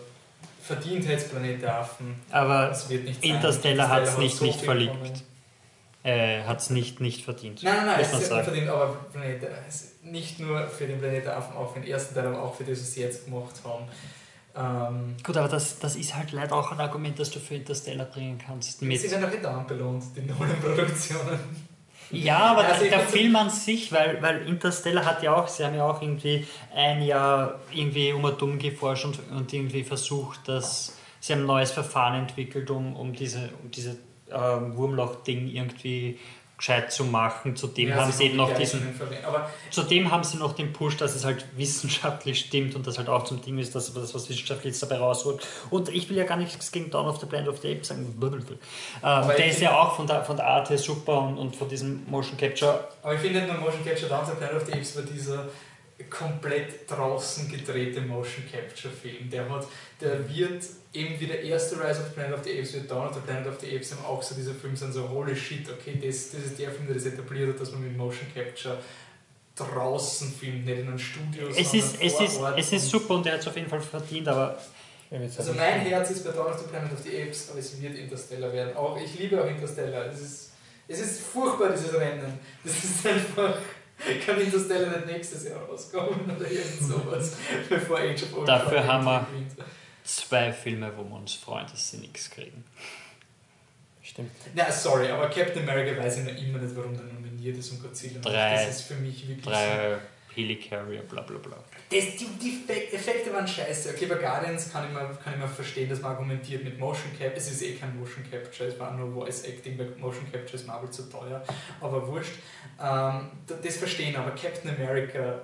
verdient 0.62 1.06
hätte 1.06 1.28
Planet 1.28 1.60
der 1.62 1.78
Affen. 1.80 2.14
Aber 2.30 2.70
Es 2.70 2.88
wird 2.88 3.04
nicht. 3.04 3.22
Interstellar 3.24 3.88
hat 3.88 4.04
es 4.04 4.16
nicht, 4.18 4.36
so 4.36 4.44
nicht 4.44 4.60
verliebt. 4.60 4.94
gewonnen. 4.94 5.20
Äh, 6.06 6.44
hat 6.44 6.60
es 6.60 6.70
nicht, 6.70 7.00
nicht 7.00 7.24
verdient. 7.24 7.62
Nein, 7.62 7.74
nein, 7.78 7.86
nein, 7.86 8.00
es 8.00 8.12
ist 8.12 8.28
verdient, 8.28 8.68
aber 8.68 8.94
Planet, 9.12 9.42
der- 9.42 9.50
nicht 10.02 10.38
nur 10.38 10.68
für 10.68 10.86
den 10.86 11.00
Planet 11.00 11.24
der 11.26 11.36
Affen, 11.36 11.56
auch 11.56 11.72
für 11.74 11.80
den 11.80 11.90
ersten 11.90 12.14
Teil, 12.14 12.26
aber 12.28 12.42
auch 12.42 12.54
für 12.54 12.62
das, 12.64 12.78
was 12.80 12.92
sie 12.92 13.00
jetzt 13.00 13.24
gemacht 13.24 13.54
haben. 13.64 13.84
Ähm, 14.56 15.16
Gut, 15.22 15.36
aber 15.36 15.48
das, 15.48 15.78
das 15.80 15.96
ist 15.96 16.14
halt 16.14 16.32
leider 16.32 16.54
auch 16.54 16.70
ein 16.72 16.80
Argument, 16.80 17.18
das 17.18 17.30
du 17.30 17.40
für 17.40 17.56
Interstellar 17.56 18.06
bringen 18.06 18.38
kannst. 18.44 18.78
sie 18.78 18.84
Mit, 18.86 19.02
werden 19.10 19.24
auch 19.24 19.32
wieder 19.32 19.64
belohnt, 19.68 20.04
die 20.16 20.20
neuen 20.22 20.58
Produktionen. 20.62 21.38
ja, 22.10 22.38
aber 22.38 22.64
Also 22.64 22.84
der 22.84 23.00
find's- 23.00 23.12
Film 23.12 23.36
an 23.36 23.50
sich, 23.50 23.90
weil, 23.92 24.22
weil 24.22 24.46
Interstellar 24.46 25.04
hat 25.04 25.22
ja 25.22 25.34
auch, 25.34 25.48
sie 25.48 25.64
haben 25.64 25.74
ja 25.74 25.86
auch 25.90 26.00
irgendwie 26.00 26.46
ein 26.74 27.02
Jahr 27.02 27.60
irgendwie 27.72 28.12
um 28.12 28.24
und 28.24 28.40
um 28.42 28.58
geforscht 28.58 29.04
und, 29.04 29.18
und 29.30 29.52
irgendwie 29.52 29.82
versucht, 29.84 30.46
dass 30.48 30.94
sie 31.20 31.32
haben 31.32 31.40
ein 31.40 31.46
neues 31.46 31.72
Verfahren 31.72 32.14
entwickelt, 32.20 32.70
um, 32.70 32.94
um 32.96 33.12
diese, 33.12 33.50
um 33.62 33.70
diese 33.70 33.96
ähm, 34.30 34.76
Wurmloch-Ding 34.76 35.48
irgendwie 35.48 36.18
gescheit 36.56 36.90
zu 36.90 37.04
machen. 37.04 37.54
Zudem 37.56 37.90
Ja, 37.90 37.96
haben 37.96 38.12
sie 38.12 38.24
eben 38.24 38.36
noch 38.36 38.50
die 38.52 38.60
diesen 38.60 38.98
Zudem 39.70 40.10
haben 40.10 40.24
sie 40.24 40.38
noch 40.38 40.54
den 40.54 40.72
Push, 40.72 40.96
dass 40.96 41.14
es 41.14 41.24
halt 41.24 41.44
wissenschaftlich 41.56 42.40
stimmt 42.40 42.74
und 42.74 42.86
das 42.86 42.98
halt 42.98 43.08
auch 43.08 43.24
zum 43.24 43.42
Ding 43.42 43.58
ist, 43.58 43.74
dass 43.74 43.92
das, 43.92 44.14
was 44.14 44.28
wissenschaftlich 44.28 44.72
jetzt 44.72 44.82
dabei 44.82 44.98
rausholt. 44.98 45.46
Und 45.70 45.88
ich 45.90 46.08
will 46.08 46.16
ja 46.16 46.24
gar 46.24 46.38
nichts 46.38 46.72
gegen 46.72 46.90
Dawn 46.90 47.06
of 47.06 47.20
the 47.20 47.26
Planet 47.26 47.48
of 47.48 47.60
the 47.60 47.72
Apes 47.72 47.88
sagen. 47.88 48.14
Ähm, 48.20 48.40
der 49.36 49.46
ist 49.46 49.60
ja 49.60 49.78
auch 49.78 49.96
von 49.96 50.06
der, 50.06 50.24
von 50.24 50.36
der 50.36 50.46
Art 50.46 50.70
her 50.70 50.78
super 50.78 51.20
und, 51.20 51.36
und 51.36 51.54
von 51.54 51.68
diesem 51.68 52.08
Motion 52.08 52.38
Capture. 52.38 52.88
Aber 53.02 53.14
ich 53.14 53.20
finde 53.20 53.42
nur 53.42 53.56
Motion 53.56 53.84
Capture 53.84 54.08
Down 54.08 54.24
the 54.24 54.32
Planet 54.32 54.56
of 54.56 54.66
the 54.66 54.72
Apes 54.72 54.96
war 54.96 55.02
dieser 55.02 55.44
komplett 56.04 56.90
draußen 56.90 57.50
gedrehte 57.50 58.00
Motion 58.02 58.44
Capture 58.50 58.92
Film. 58.92 59.30
Der 59.30 59.48
hat, 59.48 59.66
der 60.00 60.28
wird 60.28 60.62
eben 60.92 61.18
wie 61.18 61.26
der 61.26 61.42
erste 61.42 61.76
Rise 61.76 62.00
of 62.00 62.08
the 62.08 62.14
Planet 62.14 62.38
of 62.38 62.44
the 62.44 62.52
Apes, 62.52 62.74
wird 62.74 62.90
Dawn 62.90 63.08
of 63.08 63.14
the 63.14 63.20
Planet 63.20 63.46
of 63.46 63.60
the 63.60 63.74
Apes 63.74 63.92
eben 63.92 64.04
auch 64.04 64.22
so 64.22 64.34
diese 64.34 64.54
Filme 64.54 64.76
sind 64.76 64.92
so 64.92 65.08
holy 65.08 65.34
shit, 65.34 65.68
okay, 65.70 65.98
das, 66.00 66.30
das 66.32 66.44
ist 66.44 66.58
der 66.58 66.70
Film, 66.70 66.86
der 66.86 66.96
das 66.96 67.06
etabliert 67.06 67.50
hat, 67.50 67.60
dass 67.60 67.72
man 67.72 67.82
mit 67.82 67.96
Motion 67.96 68.26
Capture 68.34 68.78
draußen 69.54 70.30
filmt, 70.32 70.66
nicht 70.66 70.78
in 70.78 70.88
einem 70.88 70.98
Studio, 70.98 71.48
Es 71.48 71.70
sondern 71.70 71.78
ist, 71.78 72.02
es, 72.02 72.20
ist, 72.20 72.40
Ort 72.40 72.58
es 72.58 72.72
ist 72.72 72.90
super 72.90 73.14
und 73.14 73.26
er 73.26 73.34
hat 73.34 73.40
es 73.40 73.48
auf 73.48 73.56
jeden 73.56 73.70
Fall 73.70 73.80
verdient, 73.80 74.28
aber 74.28 74.58
Also 75.38 75.54
mein 75.54 75.80
Herz 75.80 76.10
ist 76.10 76.24
bei 76.24 76.32
Dawn 76.32 76.52
of 76.52 76.58
the 76.58 76.66
Planet 76.66 76.92
of 76.92 77.00
the 77.02 77.22
Apes, 77.22 77.48
aber 77.50 77.58
es 77.58 77.80
wird 77.80 77.96
Interstellar 77.96 78.52
werden. 78.52 78.76
Auch 78.76 78.98
ich 79.00 79.18
liebe 79.18 79.42
auch 79.42 79.48
Interstellar. 79.48 80.06
Es 80.06 80.20
ist, 80.20 80.50
es 80.88 81.00
ist 81.00 81.20
furchtbar, 81.22 81.70
dieses 81.70 81.94
Rennen. 81.94 82.38
Das 82.62 82.84
ist 82.84 83.06
einfach. 83.06 83.56
Kann 84.24 84.40
Interstellar 84.40 84.96
nicht 84.96 85.06
nächstes 85.06 85.44
Jahr 85.48 85.62
rauskommen 85.62 86.20
oder 86.36 86.50
irgend 86.50 86.80
sowas, 86.80 87.36
bevor 87.68 87.98
Age 87.98 88.22
of 88.24 88.28
Ultron 88.38 88.46
Dafür 88.46 88.86
haben 88.86 89.04
wir- 89.04 89.26
gewinnt. 89.30 89.52
zwei 90.04 90.52
Filme, 90.52 90.92
wo 90.96 91.02
wir 91.04 91.16
uns 91.16 91.34
freuen, 91.34 91.66
dass 91.66 91.90
sie 91.90 91.98
nichts 91.98 92.30
kriegen. 92.30 92.64
Stimmt. 94.02 94.30
Na, 94.54 94.70
sorry, 94.70 95.08
aber 95.08 95.28
Captain 95.30 95.68
America 95.68 96.00
weiß 96.00 96.18
ich 96.18 96.24
noch 96.24 96.40
immer 96.40 96.58
nicht, 96.58 96.76
warum 96.76 96.94
der 96.94 97.04
nominiert 97.06 97.56
ist 97.56 97.72
und 97.72 97.82
Godzilla. 97.82 98.20
Drei- 98.20 98.54
Das 98.66 98.68
ist 98.80 98.82
für 98.82 98.94
mich 98.94 99.26
wirklich 99.26 99.44
so. 99.44 99.50
Drei 99.50 99.96
Helicarrier, 100.34 101.02
bla 101.02 101.22
bla 101.22 101.38
bla. 101.38 101.56
Das, 101.88 102.16
die, 102.16 102.26
die 102.42 102.64
Effek- 102.66 102.92
Effekte 102.92 103.32
waren 103.32 103.46
scheiße. 103.46 103.90
Okay, 103.90 104.06
bei 104.06 104.16
Guardians 104.16 104.72
kann 104.72 104.86
ich, 104.88 104.92
mal, 104.92 105.06
kann 105.22 105.34
ich 105.34 105.38
mal 105.38 105.46
verstehen, 105.48 105.88
dass 105.88 106.00
man 106.00 106.12
argumentiert 106.12 106.64
mit 106.64 106.78
Motion 106.80 107.10
Capture. 107.16 107.36
Es 107.36 107.48
ist 107.50 107.62
eh 107.62 107.74
kein 107.74 107.96
Motion 107.98 108.24
Capture, 108.28 108.68
es 108.68 108.78
war 108.78 108.92
nur 108.92 109.12
Voice 109.12 109.44
Acting, 109.44 109.76
bei 109.76 109.84
Motion 109.98 110.24
Capture 110.32 110.56
ist 110.56 110.66
Marvel 110.66 110.90
zu 110.90 111.08
teuer. 111.08 111.44
Aber 111.80 112.06
wurscht. 112.08 112.32
Ähm, 112.82 113.30
das 113.62 113.76
verstehen, 113.76 114.16
aber 114.16 114.30
Captain 114.32 114.70
America 114.74 115.40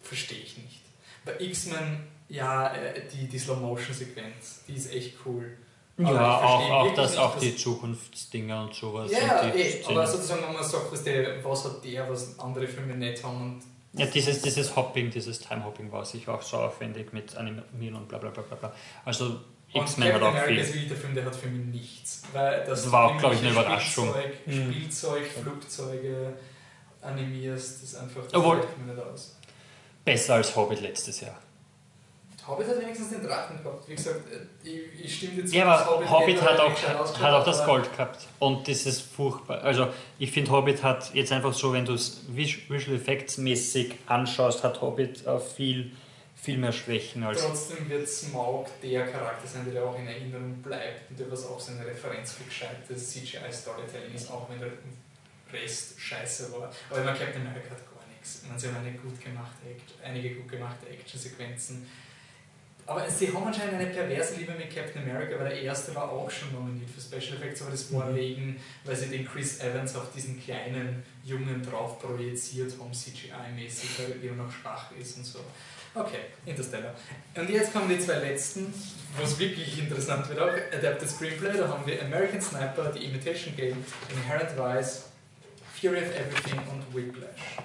verstehe 0.00 0.38
ich 0.38 0.56
nicht. 0.56 0.80
Bei 1.26 1.34
X-Men, 1.38 2.00
ja, 2.30 2.74
äh, 2.74 3.02
die, 3.12 3.28
die 3.28 3.38
Slow-Motion-Sequenz, 3.38 4.64
die 4.66 4.74
ist 4.74 4.92
echt 4.94 5.16
cool. 5.26 5.56
Aber 5.98 6.14
Ja, 6.14 6.36
auch, 6.38 6.70
auch, 6.70 6.94
das, 6.94 7.10
nicht, 7.10 7.20
auch 7.20 7.38
die 7.38 7.56
Zukunftsdinger 7.56 8.62
und 8.62 8.74
sowas. 8.74 9.10
Ja, 9.10 9.42
und 9.42 9.54
die 9.54 9.58
eh, 9.60 9.84
aber 9.84 10.06
sozusagen, 10.06 10.42
wenn 10.46 10.54
man 10.54 10.64
sagt, 10.64 10.92
was, 10.92 11.02
der, 11.02 11.44
was 11.44 11.64
hat 11.64 11.84
der, 11.84 12.08
was 12.08 12.38
andere 12.38 12.66
Filme 12.68 12.94
nicht 12.94 13.22
haben 13.22 13.42
und 13.42 13.62
Ja, 13.94 14.06
dieses, 14.06 14.42
dieses 14.42 14.76
Hopping, 14.76 15.10
dieses 15.10 15.38
Time-Hopping 15.40 15.90
war 15.90 16.04
sich 16.04 16.28
auch 16.28 16.42
so 16.42 16.58
aufwendig 16.58 17.12
mit 17.12 17.34
Animieren 17.36 17.96
und 17.96 18.08
bla 18.08 18.18
bla 18.18 18.30
bla 18.30 18.42
bla 18.42 18.56
bla. 18.56 18.72
Also 19.04 19.40
X-Men 19.72 20.12
hat 20.14 20.22
auch 20.22 20.28
America 20.28 20.46
viel. 20.48 20.58
ist 20.58 20.68
wirklich 20.74 20.88
der 20.88 20.96
Film, 20.96 21.14
der 21.14 21.24
hat 21.24 21.36
für 21.36 21.48
mich 21.48 21.66
nichts. 21.80 22.22
Weil 22.32 22.64
das 22.66 22.82
Das 22.84 22.92
war 22.92 23.06
auch, 23.06 23.12
du 23.14 23.18
glaub 23.18 23.32
ich, 23.32 23.40
eine 23.40 23.50
Überraschung. 23.50 24.08
Spielzeug, 24.10 24.46
Mhm. 24.46 24.72
Spielzeug, 24.72 25.26
Flugzeuge 25.26 26.32
animierst, 27.02 27.82
das 27.82 27.90
ist 27.90 27.94
einfach, 27.96 28.22
das 28.24 28.34
Obwohl- 28.34 28.56
mir 28.84 28.92
nicht 28.94 29.02
aus. 29.04 29.36
Besser 30.04 30.34
als 30.34 30.54
Hobbit 30.56 30.80
letztes 30.80 31.20
Jahr. 31.20 31.38
Hobbit 32.48 32.66
hat 32.68 32.80
wenigstens 32.80 33.10
den 33.10 33.22
Drachen 33.26 33.62
gehabt. 33.62 33.88
Wie 33.88 33.94
gesagt, 33.94 34.20
äh, 34.32 34.68
ich, 34.68 35.04
ich 35.04 35.16
stimme 35.16 35.34
dir 35.42 35.46
zu, 35.46 35.54
Ja, 35.56 35.66
aber 35.66 36.10
Hobbit 36.10 36.28
nicht 36.36 36.42
hat 36.42 36.58
auch, 36.58 36.82
hat 37.20 37.32
auch 37.34 37.44
das 37.44 37.64
Gold 37.64 37.92
gehabt. 37.92 38.26
Und 38.38 38.66
das 38.66 38.86
ist 38.86 39.02
furchtbar. 39.02 39.60
Also 39.62 39.88
ich 40.18 40.30
finde 40.32 40.50
Hobbit 40.50 40.82
hat 40.82 41.14
jetzt 41.14 41.30
einfach 41.32 41.52
so, 41.52 41.72
wenn 41.72 41.84
du 41.84 41.92
es 41.94 42.22
vis- 42.28 42.68
Visual 42.68 42.96
Effects 42.96 43.36
mäßig 43.38 43.94
anschaust, 44.06 44.64
hat 44.64 44.80
Hobbit 44.80 45.24
viel, 45.54 45.92
viel 46.34 46.56
mehr 46.58 46.72
Schwächen 46.72 47.22
als... 47.24 47.42
Trotzdem 47.42 47.88
wird 47.88 48.08
Smaug 48.08 48.66
der 48.82 49.06
Charakter 49.06 49.46
sein, 49.46 49.70
der 49.72 49.84
auch 49.84 49.98
in 49.98 50.06
Erinnerung 50.06 50.54
bleibt 50.62 51.10
und 51.10 51.18
der 51.18 51.30
was 51.30 51.44
auch 51.46 51.60
seine 51.60 51.84
Referenz 51.86 52.32
für 52.32 52.44
gescheites 52.44 53.10
CGI-Storytelling 53.10 54.14
ist, 54.14 54.30
auch 54.30 54.48
wenn 54.48 54.58
der 54.58 54.70
Rest 55.52 56.00
scheiße 56.00 56.52
war. 56.52 56.70
Aber 56.90 57.00
meine, 57.04 57.18
Captain 57.18 57.40
America 57.42 57.70
hat 57.70 57.78
gar 57.94 58.06
nichts. 58.10 58.40
Ich 58.42 58.48
meine, 58.48 58.60
sie 58.60 58.68
haben 58.68 58.76
eine 58.76 58.92
gut 58.92 59.20
gemachte, 59.22 59.62
einige 60.04 60.34
gut 60.36 60.48
gemachte 60.50 60.86
Actionsequenzen. 60.88 61.86
Aber 62.88 63.08
sie 63.10 63.30
haben 63.30 63.46
anscheinend 63.46 63.74
eine 63.74 63.86
perverse 63.90 64.36
Liebe 64.36 64.52
mit 64.52 64.74
Captain 64.74 65.02
America, 65.02 65.38
weil 65.38 65.50
der 65.50 65.60
erste 65.60 65.94
war 65.94 66.10
auch 66.10 66.30
schon 66.30 66.50
nominiert 66.54 66.88
für 66.88 67.02
Special 67.02 67.36
Effects, 67.36 67.60
aber 67.60 67.70
das 67.72 67.92
war 67.92 68.06
Mhm. 68.06 68.16
wegen, 68.16 68.60
weil 68.84 68.96
sie 68.96 69.08
den 69.10 69.28
Chris 69.28 69.60
Evans 69.60 69.94
auf 69.94 70.10
diesen 70.10 70.42
kleinen 70.42 71.02
Jungen 71.22 71.62
drauf 71.62 71.98
projiziert 71.98 72.72
haben, 72.80 72.90
CGI-mäßig, 72.90 73.98
weil 73.98 74.12
er 74.12 74.22
immer 74.30 74.44
noch 74.44 74.50
schwach 74.50 74.90
ist 74.98 75.18
und 75.18 75.24
so. 75.26 75.40
Okay, 75.94 76.20
Interstellar. 76.46 76.94
Und 77.34 77.50
jetzt 77.50 77.74
kommen 77.74 77.90
die 77.90 77.98
zwei 77.98 78.20
letzten, 78.20 78.72
wo 79.18 79.22
es 79.22 79.38
wirklich 79.38 79.78
interessant 79.78 80.26
wird 80.30 80.38
auch. 80.38 80.48
Adapted 80.72 81.10
Screenplay, 81.10 81.58
da 81.58 81.68
haben 81.68 81.86
wir 81.86 82.00
American 82.02 82.40
Sniper, 82.40 82.90
The 82.90 83.04
Imitation 83.04 83.54
Game, 83.54 83.84
Inherent 84.14 84.56
Vice, 84.56 85.10
Fury 85.78 85.98
of 85.98 86.14
Everything 86.14 86.60
und 86.70 86.94
Whiplash. 86.94 87.58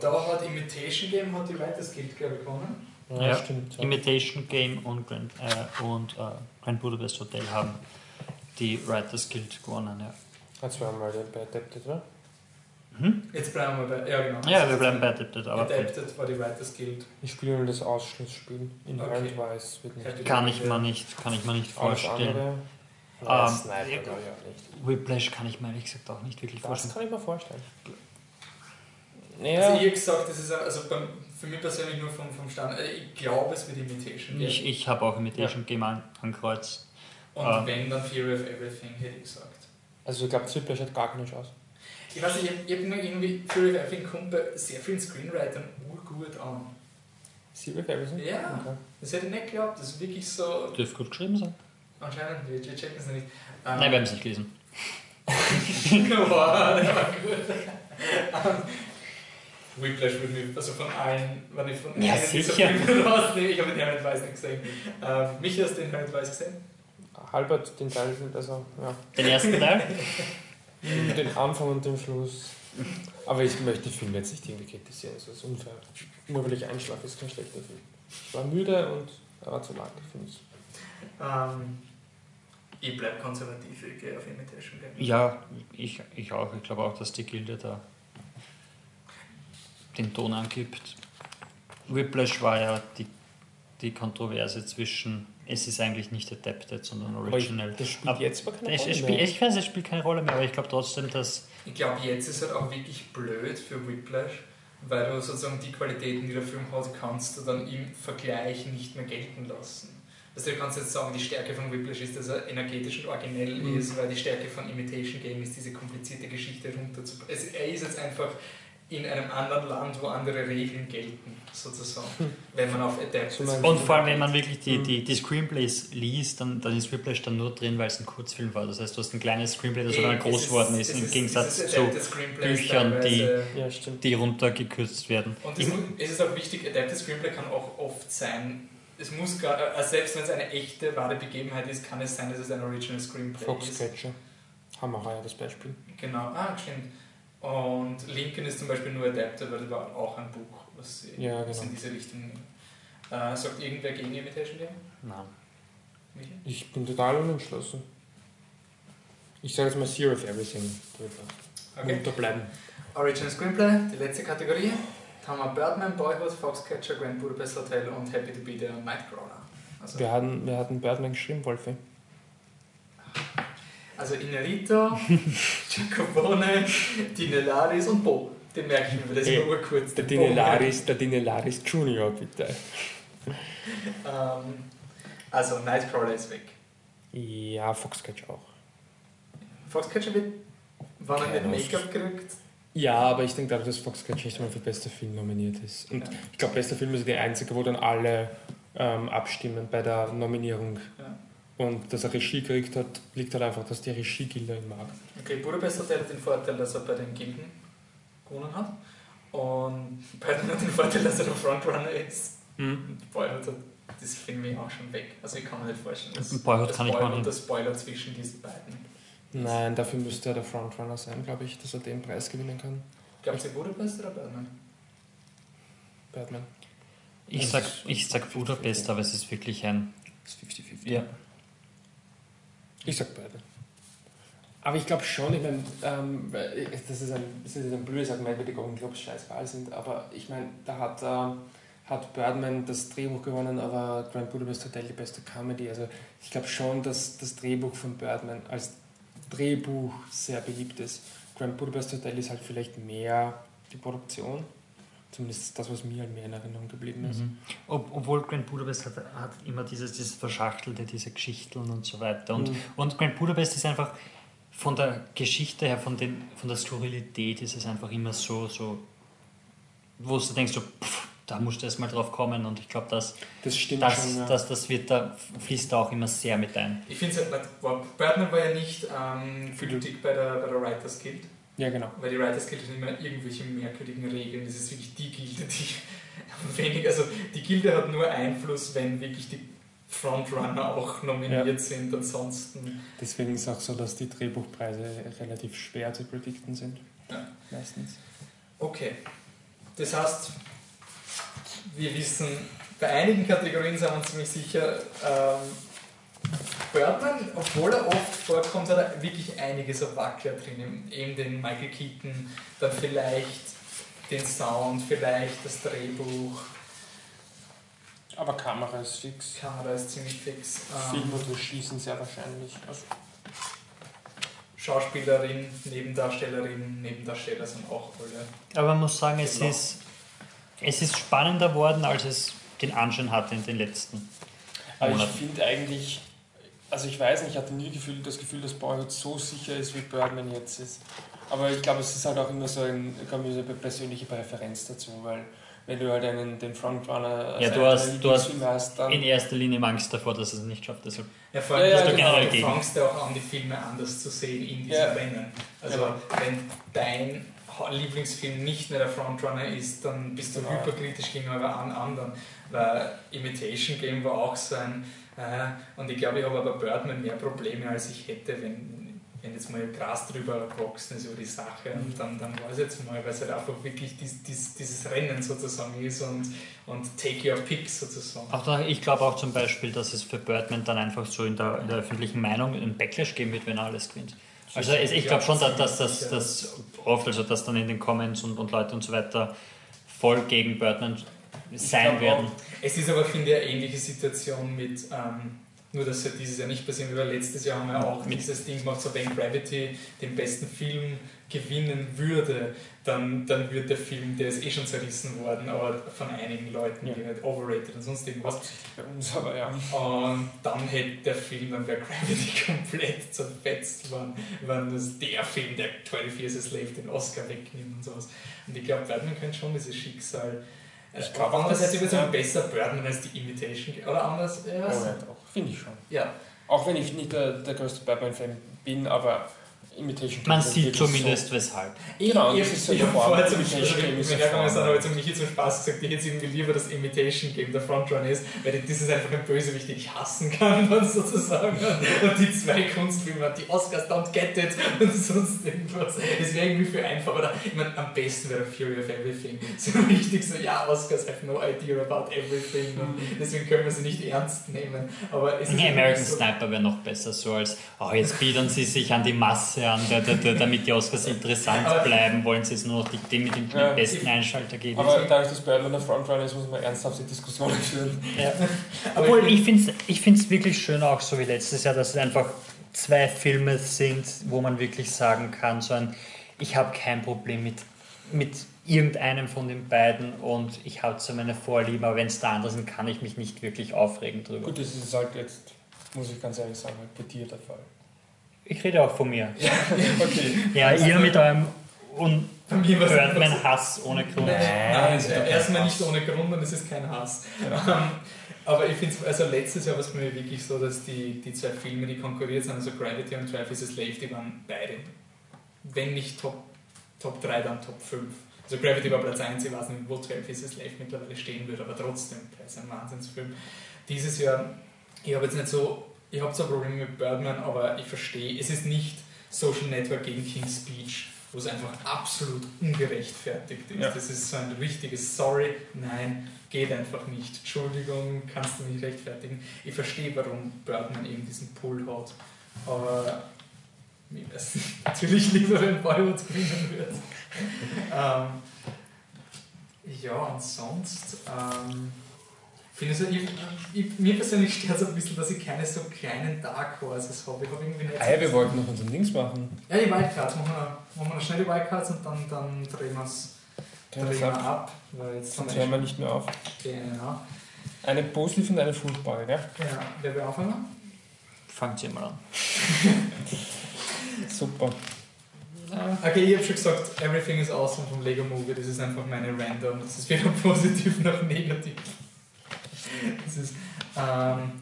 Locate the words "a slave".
416.36-416.64, 503.62-503.92, 510.44-510.70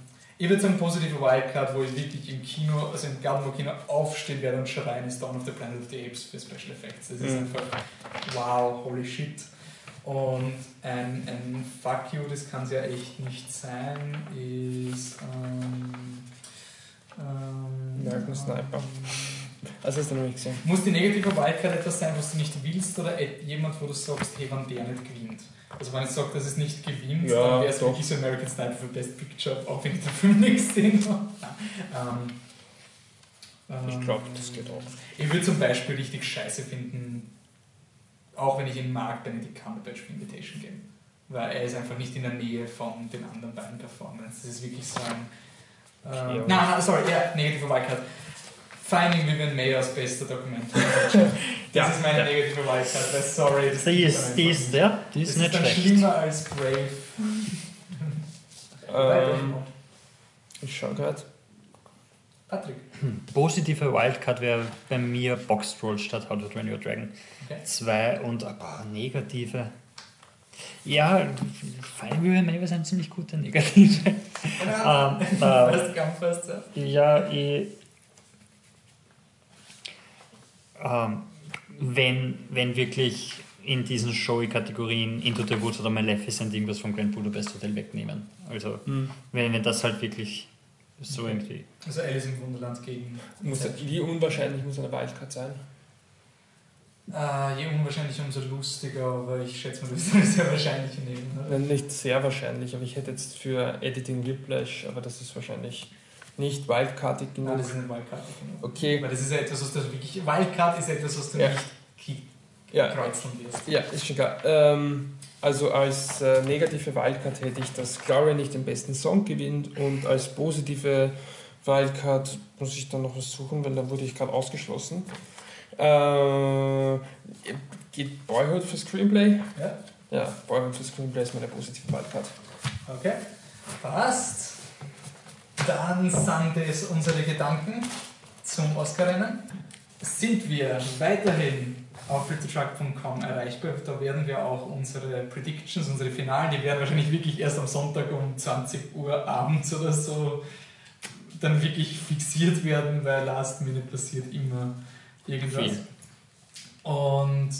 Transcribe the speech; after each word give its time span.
ich 0.40 0.48
würde 0.48 0.62
sagen, 0.62 0.78
positive 0.78 1.20
Wildcard, 1.20 1.74
wo 1.74 1.82
ich 1.82 1.94
wirklich 1.96 2.28
im 2.30 2.42
Kino, 2.42 2.90
also 2.92 3.06
im 3.08 3.20
Garden 3.20 3.52
Kino 3.56 3.72
aufstehen 3.88 4.40
werde 4.40 4.58
und 4.58 4.68
schreien, 4.68 5.06
ist 5.06 5.20
Dawn 5.20 5.36
of 5.36 5.44
the 5.44 5.50
Planet 5.50 5.80
of 5.80 5.88
the 5.90 6.04
Apes 6.06 6.24
für 6.24 6.38
Special 6.38 6.72
Effects. 6.72 7.08
Das 7.08 7.20
ist 7.20 7.32
Mhm. 7.32 7.38
einfach 7.38 7.62
wow, 8.34 8.84
holy 8.84 9.04
shit. 9.04 9.42
Und 10.04 10.54
ein, 10.82 11.22
ein 11.26 11.64
Fuck 11.82 12.12
you, 12.12 12.20
das 12.30 12.50
kann 12.50 12.62
es 12.64 12.70
ja 12.70 12.82
echt 12.82 13.20
nicht 13.20 13.52
sein, 13.52 14.16
ist. 14.34 15.18
Ähm, 15.34 15.92
ähm, 17.18 18.06
American 18.06 18.34
Sniper. 18.34 18.82
Also 19.82 20.00
hast 20.00 20.10
du 20.10 20.14
noch 20.14 20.22
nicht 20.22 20.36
gesehen. 20.36 20.54
muss 20.64 20.84
die 20.84 20.92
negative 20.92 21.34
Wildcard 21.36 21.74
etwas 21.80 21.98
sein, 21.98 22.14
was 22.16 22.32
du 22.32 22.38
nicht 22.38 22.52
willst 22.62 22.98
oder 22.98 23.20
jemand, 23.20 23.80
wo 23.80 23.86
du 23.86 23.92
sagst, 23.92 24.38
hey, 24.38 24.48
wenn 24.50 24.68
der 24.74 24.84
nicht 24.86 25.04
gewinnt? 25.04 25.40
Also 25.78 25.92
wenn 25.92 26.02
ich 26.05 26.10
sage, 26.10 26.30
dass 26.34 26.46
es 26.46 26.56
nicht 26.56 26.84
gewinnt, 26.84 27.28
Ja, 27.30 27.36
dann 27.50 27.60
wäre 27.62 27.72
es 27.72 27.80
wirklich 27.80 28.06
so 28.06 28.14
American 28.16 28.48
Sniper 28.48 28.72
für 28.74 28.86
Best 28.86 29.16
Picture, 29.18 29.56
auch 29.66 29.82
wenn 29.84 29.94
ich 29.94 30.00
den 30.02 30.10
Film 30.10 30.40
nicht 30.40 30.68
gesehen 30.68 31.05
habe. 31.09 31.28
Ähm, 31.94 33.86
Ich 33.88 33.94
ähm, 33.94 34.00
glaube, 34.00 34.22
das 34.34 34.52
geht 34.52 34.68
auch. 34.70 34.82
Ich 35.16 35.28
würde 35.32 35.44
zum 35.44 35.59
Beispiel 35.59 35.94
richtig 35.96 36.24
scheiße 36.24 36.62
finden, 36.62 37.30
auch 38.34 38.59
wenn 38.59 38.66
ich 38.66 38.76
ihn 38.76 38.92
mag, 38.92 39.22
Benedict 39.24 39.62
Cumberbatch 39.62 40.00
für 40.00 40.12
Invitation 40.12 40.60
Game. 40.62 40.82
Weil 41.28 41.50
er 41.52 41.62
ist 41.64 41.76
einfach 41.76 41.98
nicht 41.98 42.16
in 42.16 42.22
der 42.22 42.32
Nähe 42.34 42.66
von 42.66 43.09
den 43.12 43.22
anderen 43.24 43.55
beiden 43.55 43.78
Performances. 43.78 44.42
Das 44.42 44.50
ist 44.52 44.62
wirklich 44.62 44.86
so 44.86 45.00
ein... 45.00 45.12
Äh, 45.12 45.18
Okay, 46.10 46.42
nein, 46.46 46.70
nein, 46.70 46.80
sorry, 46.80 47.02
ja, 47.10 47.34
negative 47.36 47.68
Wildcard. 47.68 47.98
Finding 48.89 49.27
Vivian 49.27 49.55
May 49.55 49.74
als 49.74 49.94
bester 49.94 50.24
Dokumentar. 50.24 50.81
Das 51.70 51.86
Ja, 51.86 51.86
ist 51.93 52.02
meine 52.02 52.19
ja. 52.20 52.24
negative 52.24 52.56
Wildcard, 52.65 53.12
weil 53.15 53.23
sorry, 53.23 53.70
das 53.70 53.85
Die 53.85 54.02
ist, 54.05 54.35
die 54.36 54.48
ist, 54.48 54.60
nicht. 54.73 54.74
ja, 54.81 54.98
die 55.15 55.20
Das 55.20 55.28
ist 55.31 55.36
ist 55.36 55.43
nicht 55.43 55.55
dann 55.55 55.60
schlecht. 55.65 55.81
schlimmer 55.82 56.15
als 56.16 56.44
Brave. 56.44 56.89
Ähm, 58.94 59.55
ich 60.62 60.77
schau 60.78 60.89
gerade. 60.94 61.23
Patrick. 62.48 62.77
Positive 63.35 63.93
Wildcard 63.93 64.40
wäre 64.40 64.62
bei 64.89 64.97
mir 64.97 65.36
Box 65.36 65.77
Roll 65.82 65.98
statt 65.98 66.28
How 66.31 66.39
to 66.40 66.48
Train 66.48 66.70
Your 66.73 66.78
Dragon. 66.78 67.12
Okay. 67.44 67.62
Zwei 67.65 68.19
und 68.20 68.43
ein 68.44 68.59
paar 68.59 68.86
negative. 68.86 69.70
Ja, 70.86 71.27
Fine 72.01 72.23
Will 72.23 72.43
May 72.43 72.66
sind 72.66 72.86
ziemlich 72.86 73.10
gute 73.10 73.36
negative. 73.36 74.15
Ja. 74.66 75.19
ähm, 75.20 75.27
äh, 75.27 75.39
Fast, 75.39 75.94
ganz 75.94 76.19
fast, 76.19 76.48
ja. 76.74 76.82
ja, 76.85 77.28
ich, 77.31 77.69
ähm, 80.82 81.22
wenn, 81.80 82.38
wenn 82.50 82.74
wirklich 82.76 83.34
in 83.64 83.84
diesen 83.84 84.14
Showy-Kategorien 84.14 85.20
Into 85.22 85.44
the 85.44 85.60
Woods 85.60 85.78
oder 85.80 85.90
Maleficent 85.90 86.55
irgendwas 86.55 86.78
vom 86.78 86.94
Grand 86.94 87.12
Budapest 87.14 87.55
Hotel 87.55 87.74
wegnehmen. 87.74 88.26
Also 88.48 88.80
Mhm. 88.86 89.10
wenn, 89.32 89.52
wenn 89.52 89.62
das 89.62 89.84
halt 89.84 90.00
wirklich 90.00 90.48
so 91.00 91.28
irgendwie. 91.28 91.64
Also 91.86 92.00
Alice 92.00 92.26
im 92.26 92.40
Wunderland 92.40 92.82
gegen. 92.84 93.18
Muss, 93.42 93.66
wie 93.84 94.00
unwahrscheinlich 94.00 94.64
muss 94.64 94.78
eine 94.78 94.90
Wildcard 94.90 95.30
sein? 95.30 95.52
Äh, 97.12 97.60
je 97.60 97.66
unwahrscheinlich, 97.74 98.20
umso 98.20 98.40
lustiger, 98.40 99.05
aber 99.06 99.40
ich 99.40 99.59
schätze 99.60 99.82
mal, 99.84 99.90
das 99.94 100.02
ist 100.09 100.14
eine 100.14 100.26
sehr 100.26 100.50
wahrscheinliche 100.50 101.00
nehmen. 101.02 101.38
Oder? 101.38 101.59
Nein, 101.59 101.68
Nicht 101.68 101.90
sehr 101.90 102.22
wahrscheinlich, 102.22 102.74
aber 102.74 102.84
ich 102.84 102.96
hätte 102.96 103.10
jetzt 103.12 103.38
für 103.38 103.78
Editing 103.82 104.26
Whiplash, 104.26 104.86
aber 104.86 105.00
das 105.00 105.20
ist 105.22 105.34
wahrscheinlich 105.34 105.90
nicht 106.39 106.69
wildcardig 106.69 107.28
Nein, 107.36 107.44
genug. 107.47 107.59
das 107.59 107.66
ist 107.69 107.74
eine 107.74 107.89
Wildcard. 107.89 108.23
Okay, 108.62 109.02
Weil 109.02 109.10
das 109.10 109.20
ist 109.20 109.32
ja 109.32 109.39
etwas, 109.39 109.60
was 109.62 109.73
du 109.73 109.82
wirklich. 109.93 110.24
Wildcard 110.27 110.78
ist 110.78 110.89
etwas, 110.89 111.19
was 111.19 111.32
du 111.32 111.39
Ja. 111.39 111.48
nicht 111.48 112.23
ja, 112.73 112.89
kreuzen 112.89 113.31
wirst. 113.44 113.66
ja, 113.66 113.81
ist 113.81 114.06
schon 114.06 114.16
klar. 114.16 114.36
Ähm, 114.44 115.15
also 115.40 115.70
als 115.73 116.20
äh, 116.20 116.43
negative 116.43 116.94
Wildcard 116.94 117.40
hätte 117.40 117.60
ich, 117.60 117.73
dass 117.73 117.98
Gloria 117.98 118.35
nicht 118.35 118.52
den 118.55 118.65
besten 118.65 118.94
Song 118.94 119.24
gewinnt 119.24 119.77
und 119.78 120.05
als 120.06 120.28
positive 120.35 121.10
Wildcard 121.65 122.39
muss 122.59 122.77
ich 122.77 122.89
dann 122.89 123.02
noch 123.02 123.16
was 123.16 123.31
suchen, 123.32 123.65
weil 123.65 123.74
da 123.74 123.89
wurde 123.89 124.02
ich 124.05 124.15
gerade 124.15 124.32
ausgeschlossen. 124.32 125.02
Äh, 125.78 126.98
geht 127.93 128.27
Boyhood 128.27 128.62
für 128.65 128.77
Screenplay? 128.77 129.40
Ja. 129.59 129.78
Ja, 130.10 130.35
Boyhood 130.47 130.74
für 130.77 130.85
Screenplay 130.85 131.23
ist 131.23 131.35
meine 131.35 131.48
positive 131.48 131.90
Wildcard. 131.93 132.27
Okay. 132.98 133.12
Passt. 133.82 134.57
Dann 135.66 136.10
sind 136.10 136.56
es 136.56 136.85
unsere 136.85 137.22
Gedanken 137.22 137.82
zum 138.43 138.76
Oscar-Rennen. 138.76 139.43
Sind 140.01 140.48
wir 140.48 140.78
weiterhin 140.98 141.89
auf 142.09 142.28
flittertruck.com 142.28 143.22
erreichbar. 143.22 143.72
Da 143.85 144.01
werden 144.01 144.26
wir 144.26 144.44
auch 144.44 144.66
unsere 144.66 145.24
Predictions, 145.24 145.89
unsere 145.89 146.10
Finalen, 146.10 146.51
die 146.51 146.62
werden 146.62 146.80
wahrscheinlich 146.80 147.10
wirklich 147.10 147.39
erst 147.40 147.59
am 147.59 147.66
Sonntag 147.66 148.10
um 148.12 148.36
20 148.36 148.94
Uhr 148.94 149.26
abends 149.26 149.74
oder 149.74 149.93
so 149.93 150.44
dann 151.40 151.62
wirklich 151.62 151.98
fixiert 151.98 152.64
werden, 152.64 153.05
weil 153.05 153.24
Last 153.24 153.60
Minute 153.62 153.86
passiert 153.86 154.32
immer 154.32 154.74
irgendwas. 155.26 155.64
Viel. 155.64 155.78
Und 156.82 157.51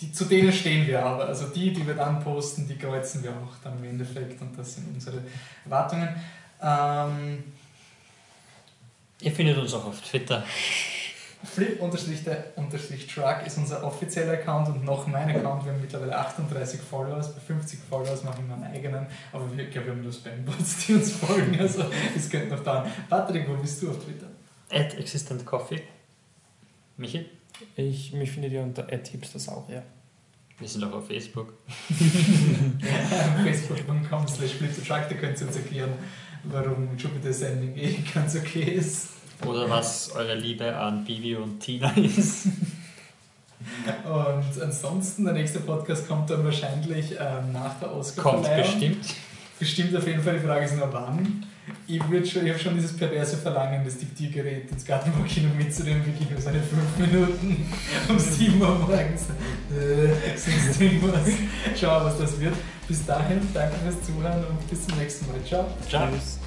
die, 0.00 0.12
zu 0.12 0.24
denen 0.24 0.52
stehen 0.52 0.86
wir 0.86 1.04
aber. 1.04 1.26
Also 1.26 1.46
die, 1.48 1.72
die 1.72 1.86
wir 1.86 1.94
dann 1.94 2.20
posten, 2.20 2.66
die 2.66 2.76
kreuzen 2.76 3.22
wir 3.22 3.30
auch 3.30 3.56
dann 3.62 3.78
im 3.78 3.84
Endeffekt 3.84 4.40
und 4.40 4.58
das 4.58 4.74
sind 4.74 4.94
unsere 4.94 5.18
Erwartungen. 5.64 6.08
Ähm, 6.62 7.44
Ihr 9.20 9.32
findet 9.32 9.56
uns 9.56 9.72
auch 9.72 9.84
auf 9.84 10.00
Twitter. 10.00 10.42
Flip-Truck 11.44 13.46
ist 13.46 13.58
unser 13.58 13.84
offizieller 13.84 14.32
Account 14.32 14.68
und 14.68 14.84
noch 14.84 15.06
mein 15.06 15.28
Account. 15.28 15.64
Wir 15.64 15.72
haben 15.72 15.80
mittlerweile 15.80 16.16
38 16.16 16.80
Followers. 16.80 17.34
Bei 17.34 17.40
50 17.40 17.80
Followers 17.88 18.24
machen 18.24 18.46
wir 18.48 18.54
einen 18.54 18.64
eigenen. 18.64 19.06
Aber 19.32 19.56
wir, 19.56 19.64
ich 19.64 19.70
glaube, 19.70 19.88
wir 19.88 19.94
haben 19.94 20.02
nur 20.02 20.12
Spambots, 20.12 20.86
die 20.86 20.94
uns 20.94 21.12
folgen. 21.12 21.58
Also 21.58 21.84
es 22.16 22.30
könnte 22.30 22.54
noch 22.54 22.62
dauern. 22.62 22.90
Patrick, 23.08 23.48
wo 23.48 23.54
bist 23.54 23.82
du 23.82 23.90
auf 23.90 24.04
Twitter? 24.04 24.26
At 24.70 24.96
Existent 24.98 25.44
Coffee. 25.44 25.82
Michi? 26.96 27.26
Ich, 27.76 28.12
mich 28.12 28.32
findet 28.32 28.52
ihr 28.52 28.62
unter 28.62 28.86
@hipstersauer. 28.88 29.82
Wir 30.58 30.68
sind 30.68 30.84
auch 30.84 30.92
auf 30.92 31.06
Facebook. 31.06 31.54
Facebook.com 33.44 34.28
slash 34.28 34.52
flip-truck, 34.52 35.08
da 35.08 35.14
könnt 35.16 35.40
ihr 35.40 35.46
uns 35.48 35.56
erklären, 35.56 35.90
warum 36.44 36.88
Jupiter 36.96 37.32
Sending 37.32 37.76
eh 37.76 37.98
ganz 38.14 38.36
okay 38.36 38.62
ist. 38.62 39.08
Oder 39.46 39.68
was 39.68 40.12
eure 40.14 40.34
Liebe 40.36 40.74
an 40.76 41.04
Bibi 41.04 41.36
und 41.36 41.58
Tina 41.60 41.90
ist. 41.96 42.46
Und 44.04 44.60
ansonsten, 44.62 45.24
der 45.24 45.34
nächste 45.34 45.60
Podcast 45.60 46.08
kommt 46.08 46.28
dann 46.30 46.44
wahrscheinlich 46.44 47.12
ähm, 47.12 47.52
nach 47.52 47.78
der 47.78 47.88
Kommt 47.88 48.00
Oscar-Verleihung. 48.00 48.58
bestimmt. 48.58 49.06
Bestimmt 49.58 49.96
auf 49.96 50.06
jeden 50.06 50.22
Fall, 50.22 50.34
die 50.34 50.46
Frage 50.46 50.64
ist 50.64 50.76
nur 50.76 50.92
wann. 50.92 51.46
Ich, 51.86 52.00
schon, 52.30 52.46
ich 52.46 52.52
habe 52.52 52.58
schon 52.58 52.74
dieses 52.74 52.96
perverse 52.96 53.36
Verlangen, 53.36 53.84
das 53.84 53.98
Diktiergerät 53.98 54.70
ins 54.70 54.84
Gartenbaukino 54.84 55.48
mitzunehmen, 55.56 56.04
wirklich 56.06 56.30
nur 56.30 56.40
seine 56.40 56.60
5 56.60 56.98
Minuten 56.98 57.72
um 58.08 58.18
7 58.18 58.60
Uhr 58.60 58.78
morgens. 58.78 59.22
Äh, 59.70 60.36
sonst 60.36 60.80
irgendwas. 60.80 61.28
Schauen, 61.78 62.04
was 62.04 62.18
das 62.18 62.40
wird. 62.40 62.54
Bis 62.88 63.06
dahin, 63.06 63.40
danke 63.54 63.76
fürs 63.76 64.02
Zuhören 64.02 64.44
und 64.44 64.70
bis 64.70 64.86
zum 64.86 64.98
nächsten 64.98 65.26
Mal. 65.30 65.42
Ciao. 65.44 65.66
Ciao. 65.88 66.08
Tschüss. 66.10 66.41